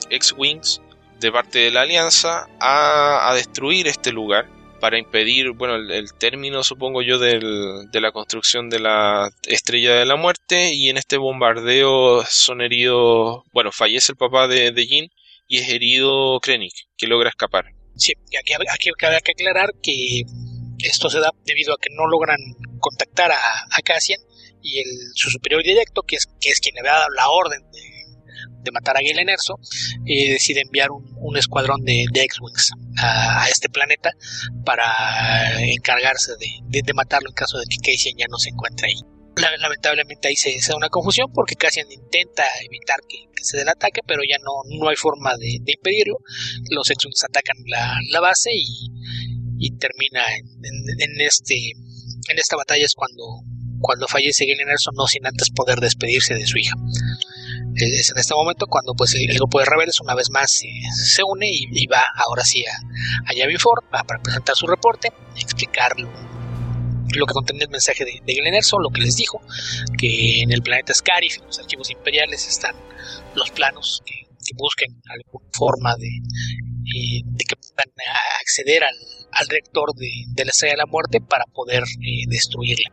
[0.09, 0.81] X-Wings
[1.19, 4.47] de parte de la Alianza a destruir este lugar
[4.81, 10.05] para impedir, bueno, el, término, supongo yo, del, de la construcción de la Estrella de
[10.05, 10.73] la Muerte.
[10.73, 15.09] Y en este bombardeo son heridos, bueno, fallece el papá de, de
[15.47, 17.65] y es herido Krennic, que logra escapar.
[17.95, 20.21] Sí, aquí, aquí cabe que aclarar que
[20.79, 22.39] esto se da debido a que no logran
[22.79, 24.19] contactar a, Cassian
[24.63, 27.90] y el, su superior directo, que es, que es quien le dado la orden de
[28.63, 29.59] de matar a Galen Erso,
[30.05, 34.11] eh, decide enviar un, escuadrón de, X-Wings a, este planeta
[34.65, 38.99] para encargarse de, matarlo en caso de que Cassian ya no se encuentre ahí.
[39.59, 44.01] Lamentablemente ahí se, da una confusión porque Cassian intenta evitar que, se dé el ataque,
[44.05, 46.17] pero ya no, no hay forma de, impedirlo.
[46.69, 51.55] Los X-Wings atacan la, base y, termina en, este,
[52.29, 53.23] en esta batalla es cuando,
[53.79, 56.75] cuando fallece Galen Erso, no sin antes poder despedirse de su hija
[57.75, 61.47] es en este momento cuando pues el grupo de rebeldes una vez más se une
[61.49, 66.09] y, va ahora sí a, a Ford para presentar su reporte, explicar lo,
[67.25, 69.41] que contiene el mensaje de, de lo que les dijo,
[69.97, 72.75] que en el planeta Scarif, en los archivos imperiales, están
[73.35, 74.15] los planos que,
[74.57, 77.89] busquen alguna forma de, eh, de que puedan
[78.41, 78.95] acceder al,
[79.31, 82.91] al reactor de, de, la estrella de la muerte para poder eh, destruirla.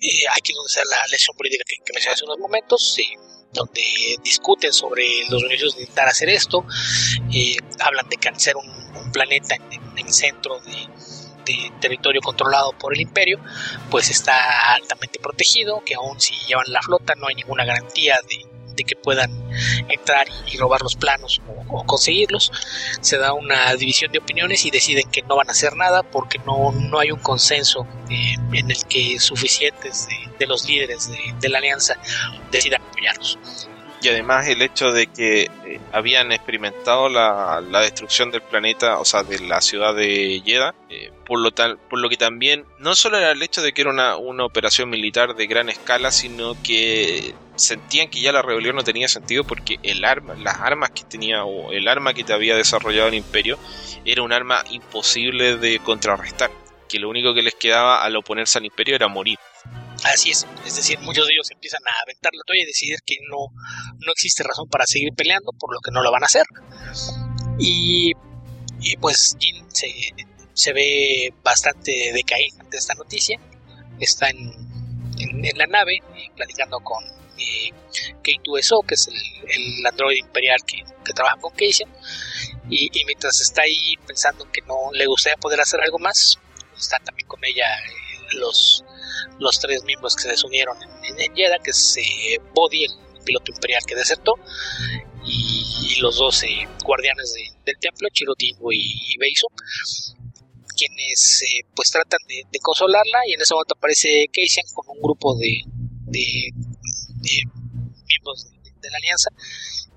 [0.00, 2.94] Eh, aquí donde está la lesión política que, que mencioné hace unos momentos,
[3.52, 3.82] donde
[4.22, 6.64] discuten sobre los beneficios de intentar hacer esto.
[7.32, 8.80] Eh, hablan de al ser un,
[9.12, 10.88] planeta en, el centro de,
[11.80, 13.40] territorio controlado por el imperio,
[13.90, 18.49] pues está altamente protegido, que aún si llevan la flota no hay ninguna garantía de,
[18.84, 19.30] que puedan
[19.88, 22.52] entrar y, robar los planos o, conseguirlos.
[23.00, 26.38] Se da una división de opiniones y deciden que no van a hacer nada porque
[26.38, 30.08] no, no hay un consenso eh, en el que suficientes
[30.38, 31.96] de, los líderes de, la alianza
[32.50, 33.38] decidan apoyarlos
[34.02, 39.22] y además el hecho de que eh, habían experimentado la, destrucción del planeta, o sea,
[39.22, 43.18] de la ciudad de Jeddah, eh, por, lo tal, por lo que también no solo
[43.18, 47.34] era el hecho de que era una, una operación militar de gran escala, sino que
[47.56, 51.44] sentían que ya la rebelión no tenía sentido porque el arma, las armas que tenía
[51.44, 53.58] o el arma que te había desarrollado el imperio
[54.04, 56.50] era un arma imposible de contrarrestar,
[56.88, 59.38] que lo único que les quedaba al oponerse al imperio era morir.
[60.04, 63.16] Así es, es decir, muchos de ellos empiezan a aventar la toalla y decidir que
[63.28, 63.48] no,
[63.98, 66.44] no existe razón para seguir peleando, por lo que no lo van a hacer.
[67.58, 68.12] Y,
[68.80, 69.92] y pues Jin se,
[70.54, 73.38] se, ve bastante decaído ante esta noticia.
[73.98, 74.52] Está en,
[75.18, 77.04] en, la nave eh, platicando con
[77.36, 77.70] eh,
[78.22, 81.84] K2SO, que es el, el androide imperial que, que, trabaja con Keisha.
[82.70, 86.38] Y, y, mientras está ahí pensando que no le gustaría poder hacer algo más,
[86.78, 88.82] están también con ella eh, los
[89.38, 93.82] los tres miembros que se desunieron en, en, que es eh, Body, el piloto imperial
[93.86, 94.34] que desertó,
[95.24, 96.42] y, los dos
[96.82, 97.34] guardianes
[97.66, 99.48] del templo, Chirotingo y, y Beiso,
[100.80, 105.36] quienes eh, pues tratan de, consolarla y en ese momento aparece Keisian con un grupo
[105.36, 105.60] de,
[108.08, 108.50] miembros
[108.80, 109.28] de, la alianza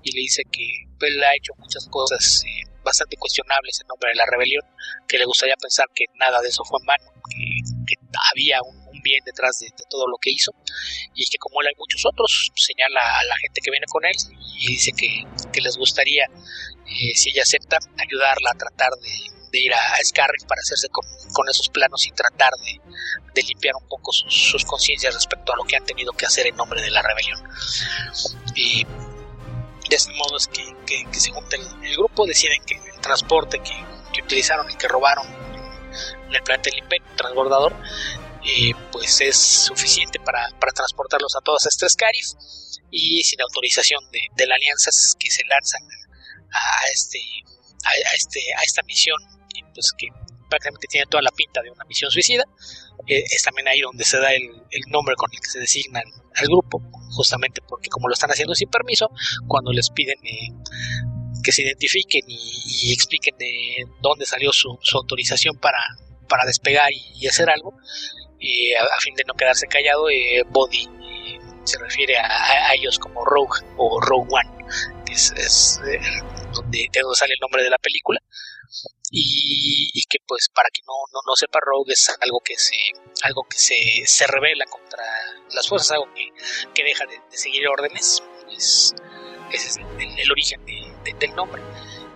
[0.02, 4.16] y le dice que él ha hecho muchas cosas eh, bastante cuestionables en nombre de
[4.16, 4.62] la rebelión,
[5.08, 7.04] que le gustaría pensar que nada de eso fue en vano,
[7.86, 7.94] que
[8.32, 8.83] había un
[9.24, 10.52] detrás de, todo lo que hizo
[11.14, 14.16] y que como él hay muchos otros, señala a la gente que viene con él
[14.60, 19.96] y dice que, les gustaría, eh, si ella acepta, ayudarla a tratar de, ir a,
[20.02, 21.04] Scarriff para hacerse con,
[21.48, 25.84] esos planos y tratar de, limpiar un poco sus, conciencias respecto a lo que han
[25.84, 27.40] tenido que hacer en nombre de la rebelión.
[28.54, 28.84] Y
[29.88, 34.70] de ese modo es que, se junta el, grupo, deciden que el transporte que, utilizaron
[34.70, 37.74] y que robaron en el planeta del Imperio, transbordador,
[38.92, 42.26] pues es suficiente para, transportarlos a todas estas Scarif
[42.90, 45.82] y sin autorización de, la alianza que se lanzan
[46.50, 47.20] a, este,
[47.84, 49.16] a, este, a esta misión
[49.74, 50.08] pues que
[50.48, 52.44] prácticamente tiene toda la pinta de una misión suicida.
[53.06, 54.50] Eh, es también ahí donde se da el,
[54.88, 56.04] nombre con el que se designan
[56.36, 56.80] al grupo
[57.10, 59.10] justamente porque como lo están haciendo sin permiso
[59.48, 60.48] cuando les piden eh,
[61.42, 65.78] que se identifiquen y, expliquen de dónde salió su, autorización para,
[66.28, 70.88] para despegar y, hacer algo, a, fin de no quedarse callado, eh, Body
[71.64, 74.64] se refiere a, ellos como Rogue o Rogue One,
[75.06, 76.00] que es, eh,
[76.52, 78.20] donde, de donde sale el nombre de la película.
[79.10, 82.76] Y, que pues para que no, no, sepa Rogue es algo que se
[83.22, 85.04] algo que se, se revela contra
[85.52, 86.28] las fuerzas algo que,
[86.74, 88.94] que deja de, seguir órdenes es,
[89.52, 91.62] ese es el, origen del nombre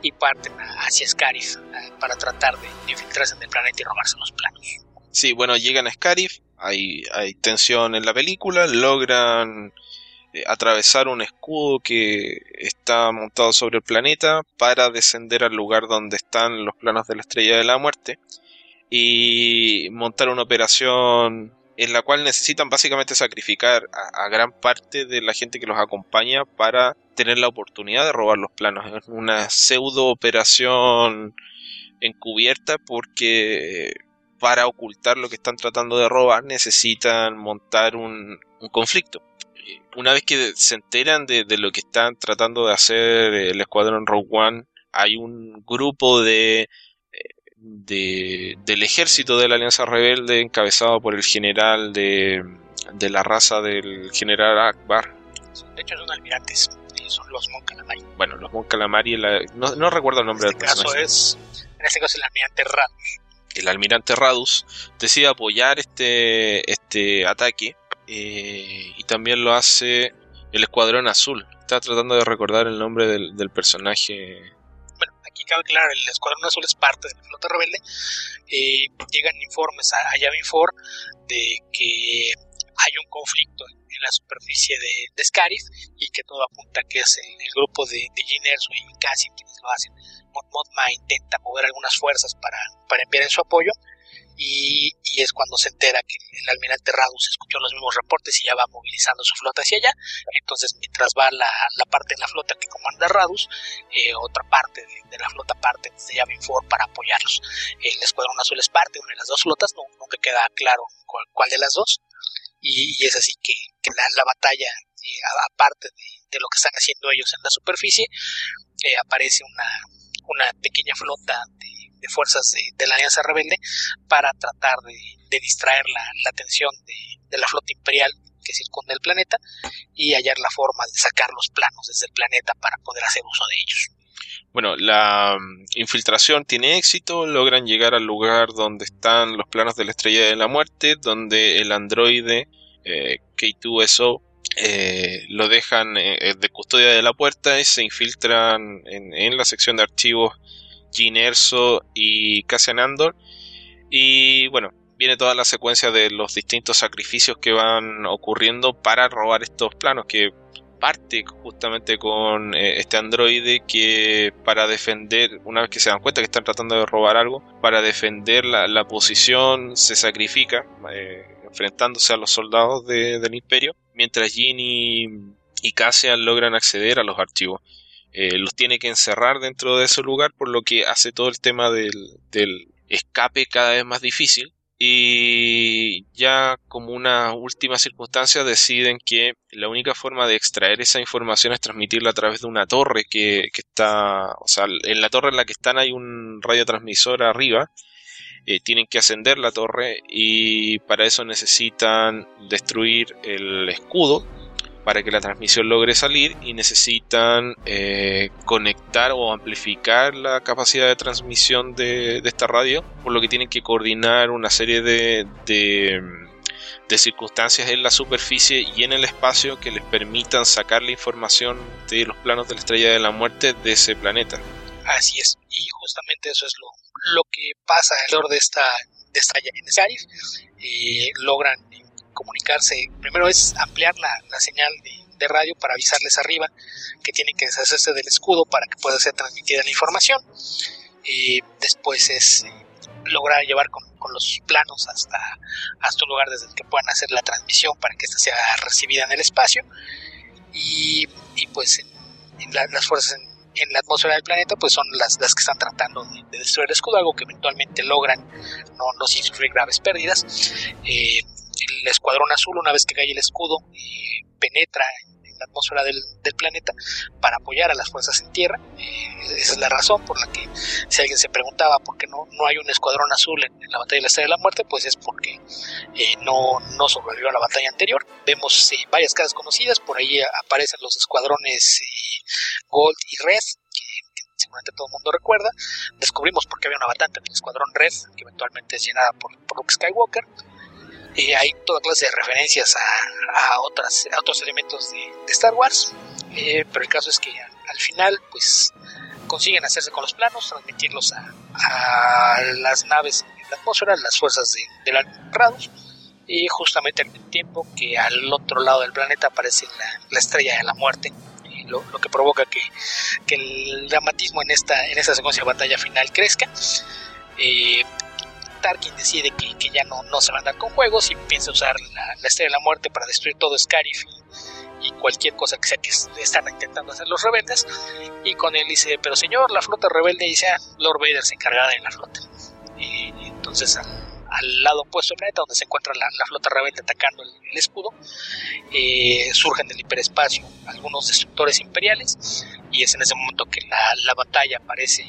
[0.03, 4.33] y parten hacia Scarif eh, para tratar de infiltrarse en el planeta y robarse los
[4.33, 4.67] planos.
[5.11, 9.73] Sí, bueno, llegan a Scarif, hay, hay tensión en la película, logran
[10.33, 16.17] eh, atravesar un escudo que está montado sobre el planeta para descender al lugar donde
[16.17, 18.19] están los planos de la estrella de la muerte
[18.91, 25.33] y montar una operación en la cual necesitan básicamente sacrificar a, gran parte de la
[25.33, 28.85] gente que los acompaña para tener la oportunidad de robar los planos.
[28.93, 31.37] Es una pseudo operación
[32.01, 33.93] encubierta porque
[34.41, 38.41] para ocultar lo que están tratando de robar necesitan montar un,
[38.73, 39.23] conflicto.
[39.97, 44.29] Una vez que se enteran de, lo que están tratando de hacer el escuadrón Rogue
[44.33, 46.69] One, hay un grupo de,
[47.61, 52.45] de, del ejército de la Alianza Rebelde encabezado por el general de,
[52.93, 55.15] de la raza del general Akbar.
[55.75, 56.71] De hecho son almirantes,
[57.09, 58.03] son los Mon Calamari.
[58.17, 59.17] Bueno, los Mon Calamari,
[59.55, 61.39] no, no, recuerdo el nombre este del caso Es,
[61.79, 63.21] en este caso el almirante Radus
[63.59, 64.67] el almirante Radus
[64.99, 67.77] decide apoyar este, este ataque
[68.07, 70.15] eh, y también lo hace
[70.53, 71.47] el Escuadrón Azul.
[71.61, 74.41] Está tratando de recordar el nombre del, personaje.
[75.49, 77.79] Cabe aclarar, el Escuadrón Azul es parte de la flota rebelde.
[78.47, 80.77] Eh, llegan informes a, Yavin 4
[81.27, 82.33] de que
[82.77, 85.57] hay un conflicto en, la superficie de, de,
[85.97, 89.93] y que todo apunta que es el, grupo de, de y Cassian quienes lo hacen.
[90.33, 92.59] Mon intenta mover algunas fuerzas para,
[92.89, 93.73] para enviar en su apoyo
[94.39, 98.55] y, es cuando se entera que el almirante Radus escuchó los mismos reportes y ya
[98.55, 99.93] va movilizando su flota hacia allá.
[100.41, 101.51] Entonces, mientras va la,
[101.91, 103.49] parte de la flota que comanda Radus,
[103.91, 106.39] eh, otra parte de, la flota parte desde Yavin
[106.71, 107.43] para apoyarlos.
[107.83, 110.85] El Escuadrón Azul es parte de una de las dos flotas, no, nunca queda claro
[111.33, 112.01] cuál, de las dos.
[112.61, 113.55] Y, es así que,
[114.15, 114.71] la, batalla,
[115.03, 115.21] eh,
[115.51, 115.89] aparte
[116.31, 118.07] de, lo que están haciendo ellos en la superficie,
[118.85, 119.67] eh, aparece una,
[120.29, 123.57] una pequeña flota de de fuerzas de, la Alianza Rebelde
[124.09, 128.11] para tratar de, distraer la, atención de, la flota imperial
[128.45, 129.37] que circunda el planeta
[129.95, 133.45] y hallar la forma de sacar los planos desde el planeta para poder hacer uso
[133.47, 133.99] de ellos.
[134.53, 139.85] Bueno, la mm, infiltración tiene éxito, logran llegar al lugar donde están los planos de
[139.85, 142.49] la Estrella de la Muerte, donde el androide
[142.85, 144.23] eh, K2SO
[144.57, 149.45] eh, lo dejan eh, de custodia de la puerta y se infiltran en, en la
[149.45, 150.35] sección de archivos
[150.93, 153.17] Ginerso y Cassian Andor.
[153.91, 159.43] Y bueno, viene toda la secuencia de los distintos sacrificios que van ocurriendo para robar
[159.43, 160.31] estos planos que
[160.79, 166.21] parte justamente con eh, este androide que para defender, una vez que se dan cuenta
[166.21, 172.17] que están tratando de robar algo, para defender la, posición se sacrifica eh, enfrentándose a
[172.17, 175.09] los soldados del imperio, mientras Ginny
[175.63, 177.61] y Cassian logran acceder a los archivos.
[178.13, 181.41] Eh, los tiene que encerrar dentro de ese lugar, por lo que hace todo el
[181.41, 181.93] tema del,
[182.89, 184.53] escape cada vez más difícil.
[184.81, 191.53] Y ya como una última circunstancia deciden que la única forma de extraer esa información
[191.53, 195.37] es transmitirla a través de una torre que, está, o sea, en la torre en
[195.37, 197.73] la que están hay un radiotransmisor arriba,
[198.47, 204.25] eh, tienen que ascender la torre y para eso necesitan destruir el escudo
[204.89, 210.97] para que la transmisión logre salir y necesitan eh, conectar o amplificar la capacidad de
[210.97, 217.69] transmisión de, esta radio, por lo que tienen que coordinar una serie de, de, circunstancias
[217.69, 221.59] en la superficie y en el espacio que les permitan sacar la información
[221.91, 224.41] de los planos de la estrella de la muerte de ese planeta.
[224.87, 226.69] Así es, y justamente eso es lo,
[227.13, 228.65] lo que pasa alrededor de esta,
[229.13, 230.01] de esta en Scarif.
[230.61, 231.59] Eh, logran
[232.13, 236.47] comunicarse, primero es ampliar la, señal de, radio para avisarles arriba
[237.03, 240.23] que tienen que deshacerse del escudo para que pueda ser transmitida la información.
[241.05, 242.67] y después es eh,
[243.07, 245.19] lograr llevar con, los planos hasta,
[245.81, 249.05] hasta un lugar desde el que puedan hacer la transmisión para que ésta sea recibida
[249.05, 249.65] en el espacio.
[250.53, 251.07] Y,
[251.53, 251.85] pues
[252.53, 253.19] las fuerzas
[253.55, 256.73] en, la atmósfera del planeta pues son las, las que están tratando de, destruir el
[256.73, 258.25] escudo, algo que eventualmente logran
[258.77, 260.25] no, no sin sufrir graves pérdidas.
[260.85, 261.21] Eh,
[261.81, 266.03] el escuadrón azul, una vez que cae el escudo, eh, penetra en, la atmósfera del,
[266.37, 266.73] planeta
[267.21, 268.61] para apoyar a las fuerzas en tierra.
[268.77, 270.49] Eh, esa es la razón por la que,
[270.89, 273.99] si alguien se preguntaba por qué no, no hay un escuadrón azul en, la batalla
[273.99, 275.41] de la Estrella de la Muerte, pues es porque
[275.95, 278.05] eh, no, no sobrevivió a la batalla anterior.
[278.27, 281.83] Vemos varias casas conocidas, por ahí aparecen los escuadrones
[282.69, 283.41] Gold y Red,
[283.73, 285.51] que seguramente todo el mundo recuerda.
[285.99, 289.39] Descubrimos por qué había una batalla en el escuadrón Red, que eventualmente es llenada por,
[289.47, 290.25] por Luke Skywalker
[291.35, 295.93] hay toda clase de referencias a, otras, otros elementos de, Star Wars,
[296.35, 298.73] eh, pero el caso es que al final pues
[299.27, 304.91] consiguen hacerse con los planos, transmitirlos a, las naves en la atmósfera, las fuerzas de,
[304.91, 305.71] del Radus,
[306.27, 309.67] y justamente al tiempo que al otro lado del planeta aparece
[310.11, 311.13] la, estrella de la muerte,
[311.67, 312.61] lo, que provoca que,
[313.35, 316.49] el dramatismo en esta, en esta secuencia de batalla final crezca.
[317.39, 317.85] Eh,
[318.61, 321.51] Tarkin decide que, que, ya no, no se va a andar con juegos y piensa
[321.51, 324.05] usar la, estrella de la muerte para destruir todo Scarif
[324.83, 325.91] y, cualquier cosa que sea que
[326.23, 327.67] están intentando hacer los rebeldes.
[328.25, 331.69] Y con él dice, pero señor, la flota rebelde dice, ah, Lord Vader se encargará
[331.69, 332.21] de la flota.
[332.79, 337.57] Y, entonces al, lado opuesto del planeta, donde se encuentra la, flota rebelde atacando el,
[337.57, 337.91] escudo,
[338.73, 344.15] eh, surgen del hiperespacio algunos destructores imperiales y es en ese momento que la, la
[344.15, 345.03] batalla parece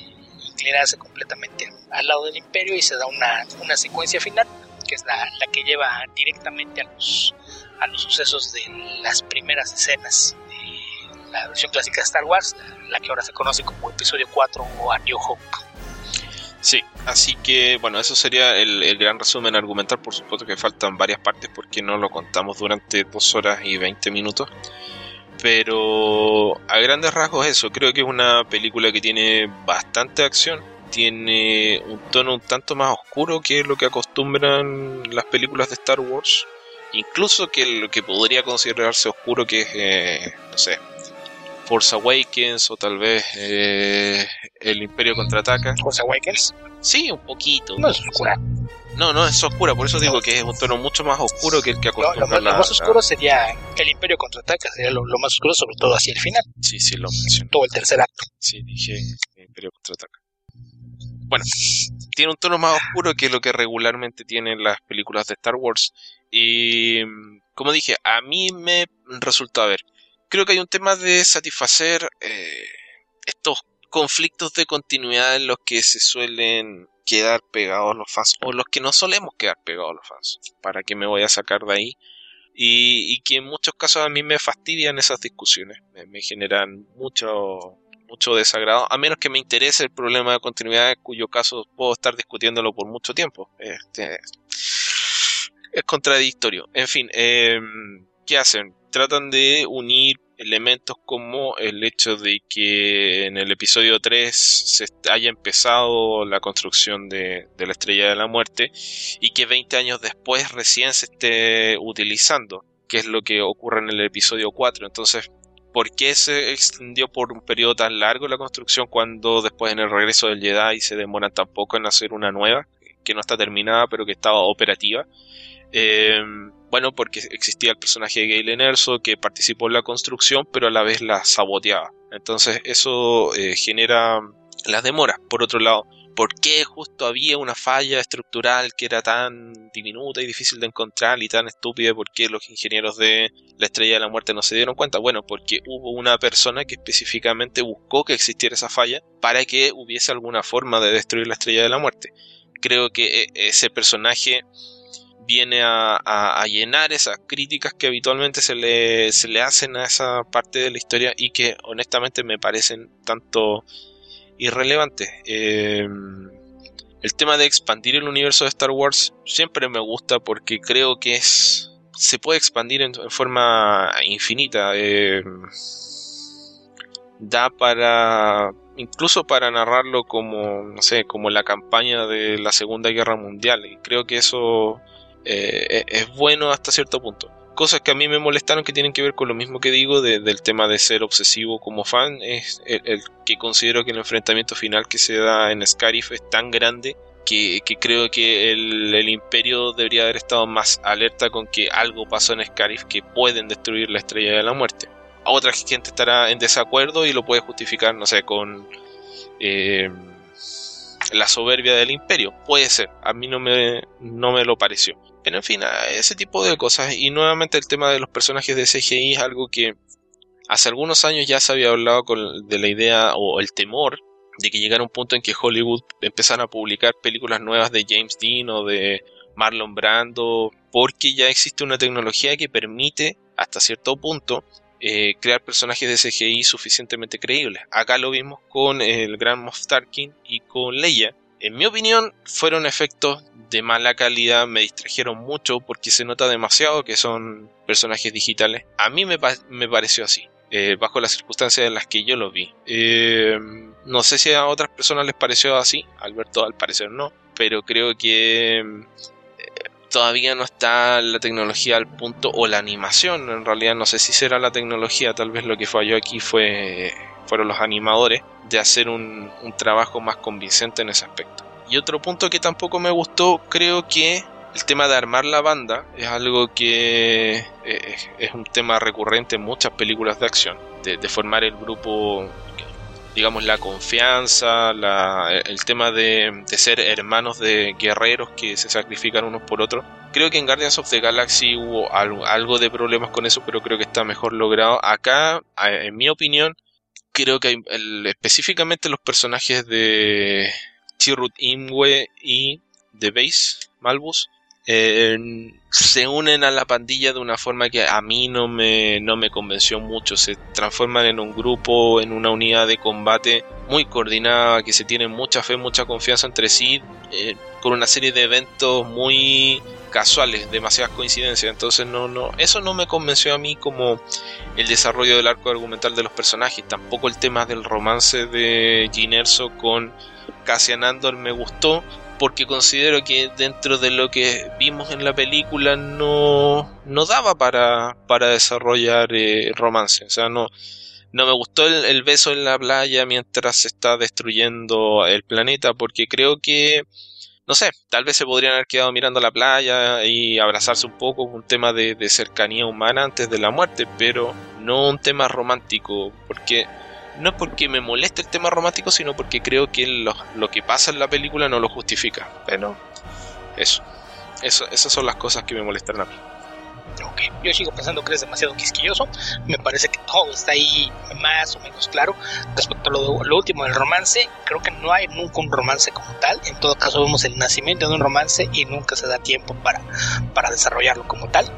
[0.60, 4.48] inclinarse completamente al lado del imperio y se da una, una secuencia final
[4.88, 7.36] que es la, la, que lleva directamente a los,
[7.80, 8.62] a los sucesos de
[9.04, 12.56] las primeras escenas de la versión clásica de Star Wars,
[12.90, 15.44] la, que ahora se conoce como episodio 4 o A New Hope.
[16.62, 20.00] Sí, así que bueno, eso sería el, el, gran resumen argumental.
[20.00, 24.12] Por supuesto que faltan varias partes porque no lo contamos durante 2 horas y 20
[24.12, 24.50] minutos.
[25.42, 30.60] Pero a grandes rasgos eso, creo que es una película que tiene bastante acción,
[30.90, 36.00] tiene un tono un tanto más oscuro que lo que acostumbran las películas de Star
[36.02, 36.46] Wars,
[36.94, 40.78] incluso que lo que podría considerarse oscuro que es, eh, no sé,
[41.70, 44.28] Force Awakens o tal vez eh,
[44.60, 45.76] El Imperio contraataca.
[45.80, 46.56] ¿Force Awakens?
[46.82, 47.78] Sí, un poquito.
[47.78, 48.36] No es oscura.
[49.00, 51.70] No, no, es oscura, por eso digo que es un tono mucho más oscuro que
[51.70, 53.48] el que acostumbra lo, más oscuro sería
[53.78, 56.44] el Imperio contraataca, sería lo, más oscuro, sobre todo hacia el final.
[56.62, 57.50] Sí, sí, lo mencioné.
[57.50, 58.26] Todo el tercer acto.
[58.38, 59.00] Sí, dije
[59.38, 60.20] el Imperio contraataca.
[61.30, 61.46] Bueno,
[62.14, 65.94] tiene un tono más oscuro que lo que regularmente tienen las películas de Star Wars.
[66.30, 67.02] Y,
[67.56, 68.86] como dije, a mí me
[69.22, 69.80] resulta, a ver,
[70.28, 72.66] creo que hay un tema de satisfacer eh,
[73.26, 78.66] estos conflictos de continuidad en los que se suelen quedar pegados los fans o los
[78.66, 80.40] que no solemos quedar pegados los fans.
[80.62, 81.98] ¿Para qué me voy a sacar de ahí?
[82.62, 85.78] Y, que en muchos casos a mí me fastidian esas discusiones,
[86.08, 87.78] me, generan mucho,
[88.10, 91.94] mucho desagrado, a menos que me interese el problema de continuidad, en cuyo caso puedo
[91.94, 93.50] estar discutiéndolo por mucho tiempo.
[93.60, 94.20] Este,
[95.72, 96.68] es contradictorio.
[96.74, 97.60] En fin, eh,
[98.28, 98.76] ¿qué hacen?
[98.92, 105.30] Tratan de unir elementos como el hecho de que en el episodio 3 se haya
[105.30, 108.72] empezado la construcción de, la estrella de la muerte
[109.20, 113.90] y que 20 años después recién se esté utilizando, que es lo que ocurre en
[113.90, 114.88] el episodio 4.
[114.88, 115.30] Entonces,
[115.74, 119.92] ¿por qué se extendió por un periodo tan largo la construcción cuando después en el
[119.92, 122.66] regreso del Jedi se demora tan poco en hacer una nueva,
[123.04, 125.06] que no está terminada pero que estaba operativa?
[125.74, 126.24] Eh,
[126.70, 130.72] bueno, porque existía el personaje de Galen Erso que participó en la construcción, pero a
[130.72, 131.92] la vez la saboteaba.
[132.12, 134.20] Entonces eso eh, genera
[134.66, 135.18] las demoras.
[135.30, 135.84] Por otro lado,
[136.16, 141.22] ¿por qué justo había una falla estructural que era tan diminuta y difícil de encontrar
[141.22, 141.94] y tan estúpida?
[141.94, 145.00] ¿Por qué los ingenieros de la Estrella de la Muerte no se dieron cuenta?
[145.00, 150.12] Bueno, porque hubo una persona que específicamente buscó que existiera esa falla para que hubiese
[150.12, 152.14] alguna forma de destruir la Estrella de la Muerte.
[152.62, 154.42] Creo que eh, ese personaje
[155.30, 160.58] viene a, llenar esas críticas que habitualmente se le, se le hacen a esa parte
[160.58, 163.64] de la historia y que honestamente me parecen tanto
[164.40, 165.08] irrelevantes.
[165.26, 166.32] Em,
[167.04, 171.14] el tema de expandir el universo de Star Wars siempre me gusta porque creo que
[171.14, 174.76] es se puede expandir en, forma infinita.
[174.76, 175.44] Em,
[177.20, 183.18] da para incluso para narrarlo como no sé como la campaña de la Segunda Guerra
[183.18, 184.82] Mundial creo que eso
[185.32, 187.32] eh, es bueno hasta cierto punto.
[187.54, 190.02] Cosas que a mí me molestaron que tienen que ver con lo mismo que digo
[190.02, 194.88] del tema de ser obsesivo como fan, es el, que considero que el enfrentamiento final
[194.88, 196.96] que se da en Scarif es tan grande
[197.26, 202.44] que, creo que el, imperio debería haber estado más alerta con que algo pasó en
[202.44, 204.88] Scarif que pueden destruir la estrella de la muerte.
[205.26, 208.68] Otra gente estará en desacuerdo y lo puede justificar, no sé, con...
[209.40, 209.92] Eh,
[211.14, 212.34] la soberbia del imperio.
[212.46, 214.98] Puede ser, a mí no me, no me lo pareció.
[215.24, 216.96] Pero en fin, ese tipo de cosas.
[216.96, 219.76] Y nuevamente el tema de los personajes de CGI es algo que
[220.48, 224.00] hace algunos años ya se había hablado con, de la idea o el temor
[224.40, 228.18] de que llegara un punto en que Hollywood empezara a publicar películas nuevas de James
[228.20, 229.04] Dean o de
[229.36, 234.44] Marlon Brando, porque ya existe una tecnología que permite hasta cierto punto
[234.82, 237.64] eh, crear personajes de CGI suficientemente creíbles.
[237.70, 241.14] Acá lo vimos con el Gran Moff Tarkin y con Leia.
[241.40, 246.84] En mi opinión, fueron efectos de mala calidad, me distrajeron mucho porque se nota demasiado
[246.84, 248.66] que son personajes digitales.
[248.78, 250.28] A mí me, pareció así.
[250.52, 252.54] Eh, bajo las circunstancias en las que yo lo vi.
[252.66, 253.40] Eh,
[253.86, 257.96] no sé si a otras personas les pareció así, Alberto al parecer no, pero creo
[257.96, 258.64] que
[259.90, 264.14] todavía no está la tecnología al punto o la animación en realidad no sé si
[264.14, 266.94] será la tecnología tal vez lo que falló aquí fue
[267.30, 272.30] fueron los animadores de hacer un, trabajo más convincente en ese aspecto y otro punto
[272.30, 274.24] que tampoco me gustó creo que
[274.56, 279.44] el tema de armar la banda es algo que eh, es, un tema recurrente en
[279.44, 282.28] muchas películas de acción de, formar el grupo
[283.16, 289.62] digamos, la confianza, el tema de, ser hermanos de guerreros que se sacrifican unos por
[289.62, 289.84] otros.
[290.14, 293.78] Creo que en Guardians of the Galaxy hubo algo, de problemas con eso, pero creo
[293.78, 294.80] que está mejor logrado.
[294.84, 296.56] Acá, en mi opinión,
[297.24, 297.62] creo que
[298.06, 300.50] específicamente los personajes de
[300.98, 302.62] Chirrut Imwe y
[302.94, 304.30] de Base Malbus
[304.68, 305.18] eh,
[305.72, 309.30] se unen a la pandilla de una forma que a mí no me, no me
[309.30, 310.16] convenció mucho.
[310.16, 315.12] Se transforman en un grupo, en una unidad de combate muy coordinada, que se tienen
[315.12, 316.82] mucha fe, mucha confianza entre sí,
[317.12, 321.52] eh, con una serie de eventos muy casuales, demasiadas coincidencias.
[321.52, 324.02] Entonces no, no, eso no me convenció a mí como
[324.58, 326.68] el desarrollo del arco argumental de los personajes.
[326.68, 329.94] Tampoco el tema del romance de Gin Erso con
[330.46, 331.84] Cassian Andor me gustó
[332.20, 337.96] porque considero que dentro de lo que vimos en la película no, no daba para,
[338.08, 340.04] para desarrollar eh, romance.
[340.06, 340.50] O sea, no,
[341.12, 346.08] no me gustó el, beso en la playa mientras se está destruyendo el planeta, porque
[346.08, 346.84] creo que
[347.50, 351.24] no sé, tal vez se podrían haber quedado mirando la playa y abrazarse un poco,
[351.24, 356.68] un tema de, cercanía humana antes de la muerte, pero no un tema romántico, porque
[357.18, 360.62] no es porque me moleste el tema romántico, sino porque creo que lo, lo que
[360.62, 362.30] pasa en la película no lo justifica.
[362.46, 362.78] Pero
[363.58, 363.82] eso,
[364.44, 366.29] eso, esas son las cosas que me molestan a mí
[367.44, 369.08] yo sigo pensando que eres demasiado quisquilloso.
[369.46, 370.92] Me parece que todo está ahí
[371.22, 372.16] más o menos claro.
[372.56, 376.40] Respecto a lo, último del romance, creo que no hay nunca un romance como tal.
[376.46, 379.82] En todo caso, vemos el nacimiento de un romance y nunca se da tiempo para,
[380.34, 381.52] para desarrollarlo como tal.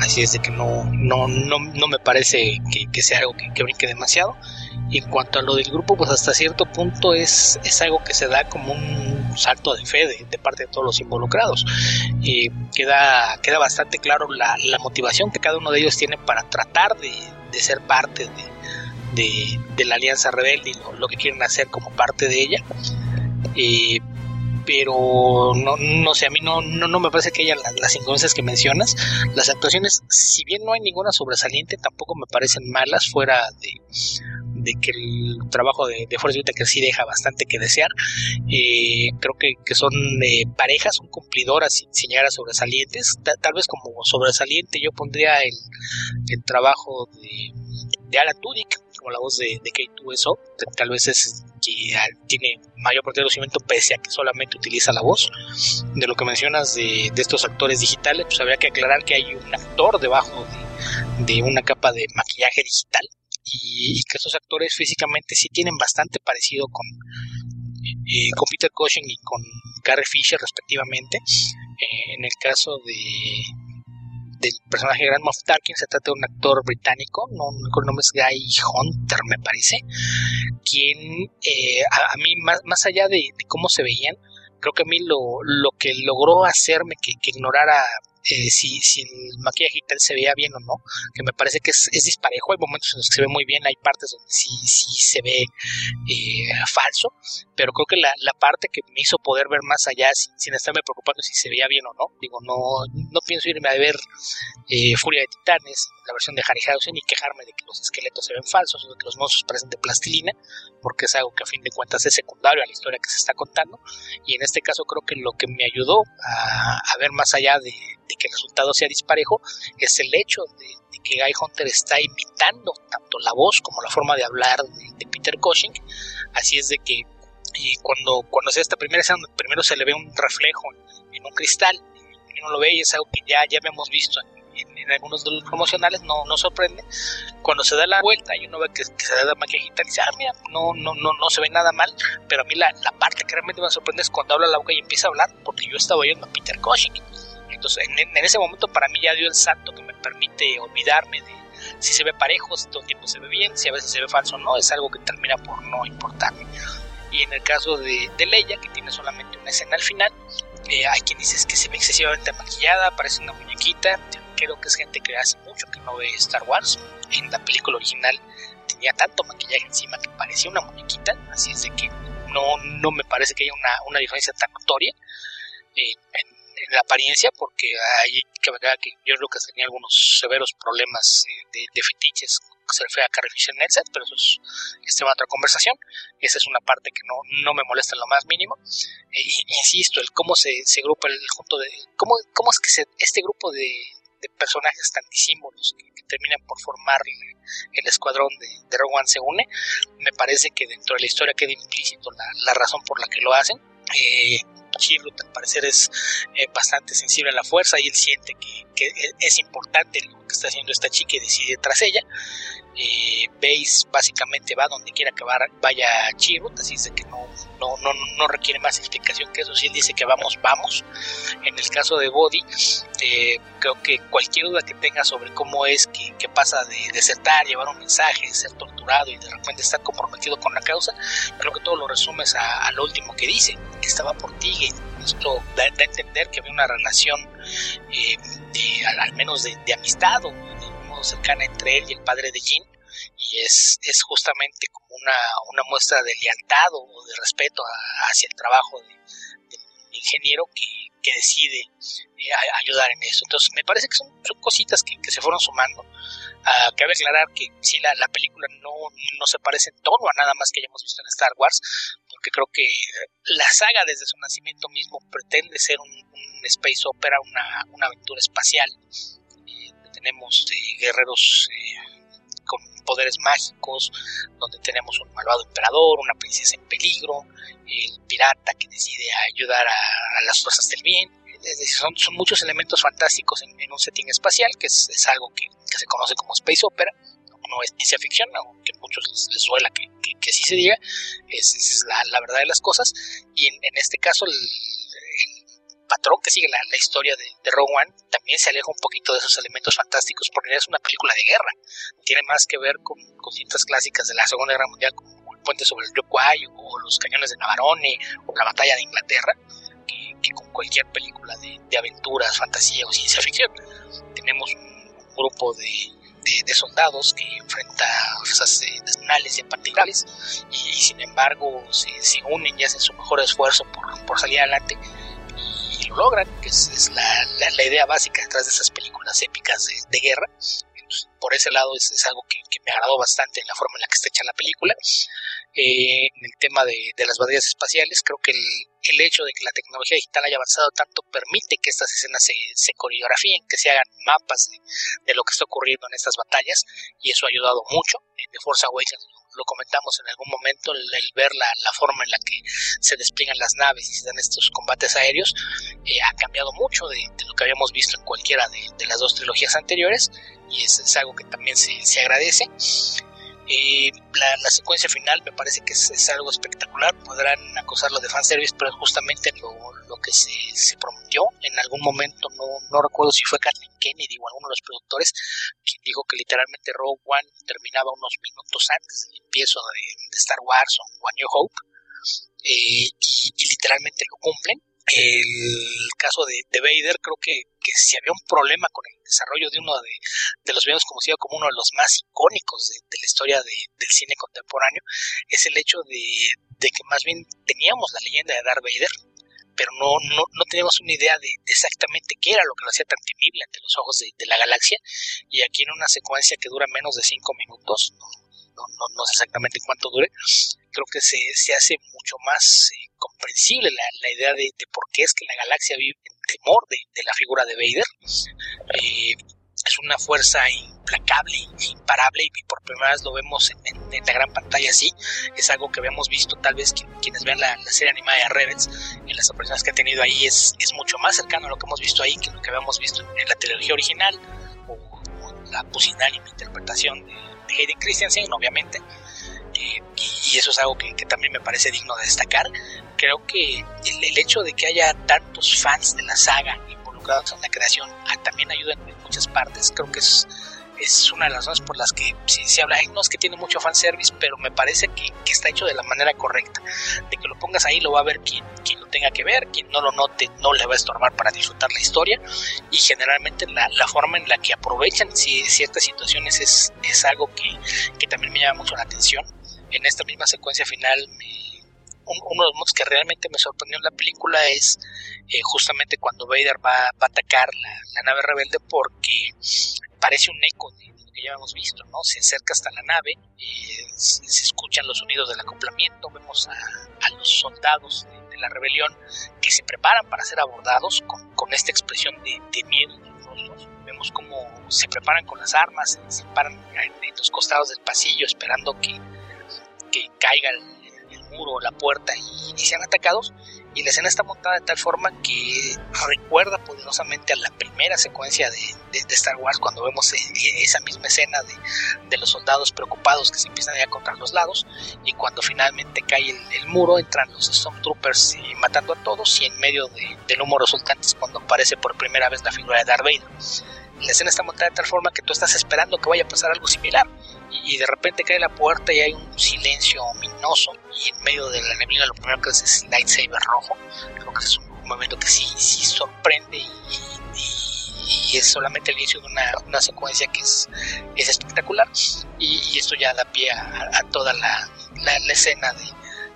[0.00, 2.60] Así es de que no, no, no, no me parece
[2.92, 4.36] que, sea algo que, que, brinque demasiado.
[4.94, 8.28] En cuanto a lo del grupo, pues hasta cierto punto es, es algo que se
[8.28, 11.64] da como un salto de fe de, parte de todos los involucrados.
[12.20, 16.96] Y queda, queda bastante claro la, motivación que cada uno de ellos tiene para tratar
[16.98, 17.12] de,
[17.50, 18.28] de ser parte
[19.14, 22.64] de, de, la Alianza Rebelde y lo, que quieren hacer como parte de ella.
[23.56, 23.98] Eh,
[24.66, 28.34] pero no, no sé, a mí no, no, no me parece que haya las, las
[28.34, 28.96] que mencionas.
[29.34, 33.70] Las actuaciones, si bien no hay ninguna sobresaliente, tampoco me parecen malas fuera de,
[34.64, 37.88] de que el trabajo de, de Forrest Whitaker sí deja bastante que desear.
[38.50, 39.92] Eh, creo que, que son
[40.22, 43.14] eh, parejas, son cumplidoras sin, sin, llegar a sobresalientes.
[43.22, 45.54] tal vez como sobresaliente yo pondría el,
[46.28, 47.52] el trabajo de,
[48.08, 50.38] de Alan Tudyk como la voz de, de K2SO.
[50.76, 51.94] Tal vez es que
[52.26, 55.30] tiene mayor conocimiento pese a que solamente utiliza la voz.
[55.94, 59.34] De lo que mencionas de, de estos actores digitales, pues habría que aclarar que hay
[59.34, 60.46] un actor debajo
[61.18, 63.08] de, de una capa de maquillaje digital
[63.44, 66.86] y, que estos actores físicamente sí tienen bastante parecido con,
[68.06, 69.42] eh, con Peter Cushing y con
[69.82, 71.18] Carrie Fisher respectivamente.
[71.18, 72.94] Eh, en el caso de
[74.40, 78.12] del personaje Grand Moff Tarkin se trata de un actor británico, no, el nombre es
[78.12, 79.78] Guy Hunter me parece,
[80.62, 84.16] quien eh, a, mí más, más allá de, cómo se veían,
[84.60, 87.82] creo que a mí lo, lo que logró hacerme que ignorara
[88.24, 90.80] eh, si, si el maquillaje tal se veía bien o no,
[91.12, 93.44] que me parece que es, es, disparejo, hay momentos en los que se ve muy
[93.44, 97.12] bien, hay partes donde sí, sí se ve eh, falso,
[97.54, 100.80] pero creo que la, la, parte que me hizo poder ver más allá sin, estarme
[100.84, 102.56] preocupando si se veía bien o no, digo, no,
[102.94, 103.96] no pienso irme a ver
[104.68, 108.32] eh, Furia de Titanes, la versión de Harryhausen, y quejarme de que los esqueletos se
[108.32, 110.32] ven falsos o de que los monstruos parecen de plastilina,
[110.80, 113.16] porque es algo que a fin de cuentas es secundario a la historia que se
[113.16, 113.80] está contando,
[114.24, 117.58] y en este caso creo que lo que me ayudó a, a ver más allá
[117.60, 117.72] de
[118.16, 119.40] que el resultado sea disparejo
[119.78, 120.66] es el hecho de,
[121.02, 125.38] que Guy Hunter está imitando tanto la voz como la forma de hablar de, Peter
[125.38, 125.72] Cushing.
[126.32, 127.02] Así es de que
[127.56, 130.62] y cuando, cuando se esta primera escena, primero se le ve un reflejo
[131.12, 131.76] en, un cristal,
[132.34, 134.20] y uno lo ve y es algo que ya, ya habíamos visto
[134.56, 136.84] en, algunos de los promocionales, no, no sorprende.
[137.42, 140.02] Cuando se da la vuelta y uno ve que, se da la maquillita y dice,
[140.02, 141.94] ah, mira, no, no, no, no se ve nada mal,
[142.28, 144.72] pero a mí la, la parte que realmente me sorprende es cuando habla la boca
[144.72, 146.94] y empieza a hablar, porque yo estaba oyendo a Peter Cushing
[147.50, 151.34] entonces, en, ese momento para mí ya dio el salto que me permite olvidarme de
[151.78, 154.00] si se ve parejo, si todo el tiempo se ve bien, si a veces se
[154.00, 156.46] ve falso o no, es algo que termina por no importarme.
[157.10, 160.12] Y en el caso de, de Leia, que tiene solamente una escena al final,
[160.68, 163.98] eh, hay quien dice que se ve excesivamente maquillada, parece una muñequita.
[164.36, 166.78] Creo que es gente que hace mucho que no ve Star Wars.
[167.12, 168.18] En la película original
[168.66, 171.88] tenía tanto maquillaje encima que parecía una muñequita, así es de que
[172.28, 174.92] no, no me parece que haya una, una diferencia tan notoria.
[175.76, 176.33] Eh, en
[176.66, 177.68] en la apariencia, porque
[178.02, 182.40] hay que ver que creo que tenía algunos severos problemas de, de fetiches
[182.72, 184.38] se refiere a Carrie Fisher Netset, pero eso es,
[184.82, 185.76] es tema de otra conversación.
[186.20, 187.14] Esa es una parte que no,
[187.44, 188.56] no me molesta en lo más mínimo.
[189.12, 189.20] E,
[189.60, 191.68] insisto, el cómo se, se agrupa el junto de.
[191.96, 193.68] cómo, cómo es que se, este grupo de,
[194.22, 197.00] de personajes tan disímbolos que, terminan por formar
[197.72, 199.46] el, escuadrón de, de Rogue One se une,
[200.00, 203.22] me parece que dentro de la historia queda implícito la, la razón por la que
[203.22, 203.58] lo hacen.
[203.98, 204.38] Eh,
[204.74, 205.90] Chirrut al parecer es
[206.34, 210.32] eh, bastante sensible a la fuerza y él siente que, que, es importante lo que
[210.32, 212.00] está haciendo esta chica y decide tras ella.
[212.76, 213.28] Eh,
[213.92, 215.86] básicamente va donde quiera que vaya
[216.16, 217.28] Chirrut, así es que no,
[217.60, 217.76] no,
[218.18, 219.54] no, requiere más explicación que eso.
[219.54, 220.84] Si él dice que vamos, vamos.
[221.44, 222.40] En el caso de Body,
[223.00, 227.46] eh, creo que cualquier duda que tenga sobre cómo es que, que pasa de desertar,
[227.46, 230.94] llevar un mensaje, ser torturado y de repente estar comprometido con la causa,
[231.38, 234.63] creo que todo lo resumes a, a lo último que dice, que estaba por ti,
[235.02, 237.20] esto da, a entender que había una relación
[237.92, 238.16] eh,
[238.52, 242.40] de, al, menos de, amistad o de modo cercana entre él y el padre de
[242.40, 242.74] Jean
[243.16, 247.62] y es, es justamente como una, muestra de lealtad o de respeto
[248.10, 248.94] hacia el trabajo de,
[249.92, 252.32] ingeniero que, que decide eh,
[252.64, 253.28] ayudar en eso.
[253.28, 255.82] Entonces, me parece que son, son cositas que, que, se fueron sumando.
[255.84, 260.16] Uh, cabe aclarar que si la, la, película no, no se parece en tono a
[260.16, 261.60] nada más que hayamos visto en Star Wars,
[262.08, 262.64] porque creo que
[263.36, 268.18] la saga desde su nacimiento mismo pretende ser un, un space opera, una, una aventura
[268.18, 268.68] espacial.
[269.46, 271.48] Eh, tenemos eh, guerreros
[272.44, 273.90] con poderes mágicos,
[274.38, 277.26] donde tenemos un malvado emperador, una princesa en peligro,
[277.66, 281.10] el pirata que decide ayudar a, las fuerzas del bien.
[281.66, 285.46] Son, muchos elementos fantásticos en, un setting espacial, que es, algo que,
[285.76, 286.92] se conoce como space opera,
[287.48, 290.78] no es ciencia ficción, aunque a muchos les, les que, que, así se diga,
[291.28, 292.92] es, es la, la, verdad de las cosas,
[293.34, 294.32] y en, en este caso el
[295.94, 299.12] patrón que sigue la, la historia de, de, Rogue One también se aleja un poquito
[299.12, 301.52] de esos elementos fantásticos porque es una película de guerra.
[302.04, 302.98] Tiene más que ver con,
[303.32, 306.78] cintas clásicas de la Segunda Guerra Mundial como El Puente sobre el Río Kwai o
[306.80, 309.32] Los Cañones de Navarone o La Batalla de Inglaterra
[309.86, 313.50] que, que con cualquier película de, de, aventuras, fantasía o ciencia ficción.
[314.14, 314.74] Tenemos un,
[315.16, 315.70] grupo de,
[316.24, 317.86] de, de, soldados que enfrenta
[318.18, 320.04] fuerzas eh, nacionales y particulares
[320.50, 324.40] y, y, sin embargo se, se, unen y hacen su mejor esfuerzo por, por salir
[324.40, 324.76] adelante
[325.94, 327.02] lo logran, que es, es la,
[327.38, 330.26] la, la, idea básica detrás de esas películas épicas de, de guerra.
[330.28, 333.82] Entonces, por ese lado es, es algo que, que, me agradó bastante la forma en
[333.82, 334.74] la que está hecha la película.
[335.54, 338.42] Eh, en el tema de, de, las batallas espaciales, creo que el,
[338.82, 342.34] el, hecho de que la tecnología digital haya avanzado tanto permite que estas escenas se,
[342.54, 344.58] se coreografíen, que se hagan mapas de,
[345.06, 346.64] de, lo que está ocurriendo en estas batallas,
[347.00, 347.98] y eso ha ayudado mucho.
[348.16, 349.06] En The Force Awakens
[349.36, 352.40] lo comentamos en algún momento, el, ver la, la, forma en la que
[352.80, 355.34] se despliegan las naves y se dan estos combates aéreos,
[355.84, 359.14] eh, ha cambiado mucho de, lo que habíamos visto en cualquiera de, de las dos
[359.14, 360.10] trilogías anteriores,
[360.50, 362.44] y es, es algo que también se, se agradece.
[363.46, 366.94] Eh, la, la, secuencia final me parece que es, algo espectacular.
[367.04, 369.52] Podrán acusarlo de fanservice, pero es justamente lo,
[369.88, 371.22] lo que se, se, prometió.
[371.42, 375.12] En algún momento, no, no, recuerdo si fue Kathleen Kennedy o alguno de los productores,
[375.64, 380.78] quien dijo que literalmente Rogue One terminaba unos minutos antes del empiezo de, Star Wars
[380.80, 381.54] o One New Hope.
[382.44, 387.96] Eh, y, y, literalmente lo cumplen el caso de, de Vader, creo que, que, si
[387.96, 389.94] había un problema con el desarrollo de uno de,
[390.44, 393.90] de los villanos conocido como uno de los más icónicos de, de la historia del
[393.90, 394.82] cine contemporáneo,
[395.28, 396.28] es el hecho de,
[396.60, 398.92] que más bien teníamos la leyenda de Darth Vader,
[399.56, 402.84] pero no, no, no teníamos una idea de, exactamente qué era lo que lo hacía
[402.84, 404.78] tan temible ante los ojos de, la galaxia,
[405.30, 409.12] y aquí en una secuencia que dura menos de cinco minutos, no, no, no, sé
[409.12, 410.10] exactamente cuánto dure,
[410.70, 415.02] creo que se, se hace mucho más eh, comprensible la, idea de, de, por qué
[415.02, 417.84] es que la galaxia vive temor de, de la figura de Vader.
[418.74, 419.14] Eh,
[419.64, 421.36] es una fuerza implacable,
[421.70, 424.92] imparable, y por primera vez lo vemos en, en, en, la gran pantalla así.
[425.36, 428.28] Es algo que habíamos visto, tal vez quien, quienes vean la, la, serie animada de
[428.28, 428.68] Rebels,
[429.06, 431.66] en las apariciones que ha tenido ahí, es, es mucho más cercano a lo que
[431.66, 434.20] hemos visto ahí que lo que habíamos visto en, en la trilogía original,
[434.68, 438.80] o, o la pusilánime interpretación de, de Hayden Christensen, obviamente.
[439.54, 439.82] Eh,
[440.32, 442.46] y eso es algo que, que, también me parece digno de destacar.
[442.96, 447.40] Creo que el, el, hecho de que haya tantos fans de la saga involucrados en
[447.40, 449.72] la creación ah, también ayuda en muchas partes.
[449.74, 450.26] Creo que es,
[450.80, 453.36] es una de las razones por las que si se habla, no es que tiene
[453.36, 456.60] mucho fanservice, pero me parece que, que, está hecho de la manera correcta.
[457.10, 459.48] De que lo pongas ahí lo va a ver quien, quien lo tenga que ver,
[459.48, 462.20] quien no lo note no le va a estorbar para disfrutar la historia.
[462.70, 467.28] Y generalmente la, la forma en la que aprovechan si, ciertas situaciones es, es algo
[467.34, 467.58] que,
[467.98, 469.24] que también me llama mucho la atención
[469.76, 471.54] en esta misma secuencia final me,
[472.06, 474.78] un, uno de los momentos que realmente me sorprendió en la película es
[475.28, 479.30] eh, justamente cuando Vader va, a atacar la, nave rebelde porque
[480.00, 481.98] parece un eco de, lo que ya hemos visto, ¿no?
[482.02, 487.28] Se acerca hasta la nave, eh, se, escuchan los sonidos del acoplamiento, vemos a, los
[487.40, 488.94] soldados de, la rebelión
[489.40, 492.98] que se preparan para ser abordados con, esta expresión de, de miedo.
[493.86, 498.78] Vemos cómo se preparan con las armas, se paran en los costados del pasillo esperando
[498.80, 499.00] que
[499.94, 500.74] que caiga el,
[501.30, 503.32] muro la puerta y, sean atacados.
[503.74, 505.76] Y la escena está montada de tal forma que
[506.08, 511.38] recuerda poderosamente a la primera secuencia de, Star Wars, cuando vemos esa misma escena
[512.08, 513.88] de, los soldados preocupados que se empiezan a ir
[514.18, 514.66] los lados.
[515.04, 519.40] Y cuando finalmente cae el, el muro, entran los Stormtroopers y matando a todos.
[519.40, 519.88] Y en medio
[520.28, 523.22] del humo resultante es cuando aparece por primera vez la figura de Darth Vader
[524.00, 526.50] la escena está montada de tal forma que tú estás esperando que vaya a pasar
[526.50, 527.06] algo similar.
[527.50, 531.48] Y, y de repente cae la puerta y hay un silencio ominoso y en medio
[531.48, 533.76] de la neblina lo primero que es es lightsaber rojo
[534.18, 536.70] creo que es un momento que sí, sí sorprende y,
[537.34, 540.68] y, y, es solamente el inicio de una, una secuencia que es,
[541.16, 541.88] es espectacular.
[542.38, 545.84] Y, esto ya da pie a, a toda la, la, la escena de,